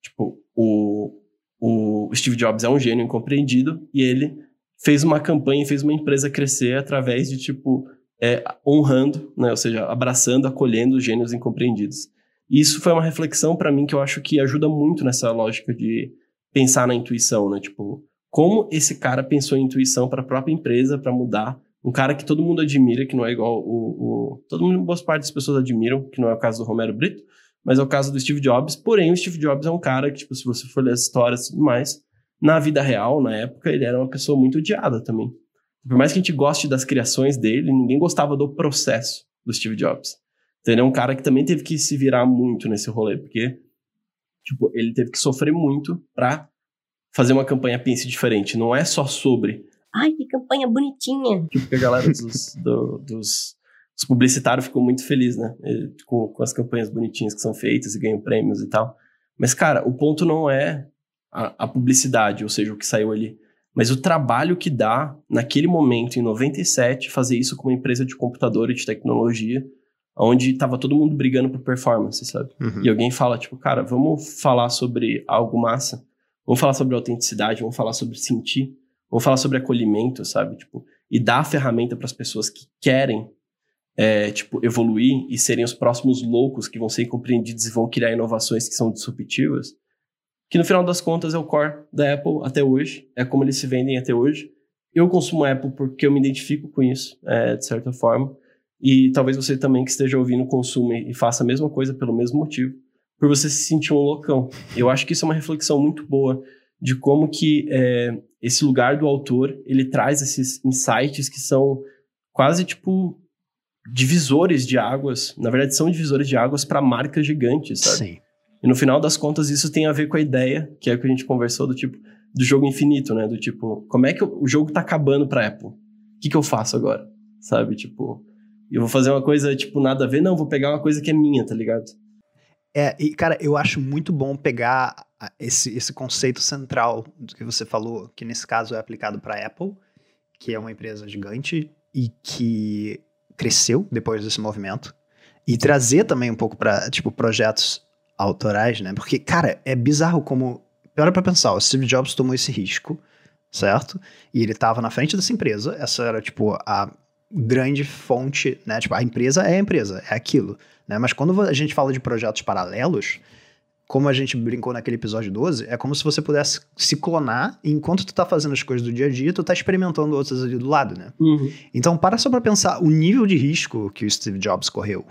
Tipo, 0.02 0.38
o, 0.56 1.12
o 1.60 2.10
Steve 2.16 2.36
Jobs 2.36 2.64
é 2.64 2.70
um 2.70 2.80
gênio 2.80 3.06
incompreendido 3.06 3.88
e 3.94 4.02
ele 4.02 4.38
fez 4.82 5.04
uma 5.04 5.20
campanha, 5.20 5.66
fez 5.66 5.84
uma 5.84 5.94
empresa 5.94 6.30
crescer 6.30 6.78
através 6.78 7.30
de, 7.30 7.38
tipo, 7.38 7.86
é, 8.22 8.44
honrando, 8.66 9.34
né? 9.38 9.50
ou 9.50 9.58
seja, 9.58 9.86
abraçando, 9.86 10.48
acolhendo 10.48 10.96
os 10.96 11.04
gênios 11.04 11.34
incompreendidos. 11.34 12.08
E 12.50 12.60
isso 12.60 12.82
foi 12.82 12.94
uma 12.94 13.04
reflexão 13.04 13.56
para 13.56 13.72
mim 13.72 13.86
que 13.86 13.94
eu 13.94 14.02
acho 14.02 14.22
que 14.22 14.40
ajuda 14.40 14.68
muito 14.68 15.04
nessa 15.04 15.32
lógica 15.32 15.74
de 15.74 16.12
pensar 16.52 16.88
na 16.88 16.96
intuição, 16.96 17.50
né? 17.50 17.60
Tipo, 17.60 18.04
como 18.30 18.68
esse 18.72 19.00
cara 19.00 19.24
pensou 19.24 19.58
em 19.58 19.64
intuição 19.64 20.10
para 20.10 20.22
a 20.22 20.26
própria 20.26 20.54
empresa 20.54 20.98
para 20.98 21.12
mudar. 21.12 21.60
Um 21.84 21.92
cara 21.92 22.14
que 22.14 22.26
todo 22.26 22.44
mundo 22.44 22.62
admira, 22.62 23.06
que 23.06 23.16
não 23.16 23.26
é 23.26 23.32
igual 23.32 23.60
o, 23.60 24.34
o, 24.34 24.44
Todo 24.50 24.64
mundo, 24.64 24.84
boa 24.84 24.98
parte 25.04 25.22
das 25.22 25.32
pessoas 25.32 25.60
admiram, 25.60 26.10
que 26.10 26.20
não 26.20 26.28
é 26.28 26.34
o 26.34 26.40
caso 26.40 26.62
do 26.62 26.68
Romero 26.68 26.94
Brito, 26.94 27.24
mas 27.70 27.78
é 27.78 27.84
o 27.84 27.88
caso 27.88 28.12
do 28.12 28.20
Steve 28.20 28.42
Jobs. 28.42 28.76
Porém, 28.76 29.12
o 29.12 29.16
Steve 29.16 29.38
Jobs 29.38 29.68
é 29.68 29.70
um 29.70 29.80
cara 29.80 30.12
que, 30.12 30.18
tipo, 30.18 30.34
se 30.34 30.44
você 30.44 30.68
for 30.70 30.84
ler 30.84 30.94
as 30.94 31.02
histórias 31.02 31.46
e 31.46 31.52
tudo 31.52 31.62
mais, 31.62 32.02
na 32.42 32.60
vida 32.60 32.82
real, 32.82 33.22
na 33.22 33.36
época, 33.36 33.70
ele 33.70 33.86
era 33.86 33.96
uma 33.96 34.10
pessoa 34.10 34.36
muito 34.36 34.58
odiada 34.58 35.04
também. 35.04 35.32
Por 35.88 35.96
mais 35.96 36.12
que 36.12 36.18
a 36.18 36.22
gente 36.22 36.34
goste 36.34 36.68
das 36.68 36.84
criações 36.84 37.38
dele, 37.38 37.72
ninguém 37.72 38.00
gostava 38.00 38.36
do 38.36 38.56
processo 38.56 39.24
do 39.46 39.54
Steve 39.54 39.76
Jobs. 39.76 40.16
Então, 40.62 40.74
ele 40.74 40.82
é 40.82 40.84
um 40.84 40.92
cara 40.92 41.16
que 41.16 41.22
também 41.22 41.46
teve 41.46 41.62
que 41.62 41.78
se 41.78 41.96
virar 41.96 42.26
muito 42.26 42.68
nesse 42.68 42.90
rolê, 42.90 43.20
porque 43.20 43.60
tipo, 44.44 44.72
ele 44.74 44.92
teve 44.92 45.12
que 45.12 45.20
sofrer 45.20 45.54
muito 45.54 46.04
pra 46.16 46.50
fazer 47.14 47.34
uma 47.34 47.46
campanha 47.46 47.78
pense 47.78 48.08
diferente. 48.08 48.58
Não 48.58 48.76
é 48.76 48.84
só 48.84 49.06
sobre. 49.06 49.64
Ai, 49.94 50.12
que 50.14 50.26
campanha 50.26 50.68
bonitinha! 50.68 51.46
Tipo, 51.52 51.76
a 51.76 51.78
galera 51.78 52.08
dos, 52.08 52.56
do, 52.64 52.98
dos, 52.98 53.56
dos 54.00 54.06
publicitários 54.06 54.68
ficou 54.68 54.82
muito 54.82 55.06
feliz, 55.06 55.36
né? 55.36 55.54
Com, 56.06 56.30
com 56.30 56.42
as 56.42 56.54
campanhas 56.54 56.90
bonitinhas 56.90 57.34
que 57.34 57.42
são 57.42 57.54
feitas 57.54 57.96
e 57.96 58.00
ganham 58.00 58.22
prêmios 58.22 58.62
e 58.62 58.70
tal. 58.70 58.96
Mas, 59.38 59.54
cara, 59.54 59.86
o 59.86 59.94
ponto 59.94 60.24
não 60.24 60.50
é 60.50 60.88
a, 61.30 61.66
a 61.66 61.68
publicidade, 61.68 62.46
ou 62.46 62.50
seja, 62.50 62.74
o 62.74 62.78
que 62.78 62.86
saiu 62.86 63.12
ali. 63.12 63.38
Mas 63.76 63.92
o 63.92 64.02
trabalho 64.02 64.56
que 64.56 64.70
dá, 64.70 65.16
naquele 65.30 65.68
momento, 65.68 66.18
em 66.18 66.22
97, 66.22 67.12
fazer 67.12 67.38
isso 67.38 67.58
com 67.58 67.68
uma 67.68 67.74
empresa 67.78 68.06
de 68.06 68.16
computador 68.16 68.72
e 68.72 68.74
de 68.74 68.86
tecnologia, 68.86 69.66
onde 70.18 70.54
tava 70.54 70.78
todo 70.78 70.96
mundo 70.96 71.16
brigando 71.16 71.50
por 71.50 71.60
performance, 71.60 72.26
sabe? 72.26 72.52
Uhum. 72.60 72.82
E 72.84 72.90
alguém 72.90 73.12
fala, 73.12 73.38
tipo, 73.38 73.58
cara, 73.58 73.84
vamos 73.84 74.42
falar 74.42 74.70
sobre 74.70 75.26
algo 75.28 75.60
massa, 75.60 76.06
vamos 76.46 76.60
falar 76.60 76.74
sobre 76.74 76.96
autenticidade, 76.96 77.62
vamos 77.62 77.76
falar 77.76 77.94
sobre 77.94 78.18
sentir, 78.18 78.74
vamos 79.12 79.24
falar 79.26 79.38
sobre 79.38 79.58
acolhimento, 79.58 80.24
sabe? 80.24 80.56
Tipo, 80.56 80.86
e 81.12 81.20
dar 81.20 81.40
a 81.40 81.44
ferramenta 81.44 81.98
para 81.98 82.06
as 82.06 82.14
pessoas 82.14 82.50
que 82.50 82.66
querem, 82.82 83.30
é, 84.00 84.32
tipo, 84.32 84.64
evoluir 84.64 85.26
e 85.30 85.38
serem 85.38 85.66
os 85.66 85.74
próximos 85.74 86.24
loucos 86.24 86.68
que 86.68 86.80
vão 86.80 86.88
ser 86.88 87.06
compreendidos 87.08 87.66
e 87.66 87.72
vão 87.72 87.90
criar 87.90 88.14
inovações 88.14 88.70
que 88.70 88.76
são 88.76 88.92
disruptivas 88.92 89.76
que 90.50 90.58
no 90.58 90.66
final 90.66 90.84
das 90.84 91.00
contas 91.00 91.34
é 91.34 91.38
o 91.38 91.44
core 91.44 91.74
da 91.94 92.14
Apple 92.14 92.40
até 92.44 92.64
hoje, 92.64 93.08
é 93.16 93.24
como 93.24 93.44
eles 93.44 93.58
se 93.58 93.68
vendem 93.68 93.98
até 93.98 94.14
hoje. 94.14 94.50
Eu 94.94 95.08
consumo 95.08 95.46
Apple 95.46 95.72
porque 95.72 96.08
eu 96.08 96.12
me 96.12 96.20
identifico 96.20 96.68
com 96.70 96.82
isso, 96.82 97.20
é, 97.26 97.56
de 97.56 97.66
certa 97.66 97.94
forma, 97.94 98.36
e 98.82 99.12
talvez 99.12 99.38
você 99.38 99.56
também 99.56 99.86
que 99.86 99.92
esteja 99.92 100.18
ouvindo 100.18 100.48
consume 100.48 101.08
e 101.08 101.14
faça 101.14 101.44
a 101.44 101.46
mesma 101.46 101.70
coisa 101.70 101.94
pelo 101.94 102.16
mesmo 102.16 102.40
motivo, 102.40 102.74
por 103.20 103.28
você 103.30 103.48
se 103.48 103.66
sentir 103.66 103.94
um 103.94 103.98
loucão. 103.98 104.50
Eu 104.76 104.90
acho 104.90 105.06
que 105.06 105.14
isso 105.14 105.24
é 105.24 105.28
uma 105.28 105.36
reflexão 105.36 105.80
muito 105.80 106.08
boa 106.08 106.42
de 106.82 106.96
como 106.96 107.30
que 107.30 107.68
é, 107.70 108.20
esse 108.42 108.66
lugar 108.66 108.98
do 108.98 109.06
autor, 109.06 109.56
ele 109.66 109.86
traz 109.86 110.22
esses 110.22 110.64
insights 110.66 111.30
que 111.30 111.40
são 111.40 111.84
quase 112.32 112.64
tipo 112.66 113.19
divisores 113.94 114.66
de 114.66 114.78
águas, 114.78 115.36
na 115.38 115.50
verdade 115.50 115.76
são 115.76 115.90
divisores 115.90 116.28
de 116.28 116.38
águas 116.38 116.66
para 116.66 116.82
marcas 116.82 117.26
gigantes, 117.26 117.82
sabe? 117.82 117.98
Sim. 117.98 118.18
E 118.62 118.68
no 118.68 118.76
final 118.76 119.00
das 119.00 119.16
contas, 119.16 119.50
isso 119.50 119.72
tem 119.72 119.86
a 119.86 119.92
ver 119.92 120.08
com 120.08 120.18
a 120.18 120.22
ideia, 120.22 120.70
que 120.82 120.90
é 120.90 120.94
o 120.94 121.00
que 121.00 121.08
a 121.08 121.10
gente 121.10 121.26
conversou, 121.26 121.66
do 121.66 121.74
tipo, 121.74 121.98
do 122.36 122.44
jogo 122.44 122.66
infinito, 122.66 123.14
né? 123.16 123.28
Do 123.28 123.38
tipo, 123.38 123.86
como 123.88 124.06
é 124.06 124.14
que 124.14 124.24
o 124.24 124.46
jogo 124.48 124.72
tá 124.72 124.82
acabando 124.82 125.28
pra 125.28 125.48
Apple? 125.48 125.68
O 125.68 125.76
que, 126.22 126.30
que 126.30 126.36
eu 126.36 126.44
faço 126.44 126.76
agora? 126.76 127.08
Sabe? 127.40 127.76
Tipo, 127.76 128.22
eu 128.70 128.82
vou 128.82 128.90
fazer 128.90 129.12
uma 129.12 129.22
coisa, 129.22 129.56
tipo, 129.56 129.80
nada 129.80 130.04
a 130.04 130.08
ver? 130.08 130.22
Não, 130.22 130.36
vou 130.36 130.48
pegar 130.48 130.72
uma 130.72 130.82
coisa 130.82 131.02
que 131.02 131.10
é 131.10 131.14
minha, 131.14 131.46
tá 131.46 131.56
ligado? 131.56 131.86
É, 132.76 132.96
e 133.00 133.16
cara, 133.16 133.38
eu 133.42 133.58
acho 133.58 133.80
muito 133.80 134.14
bom 134.14 134.36
pegar 134.36 134.96
esse, 135.40 135.76
esse 135.76 135.92
conceito 135.92 136.40
central 136.40 137.06
do 137.18 137.36
que 137.36 137.44
você 137.44 137.66
falou, 137.66 138.10
que 138.16 138.24
nesse 138.24 138.46
caso 138.46 138.76
é 138.76 138.80
aplicado 138.80 139.20
para 139.20 139.44
Apple, 139.44 139.74
que 140.40 140.54
é 140.54 140.60
uma 140.60 140.72
empresa 140.72 141.08
gigante 141.08 141.72
e 141.96 142.10
que 142.24 143.02
cresceu 143.40 143.88
depois 143.90 144.22
desse 144.22 144.42
movimento, 144.42 144.94
e 145.48 145.58
trazer 145.58 146.04
também 146.04 146.30
um 146.30 146.36
pouco 146.36 146.58
para 146.58 146.90
tipo 146.90 147.10
projetos 147.10 147.82
autorais, 148.18 148.82
né? 148.82 148.94
Porque, 148.94 149.18
cara, 149.18 149.60
é 149.64 149.74
bizarro 149.76 150.22
como. 150.22 150.62
Pior 150.94 151.10
pra 151.14 151.22
pensar, 151.22 151.54
o 151.54 151.62
Steve 151.62 151.86
Jobs 151.86 152.14
tomou 152.14 152.36
esse 152.36 152.52
risco, 152.52 153.00
certo? 153.50 153.98
E 154.34 154.44
ele 154.44 154.54
tava 154.54 154.82
na 154.82 154.90
frente 154.90 155.16
dessa 155.16 155.32
empresa, 155.32 155.78
essa 155.80 156.04
era, 156.04 156.22
tipo, 156.22 156.54
a 156.66 156.92
grande 157.32 157.86
fonte, 157.86 158.60
né? 158.66 158.82
Tipo, 158.82 158.96
a 158.96 159.02
empresa 159.02 159.44
é 159.44 159.56
a 159.56 159.60
empresa, 159.60 160.04
é 160.10 160.14
aquilo, 160.14 160.58
né? 160.86 160.98
Mas 160.98 161.14
quando 161.14 161.42
a 161.42 161.54
gente 161.54 161.74
fala 161.74 161.94
de 161.94 162.00
projetos 162.02 162.42
paralelos, 162.42 163.20
como 163.90 164.08
a 164.08 164.14
gente 164.14 164.38
brincou 164.38 164.72
naquele 164.72 164.98
episódio 164.98 165.32
12, 165.32 165.66
é 165.68 165.76
como 165.76 165.96
se 165.96 166.04
você 166.04 166.22
pudesse 166.22 166.62
se 166.78 166.96
clonar 166.96 167.60
e 167.64 167.72
enquanto 167.72 168.06
tu 168.06 168.14
tá 168.14 168.24
fazendo 168.24 168.52
as 168.52 168.62
coisas 168.62 168.86
do 168.86 168.94
dia 168.94 169.08
a 169.08 169.10
dia, 169.10 169.34
tu 169.34 169.44
tá 169.44 169.52
experimentando 169.52 170.16
outras 170.16 170.44
ali 170.44 170.60
do 170.60 170.70
lado, 170.70 170.96
né? 170.96 171.12
Uhum. 171.20 171.52
Então, 171.74 171.98
para 171.98 172.16
só 172.20 172.30
pra 172.30 172.40
pensar 172.40 172.84
o 172.84 172.90
nível 172.92 173.26
de 173.26 173.36
risco 173.36 173.90
que 173.90 174.06
o 174.06 174.12
Steve 174.12 174.38
Jobs 174.38 174.70
correu 174.70 175.08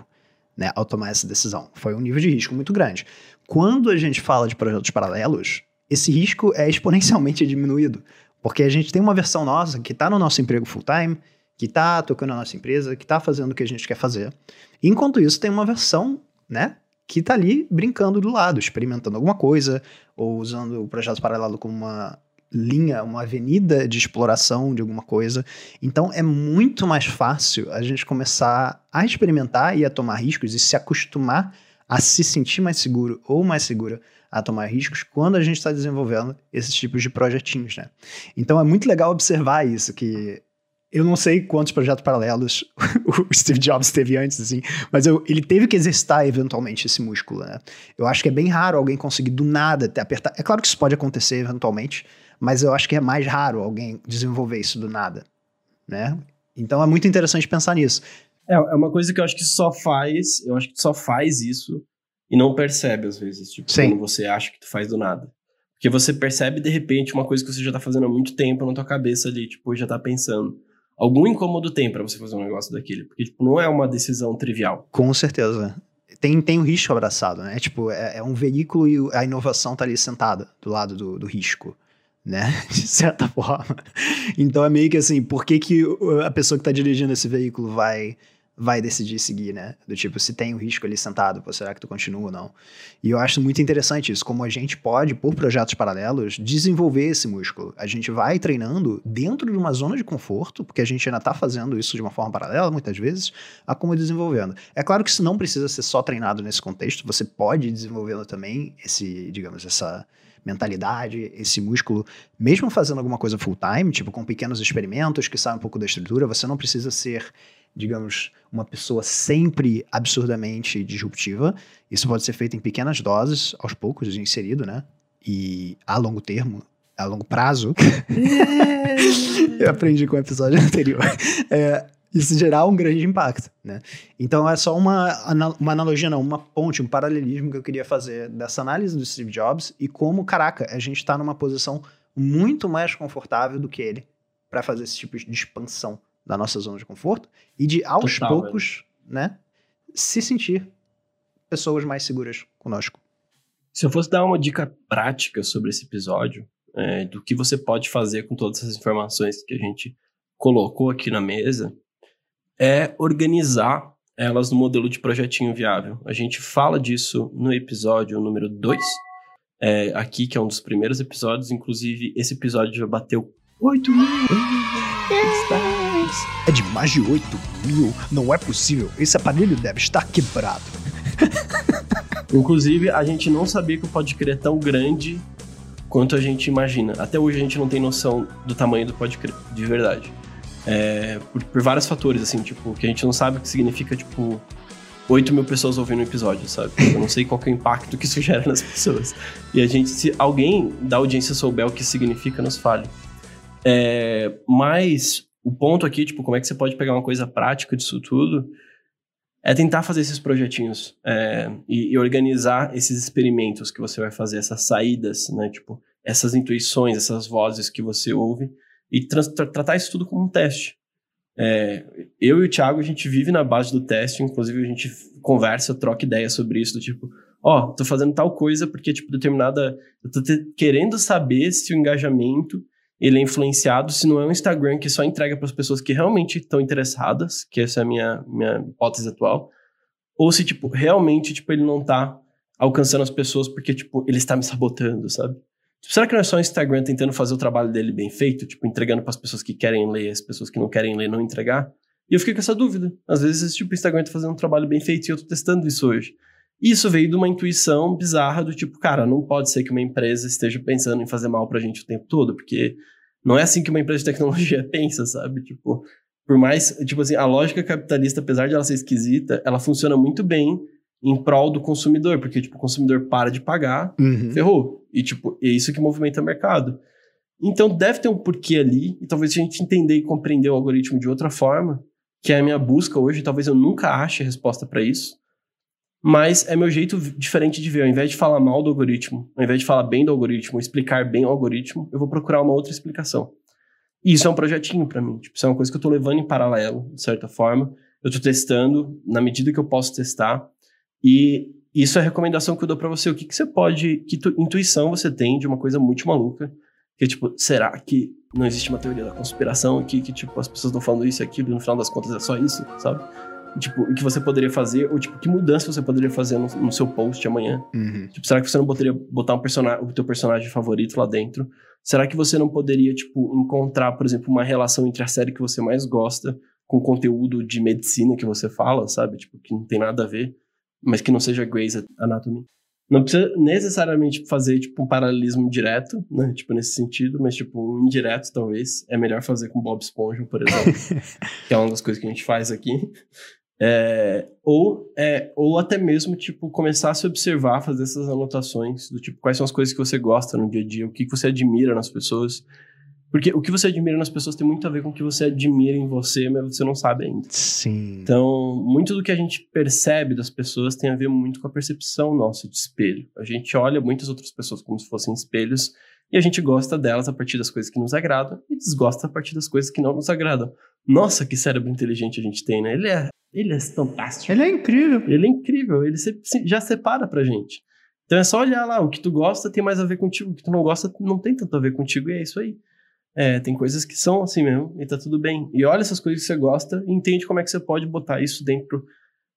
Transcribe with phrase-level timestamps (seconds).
[0.55, 1.69] né, ao tomar essa decisão.
[1.73, 3.05] Foi um nível de risco muito grande.
[3.45, 8.01] Quando a gente fala de projetos paralelos, esse risco é exponencialmente diminuído,
[8.41, 11.17] porque a gente tem uma versão nossa que está no nosso emprego full-time,
[11.57, 14.33] que está tocando a nossa empresa, que está fazendo o que a gente quer fazer.
[14.81, 16.77] Enquanto isso, tem uma versão, né,
[17.09, 19.81] que está ali brincando do lado, experimentando alguma coisa,
[20.15, 22.19] ou usando o projeto paralelo como uma
[22.51, 25.43] linha, uma avenida de exploração de alguma coisa.
[25.81, 30.59] Então é muito mais fácil a gente começar a experimentar e a tomar riscos e
[30.59, 31.55] se acostumar
[31.87, 33.99] a se sentir mais seguro ou mais segura
[34.31, 37.89] a tomar riscos quando a gente está desenvolvendo esses tipos de projetinhos, né?
[38.37, 40.43] Então é muito legal observar isso, que
[40.91, 42.63] eu não sei quantos projetos paralelos
[43.29, 44.61] o Steve Jobs teve antes, assim,
[44.91, 47.59] mas eu, ele teve que exercitar eventualmente esse músculo, né?
[47.97, 50.33] Eu acho que é bem raro alguém conseguir do nada até apertar.
[50.37, 52.05] É claro que isso pode acontecer eventualmente,
[52.39, 55.25] mas eu acho que é mais raro alguém desenvolver isso do nada,
[55.87, 56.17] né?
[56.57, 58.01] Então é muito interessante pensar nisso.
[58.49, 61.39] É, é uma coisa que eu acho que só faz, eu acho que só faz
[61.41, 61.83] isso
[62.31, 63.89] e não percebe às vezes, tipo, Sim.
[63.89, 65.31] quando você acha que tu faz do nada.
[65.75, 68.65] Porque você percebe de repente uma coisa que você já tá fazendo há muito tempo
[68.65, 70.59] na tua cabeça ali, tipo, já tá pensando
[70.99, 73.05] algum incômodo tem para você fazer um negócio daquele.
[73.05, 74.87] Porque, tipo, não é uma decisão trivial.
[74.91, 75.75] Com certeza.
[76.19, 77.57] Tem, tem o risco abraçado, né?
[77.59, 81.25] Tipo, é, é um veículo e a inovação tá ali sentada do lado do, do
[81.25, 81.77] risco,
[82.25, 82.53] né?
[82.69, 83.77] De certa forma.
[84.37, 85.83] Então é meio que assim, por que, que
[86.25, 88.17] a pessoa que tá dirigindo esse veículo vai
[88.59, 89.75] vai decidir seguir, né?
[89.87, 92.51] Do tipo, se tem o risco ali sentado, pô, será que tu continua ou não?
[93.01, 97.25] E eu acho muito interessante isso, como a gente pode, por projetos paralelos, desenvolver esse
[97.25, 97.73] músculo.
[97.77, 101.33] A gente vai treinando dentro de uma zona de conforto, porque a gente ainda tá
[101.33, 103.31] fazendo isso de uma forma paralela, muitas vezes,
[103.65, 104.53] a como desenvolvendo.
[104.75, 108.75] É claro que isso não precisa ser só treinado nesse contexto, você pode desenvolvendo também
[108.83, 110.05] esse, digamos, essa
[110.45, 112.05] mentalidade, esse músculo,
[112.37, 115.85] mesmo fazendo alguma coisa full time, tipo com pequenos experimentos que saem um pouco da
[115.85, 117.31] estrutura, você não precisa ser
[117.75, 121.55] digamos, uma pessoa sempre absurdamente disruptiva.
[121.89, 124.83] Isso pode ser feito em pequenas doses, aos poucos, inserido, né?
[125.25, 126.63] E a longo termo,
[126.97, 127.73] a longo prazo.
[129.59, 131.01] Eu aprendi com o episódio anterior.
[131.49, 133.81] É, isso gerar um grande impacto, né?
[134.19, 135.15] Então é só uma,
[135.59, 139.31] uma analogia, não, uma ponte, um paralelismo que eu queria fazer dessa análise do Steve
[139.31, 141.83] Jobs e como, caraca, a gente está numa posição
[142.15, 144.07] muito mais confortável do que ele
[144.49, 148.41] para fazer esse tipo de expansão da nossa zona de conforto e de aos Total,
[148.41, 149.13] poucos, velho.
[149.13, 149.39] né,
[149.93, 150.67] se sentir
[151.49, 152.99] pessoas mais seguras conosco.
[153.73, 157.89] Se eu fosse dar uma dica prática sobre esse episódio, é, do que você pode
[157.89, 159.95] fazer com todas essas informações que a gente
[160.37, 161.73] colocou aqui na mesa,
[162.59, 165.99] é organizar elas no modelo de projetinho viável.
[166.05, 168.77] A gente fala disso no episódio número 2,
[169.61, 171.51] é, aqui, que é um dos primeiros episódios.
[171.51, 174.05] Inclusive, esse episódio já bateu 8 mil.
[176.47, 177.23] É de mais de 8
[177.65, 177.93] mil.
[178.11, 178.89] Não é possível.
[178.97, 180.63] Esse aparelho deve estar quebrado.
[182.33, 185.19] Inclusive, a gente não sabia que o Podcrer é tão grande
[185.87, 186.93] quanto a gente imagina.
[186.99, 190.13] Até hoje a gente não tem noção do tamanho do Podcrer, de verdade.
[190.65, 193.95] É, por, por, vários fatores, assim, tipo, que a gente não sabe o que significa,
[193.95, 194.39] tipo,
[195.07, 196.71] 8 mil pessoas ouvindo o episódio, sabe?
[196.77, 199.15] Eu não sei qual é o impacto que isso gera nas pessoas.
[199.53, 202.87] E a gente, se alguém da audiência souber o que significa, nos fale.
[203.65, 207.75] É, mas o ponto aqui, tipo, como é que você pode pegar uma coisa prática
[207.75, 208.49] disso tudo,
[209.43, 214.37] é tentar fazer esses projetinhos é, e, e, organizar esses experimentos que você vai fazer,
[214.37, 215.49] essas saídas, né?
[215.49, 218.49] Tipo, essas intuições, essas vozes que você ouve
[218.91, 220.77] e tra tratar isso tudo como um teste.
[221.37, 221.85] É,
[222.19, 225.73] eu e o Thiago, a gente vive na base do teste, inclusive a gente conversa,
[225.73, 227.09] troca ideia sobre isso, do tipo,
[227.41, 229.77] ó, oh, tô fazendo tal coisa porque, tipo, determinada...
[230.03, 230.21] Eu tô
[230.57, 232.61] querendo saber se o engajamento
[232.99, 235.93] ele é influenciado se não é um Instagram que só entrega para as pessoas que
[235.93, 239.49] realmente estão interessadas, que essa é a minha, minha hipótese atual,
[240.17, 242.19] ou se, tipo, realmente, tipo, ele não tá
[242.57, 245.35] alcançando as pessoas porque, tipo, ele está me sabotando, sabe?
[245.81, 248.45] Tipo, será que não é só o Instagram tentando fazer o trabalho dele bem feito,
[248.45, 251.21] tipo, entregando para as pessoas que querem ler, as pessoas que não querem ler não
[251.21, 251.71] entregar?
[252.09, 252.91] E eu fiquei com essa dúvida.
[253.07, 255.65] Às vezes, tipo, o Instagram tá fazendo um trabalho bem feito e eu tô testando
[255.65, 256.13] isso hoje.
[256.61, 259.81] E isso veio de uma intuição bizarra do tipo, cara, não pode ser que uma
[259.81, 262.75] empresa esteja pensando em fazer mal pra gente o tempo todo, porque
[263.23, 265.41] não é assim que uma empresa de tecnologia pensa, sabe?
[265.43, 265.83] Tipo,
[266.27, 270.23] por mais, tipo assim, a lógica capitalista, apesar de ela ser esquisita, ela funciona muito
[270.23, 270.59] bem
[271.01, 274.31] em prol do consumidor, porque, tipo, o consumidor para de pagar, uhum.
[274.31, 274.85] ferrou.
[274.93, 276.77] E, tipo, é isso que movimenta o mercado.
[277.41, 280.99] Então, deve ter um porquê ali, e talvez a gente entender e compreender o algoritmo
[280.99, 281.81] de outra forma,
[282.21, 285.18] que é a minha busca hoje, talvez eu nunca ache a resposta para isso,
[286.01, 287.83] mas é meu jeito diferente de ver.
[287.83, 291.09] Ao invés de falar mal do algoritmo, ao invés de falar bem do algoritmo, explicar
[291.09, 293.31] bem o algoritmo, eu vou procurar uma outra explicação.
[294.03, 295.17] E isso é um projetinho para mim.
[295.17, 297.73] Tipo, isso é uma coisa que eu estou levando em paralelo, de certa forma.
[298.01, 300.47] Eu estou testando na medida que eu posso testar.
[301.03, 303.09] E isso é a recomendação que eu dou para você.
[303.09, 306.51] O que, que você pode, que tu, intuição você tem de uma coisa muito maluca?
[306.97, 310.71] Que tipo, será que não existe uma teoria da conspiração aqui que tipo as pessoas
[310.71, 313.03] estão falando isso e aquilo e no final das contas é só isso, sabe?
[313.57, 316.71] Tipo, o que você poderia fazer, ou tipo, que mudança você poderia fazer no, no
[316.71, 317.63] seu post amanhã?
[317.73, 318.07] Uhum.
[318.07, 321.47] Tipo, será que você não poderia botar um personagem, o teu personagem favorito lá dentro?
[321.83, 325.41] Será que você não poderia, tipo, encontrar, por exemplo, uma relação entre a série que
[325.41, 326.37] você mais gosta
[326.67, 329.17] com o conteúdo de medicina que você fala, sabe?
[329.17, 330.35] Tipo, que não tem nada a ver.
[330.81, 332.45] mas que não seja Grey's Anatomy.
[332.89, 336.33] Não precisa necessariamente fazer, tipo, um paralelismo direto, né?
[336.33, 338.83] Tipo, nesse sentido, mas, tipo, um indireto, talvez.
[338.89, 340.73] É melhor fazer com Bob Esponja, por exemplo.
[341.47, 342.71] que é uma das coisas que a gente faz aqui.
[343.61, 348.99] É, ou, é, ou até mesmo, tipo, começar a se observar, fazer essas anotações do
[348.99, 351.11] tipo, quais são as coisas que você gosta no dia a dia, o que, que
[351.11, 352.45] você admira nas pessoas.
[353.11, 355.25] Porque o que você admira nas pessoas tem muito a ver com o que você
[355.25, 357.27] admira em você, mas você não sabe ainda.
[357.29, 358.01] Sim.
[358.01, 361.51] Então, muito do que a gente percebe das pessoas tem a ver muito com a
[361.51, 363.07] percepção nossa de espelho.
[363.17, 365.73] A gente olha muitas outras pessoas como se fossem espelhos
[366.11, 369.09] e a gente gosta delas a partir das coisas que nos agradam e desgosta a
[369.09, 370.53] partir das coisas que não nos agradam.
[370.87, 372.73] Nossa, que cérebro inteligente a gente tem, né?
[372.73, 374.31] Ele é, ele é fantástico.
[374.31, 375.01] Ele é incrível.
[375.07, 377.61] Ele é incrível, ele se, já separa pra gente.
[378.05, 380.35] Então é só olhar lá, o que tu gosta tem mais a ver contigo, o
[380.35, 382.57] que tu não gosta não tem tanto a ver contigo, e é isso aí.
[383.15, 385.47] É, tem coisas que são assim mesmo, e tá tudo bem.
[385.53, 388.19] E olha essas coisas que você gosta e entende como é que você pode botar
[388.21, 388.83] isso dentro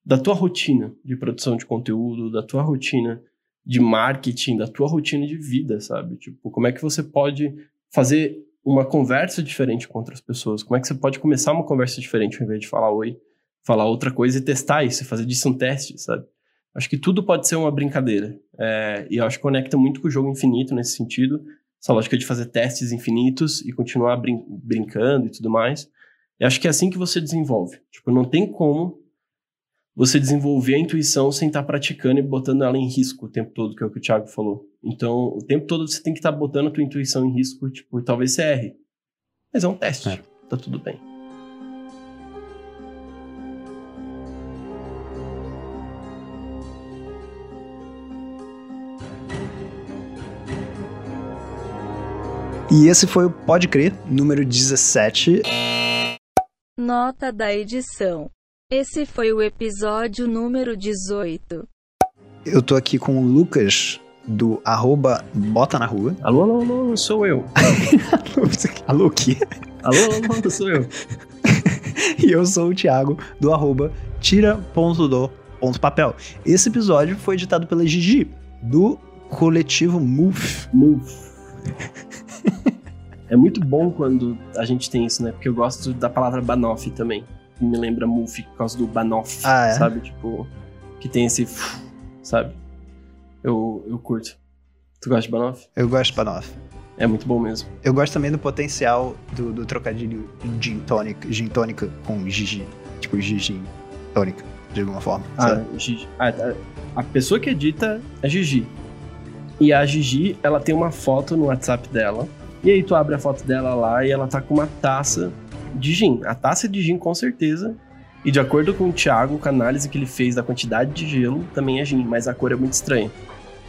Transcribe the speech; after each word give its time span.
da 0.05 0.19
tua 0.19 0.35
rotina 0.35 0.95
de 1.05 1.17
produção 1.17 1.57
de 1.57 1.67
conteúdo, 1.67 2.31
da 2.31 2.43
tua 2.43 2.63
rotina 2.63 3.23
de 3.65 3.79
marketing, 3.79 4.57
da 4.57 4.67
tua 4.67 4.89
rotina 4.89 5.27
de 5.27 5.37
vida, 5.37 5.79
sabe? 5.79 6.17
Tipo, 6.17 6.51
como 6.51 6.67
é 6.67 6.73
que 6.73 6.83
você 6.83 7.03
pode 7.03 7.55
fazer 7.93 8.39
uma 8.65 8.85
conversa 8.85 9.43
diferente 9.43 9.87
com 9.87 9.99
outras 9.99 10.21
pessoas? 10.21 10.63
Como 10.63 10.77
é 10.77 10.81
que 10.81 10.87
você 10.87 10.95
pode 10.95 11.19
começar 11.19 11.53
uma 11.53 11.67
conversa 11.67 12.01
diferente 12.01 12.39
ao 12.39 12.45
invés 12.45 12.61
de 12.61 12.69
falar 12.69 12.91
oi, 12.91 13.19
falar 13.65 13.85
outra 13.87 14.11
coisa 14.13 14.39
e 14.39 14.41
testar 14.41 14.85
isso, 14.85 15.05
fazer 15.05 15.25
disso 15.25 15.49
um 15.49 15.57
teste, 15.57 15.99
sabe? 15.99 16.25
Acho 16.75 16.89
que 16.89 16.97
tudo 16.97 17.23
pode 17.23 17.47
ser 17.47 17.57
uma 17.57 17.71
brincadeira. 17.71 18.39
É, 18.59 19.07
e 19.11 19.17
eu 19.17 19.25
acho 19.25 19.37
que 19.37 19.43
conecta 19.43 19.77
muito 19.77 20.01
com 20.01 20.09
o 20.09 20.11
jogo 20.11 20.31
infinito 20.31 20.75
nesse 20.75 20.97
sentido 20.97 21.43
essa 21.83 21.93
lógica 21.93 22.17
de 22.17 22.25
fazer 22.25 22.47
testes 22.47 22.93
infinitos 22.93 23.61
e 23.63 23.73
continuar 23.73 24.17
brin 24.17 24.45
brincando 24.49 25.27
e 25.27 25.31
tudo 25.31 25.51
mais. 25.51 25.91
Eu 26.39 26.47
acho 26.47 26.61
que 26.61 26.69
é 26.69 26.71
assim 26.71 26.89
que 26.89 26.97
você 26.97 27.21
desenvolve. 27.21 27.79
Tipo, 27.91 28.13
não 28.13 28.25
tem 28.25 28.51
como 28.51 29.03
você 29.95 30.19
desenvolver 30.19 30.77
a 30.77 30.79
intuição 30.79 31.31
sem 31.31 31.49
estar 31.49 31.63
tá 31.63 31.67
praticando 31.67 32.21
e 32.21 32.23
botando 32.23 32.63
ela 32.63 32.79
em 32.79 32.89
risco 32.89 33.27
o 33.27 33.29
tempo 33.29 33.51
todo, 33.53 33.75
que 33.75 33.83
é 33.83 33.87
o 33.87 33.91
que 33.91 33.99
o 33.99 34.01
Thiago 34.01 34.29
falou. 34.29 34.65
Então, 34.83 35.37
o 35.37 35.45
tempo 35.45 35.67
todo 35.67 35.87
você 35.87 36.03
tem 36.03 36.13
que 36.13 36.21
estar 36.21 36.33
tá 36.33 36.39
botando 36.39 36.69
a 36.69 36.71
tua 36.71 36.83
intuição 36.83 37.27
em 37.27 37.35
risco, 37.35 37.69
tipo, 37.69 37.99
e 37.99 38.05
talvez 38.05 38.33
você 38.33 38.43
erre. 38.43 38.77
Mas 39.53 39.65
é 39.65 39.69
um 39.69 39.77
teste, 39.77 40.09
é. 40.09 40.21
tá 40.49 40.57
tudo 40.57 40.79
bem. 40.79 41.12
E 52.75 52.89
esse 52.89 53.07
foi 53.07 53.27
o 53.27 53.31
Pode 53.31 53.69
Crer, 53.69 53.93
número 54.07 54.43
17. 54.47 55.43
Nota 56.79 57.31
da 57.31 57.55
edição. 57.55 58.31
Esse 58.73 59.05
foi 59.05 59.31
o 59.31 59.43
episódio 59.43 60.27
número 60.27 60.75
18. 60.75 61.69
Eu 62.47 62.63
tô 62.63 62.75
aqui 62.75 62.99
com 62.99 63.23
o 63.23 63.27
Lucas, 63.27 64.01
do 64.27 64.59
arroba 64.65 65.23
Bota 65.35 65.79
na 65.79 65.85
Rua. 65.85 66.17
Alô, 66.23 66.45
alô, 66.45 66.61
alô, 66.63 66.97
sou 66.97 67.27
eu. 67.27 67.45
alô, 68.89 69.09
o 69.09 69.11
quê? 69.11 69.37
Alô, 69.83 69.99
alô, 70.05 70.35
alô, 70.35 70.51
sou 70.51 70.71
eu. 70.71 70.89
e 72.27 72.33
eu 72.33 72.47
sou 72.47 72.71
o 72.71 72.75
Thiago, 72.75 73.19
do 73.39 73.53
arroba 73.53 73.93
tira.do.papel. 74.19 76.17
Esse 76.43 76.71
episódio 76.71 77.19
foi 77.19 77.35
editado 77.35 77.67
pela 77.67 77.87
Gigi, 77.87 78.31
do 78.63 78.99
coletivo 79.29 80.01
Move. 80.01 80.69
Move. 80.73 81.13
É 83.33 83.37
muito 83.37 83.65
bom 83.65 83.91
quando 83.91 84.37
a 84.59 84.65
gente 84.67 84.91
tem 84.91 85.07
isso, 85.07 85.23
né? 85.23 85.33
Porque 85.33 85.49
eu 85.49 85.55
gosto 85.55 85.95
da 85.95 86.11
palavra 86.11 86.43
banoff 86.43 86.91
também. 86.91 87.25
Que 87.57 87.65
me 87.65 87.79
lembra 87.79 88.07
Muff 88.07 88.43
por 88.43 88.59
causa 88.59 88.77
do 88.77 88.87
banoff, 88.87 89.41
ah, 89.43 89.69
é? 89.69 89.73
sabe? 89.73 90.01
Tipo, 90.01 90.47
que 91.01 91.09
tem 91.09 91.25
esse. 91.25 91.49
Sabe? 92.23 92.55
Eu, 93.43 93.83
eu 93.89 93.99
curto. 93.99 94.37
Tu 95.01 95.09
gosta 95.09 95.23
de 95.23 95.31
banoff? 95.31 95.67
Eu 95.75 95.89
gosto 95.89 96.11
de 96.11 96.17
banoff. 96.17 96.53
É 96.99 97.07
muito 97.07 97.27
bom 97.27 97.41
mesmo. 97.41 97.71
Eu 97.83 97.95
gosto 97.95 98.13
também 98.13 98.31
do 98.31 98.39
potencial 98.39 99.17
do, 99.33 99.51
do 99.51 99.65
trocadilho 99.65 100.29
gin 100.61 100.81
tônica, 100.81 101.27
gin 101.33 101.49
tônica 101.49 101.89
com 102.05 102.29
Gigi. 102.29 102.69
Tipo, 103.01 103.19
Gigi 103.19 103.59
tônica, 104.13 104.45
de 104.75 104.83
alguma 104.83 105.01
forma. 105.01 105.25
Ah, 105.39 105.59
Gigi. 105.79 106.07
Ah, 106.19 106.31
tá. 106.31 106.53
a 106.95 107.03
pessoa 107.03 107.41
que 107.41 107.49
edita 107.49 107.99
é 108.23 108.29
Gigi. 108.29 108.67
E 109.59 109.73
a 109.73 109.87
Gigi, 109.87 110.37
ela 110.43 110.61
tem 110.61 110.75
uma 110.75 110.91
foto 110.91 111.35
no 111.35 111.47
WhatsApp 111.47 111.89
dela. 111.89 112.29
E 112.63 112.71
aí 112.71 112.83
tu 112.83 112.95
abre 112.95 113.15
a 113.15 113.19
foto 113.19 113.45
dela 113.45 113.75
lá 113.75 114.05
e 114.05 114.11
ela 114.11 114.27
tá 114.29 114.41
com 114.41 114.55
uma 114.55 114.69
taça 114.81 115.33
de 115.75 115.93
gin. 115.93 116.21
A 116.25 116.35
taça 116.35 116.69
de 116.69 116.81
gin, 116.81 116.97
com 116.97 117.15
certeza. 117.15 117.75
E 118.25 118.31
de 118.31 118.39
acordo 118.39 118.73
com 118.73 118.89
o 118.89 118.93
Thiago, 118.93 119.39
com 119.39 119.49
a 119.49 119.51
análise 119.51 119.89
que 119.89 119.99
ele 119.99 120.07
fez 120.07 120.37
da 120.37 120.43
quantidade 120.43 120.93
de 120.93 121.09
gelo, 121.09 121.45
também 121.55 121.81
é 121.81 121.85
gin, 121.85 122.05
mas 122.05 122.29
a 122.29 122.35
cor 122.35 122.53
é 122.53 122.55
muito 122.55 122.75
estranha. 122.75 123.11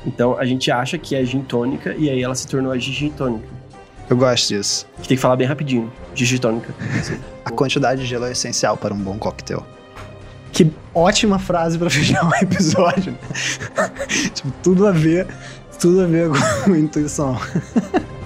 Então 0.06 0.38
a 0.38 0.46
gente 0.46 0.70
acha 0.70 0.98
que 0.98 1.16
é 1.16 1.24
gin 1.26 1.42
tônica 1.42 1.96
e 1.98 2.10
aí 2.10 2.22
ela 2.22 2.36
se 2.36 2.48
tornou 2.48 2.72
a 2.72 2.78
gin 2.78 3.10
tônica. 3.10 3.48
Eu 4.10 4.18
gosto 4.18 4.50
disso. 4.50 4.88
Que 5.02 5.08
tem 5.08 5.18
que 5.18 5.22
falar 5.22 5.38
bem 5.38 5.48
rapidinho. 5.48 5.92
Gin 6.14 6.38
tônica. 6.38 6.74
a 7.44 7.50
quantidade 7.50 8.02
de 8.02 8.08
gelo 8.08 8.26
é 8.26 8.32
essencial 8.32 8.78
para 8.78 8.94
um 8.94 8.98
bom 8.98 9.18
coquetel. 9.18 9.66
Que 10.52 10.72
ótima 10.94 11.40
frase 11.40 11.80
para 11.80 11.90
fechar 11.90 12.24
um 12.24 12.36
episódio. 12.40 13.18
tipo, 14.36 14.54
tudo 14.62 14.86
a 14.86 14.92
ver 14.92 15.26
tudo 15.84 16.02
a 16.02 16.06
ver 16.06 16.30
com 16.64 16.74
intuição. 16.76 17.38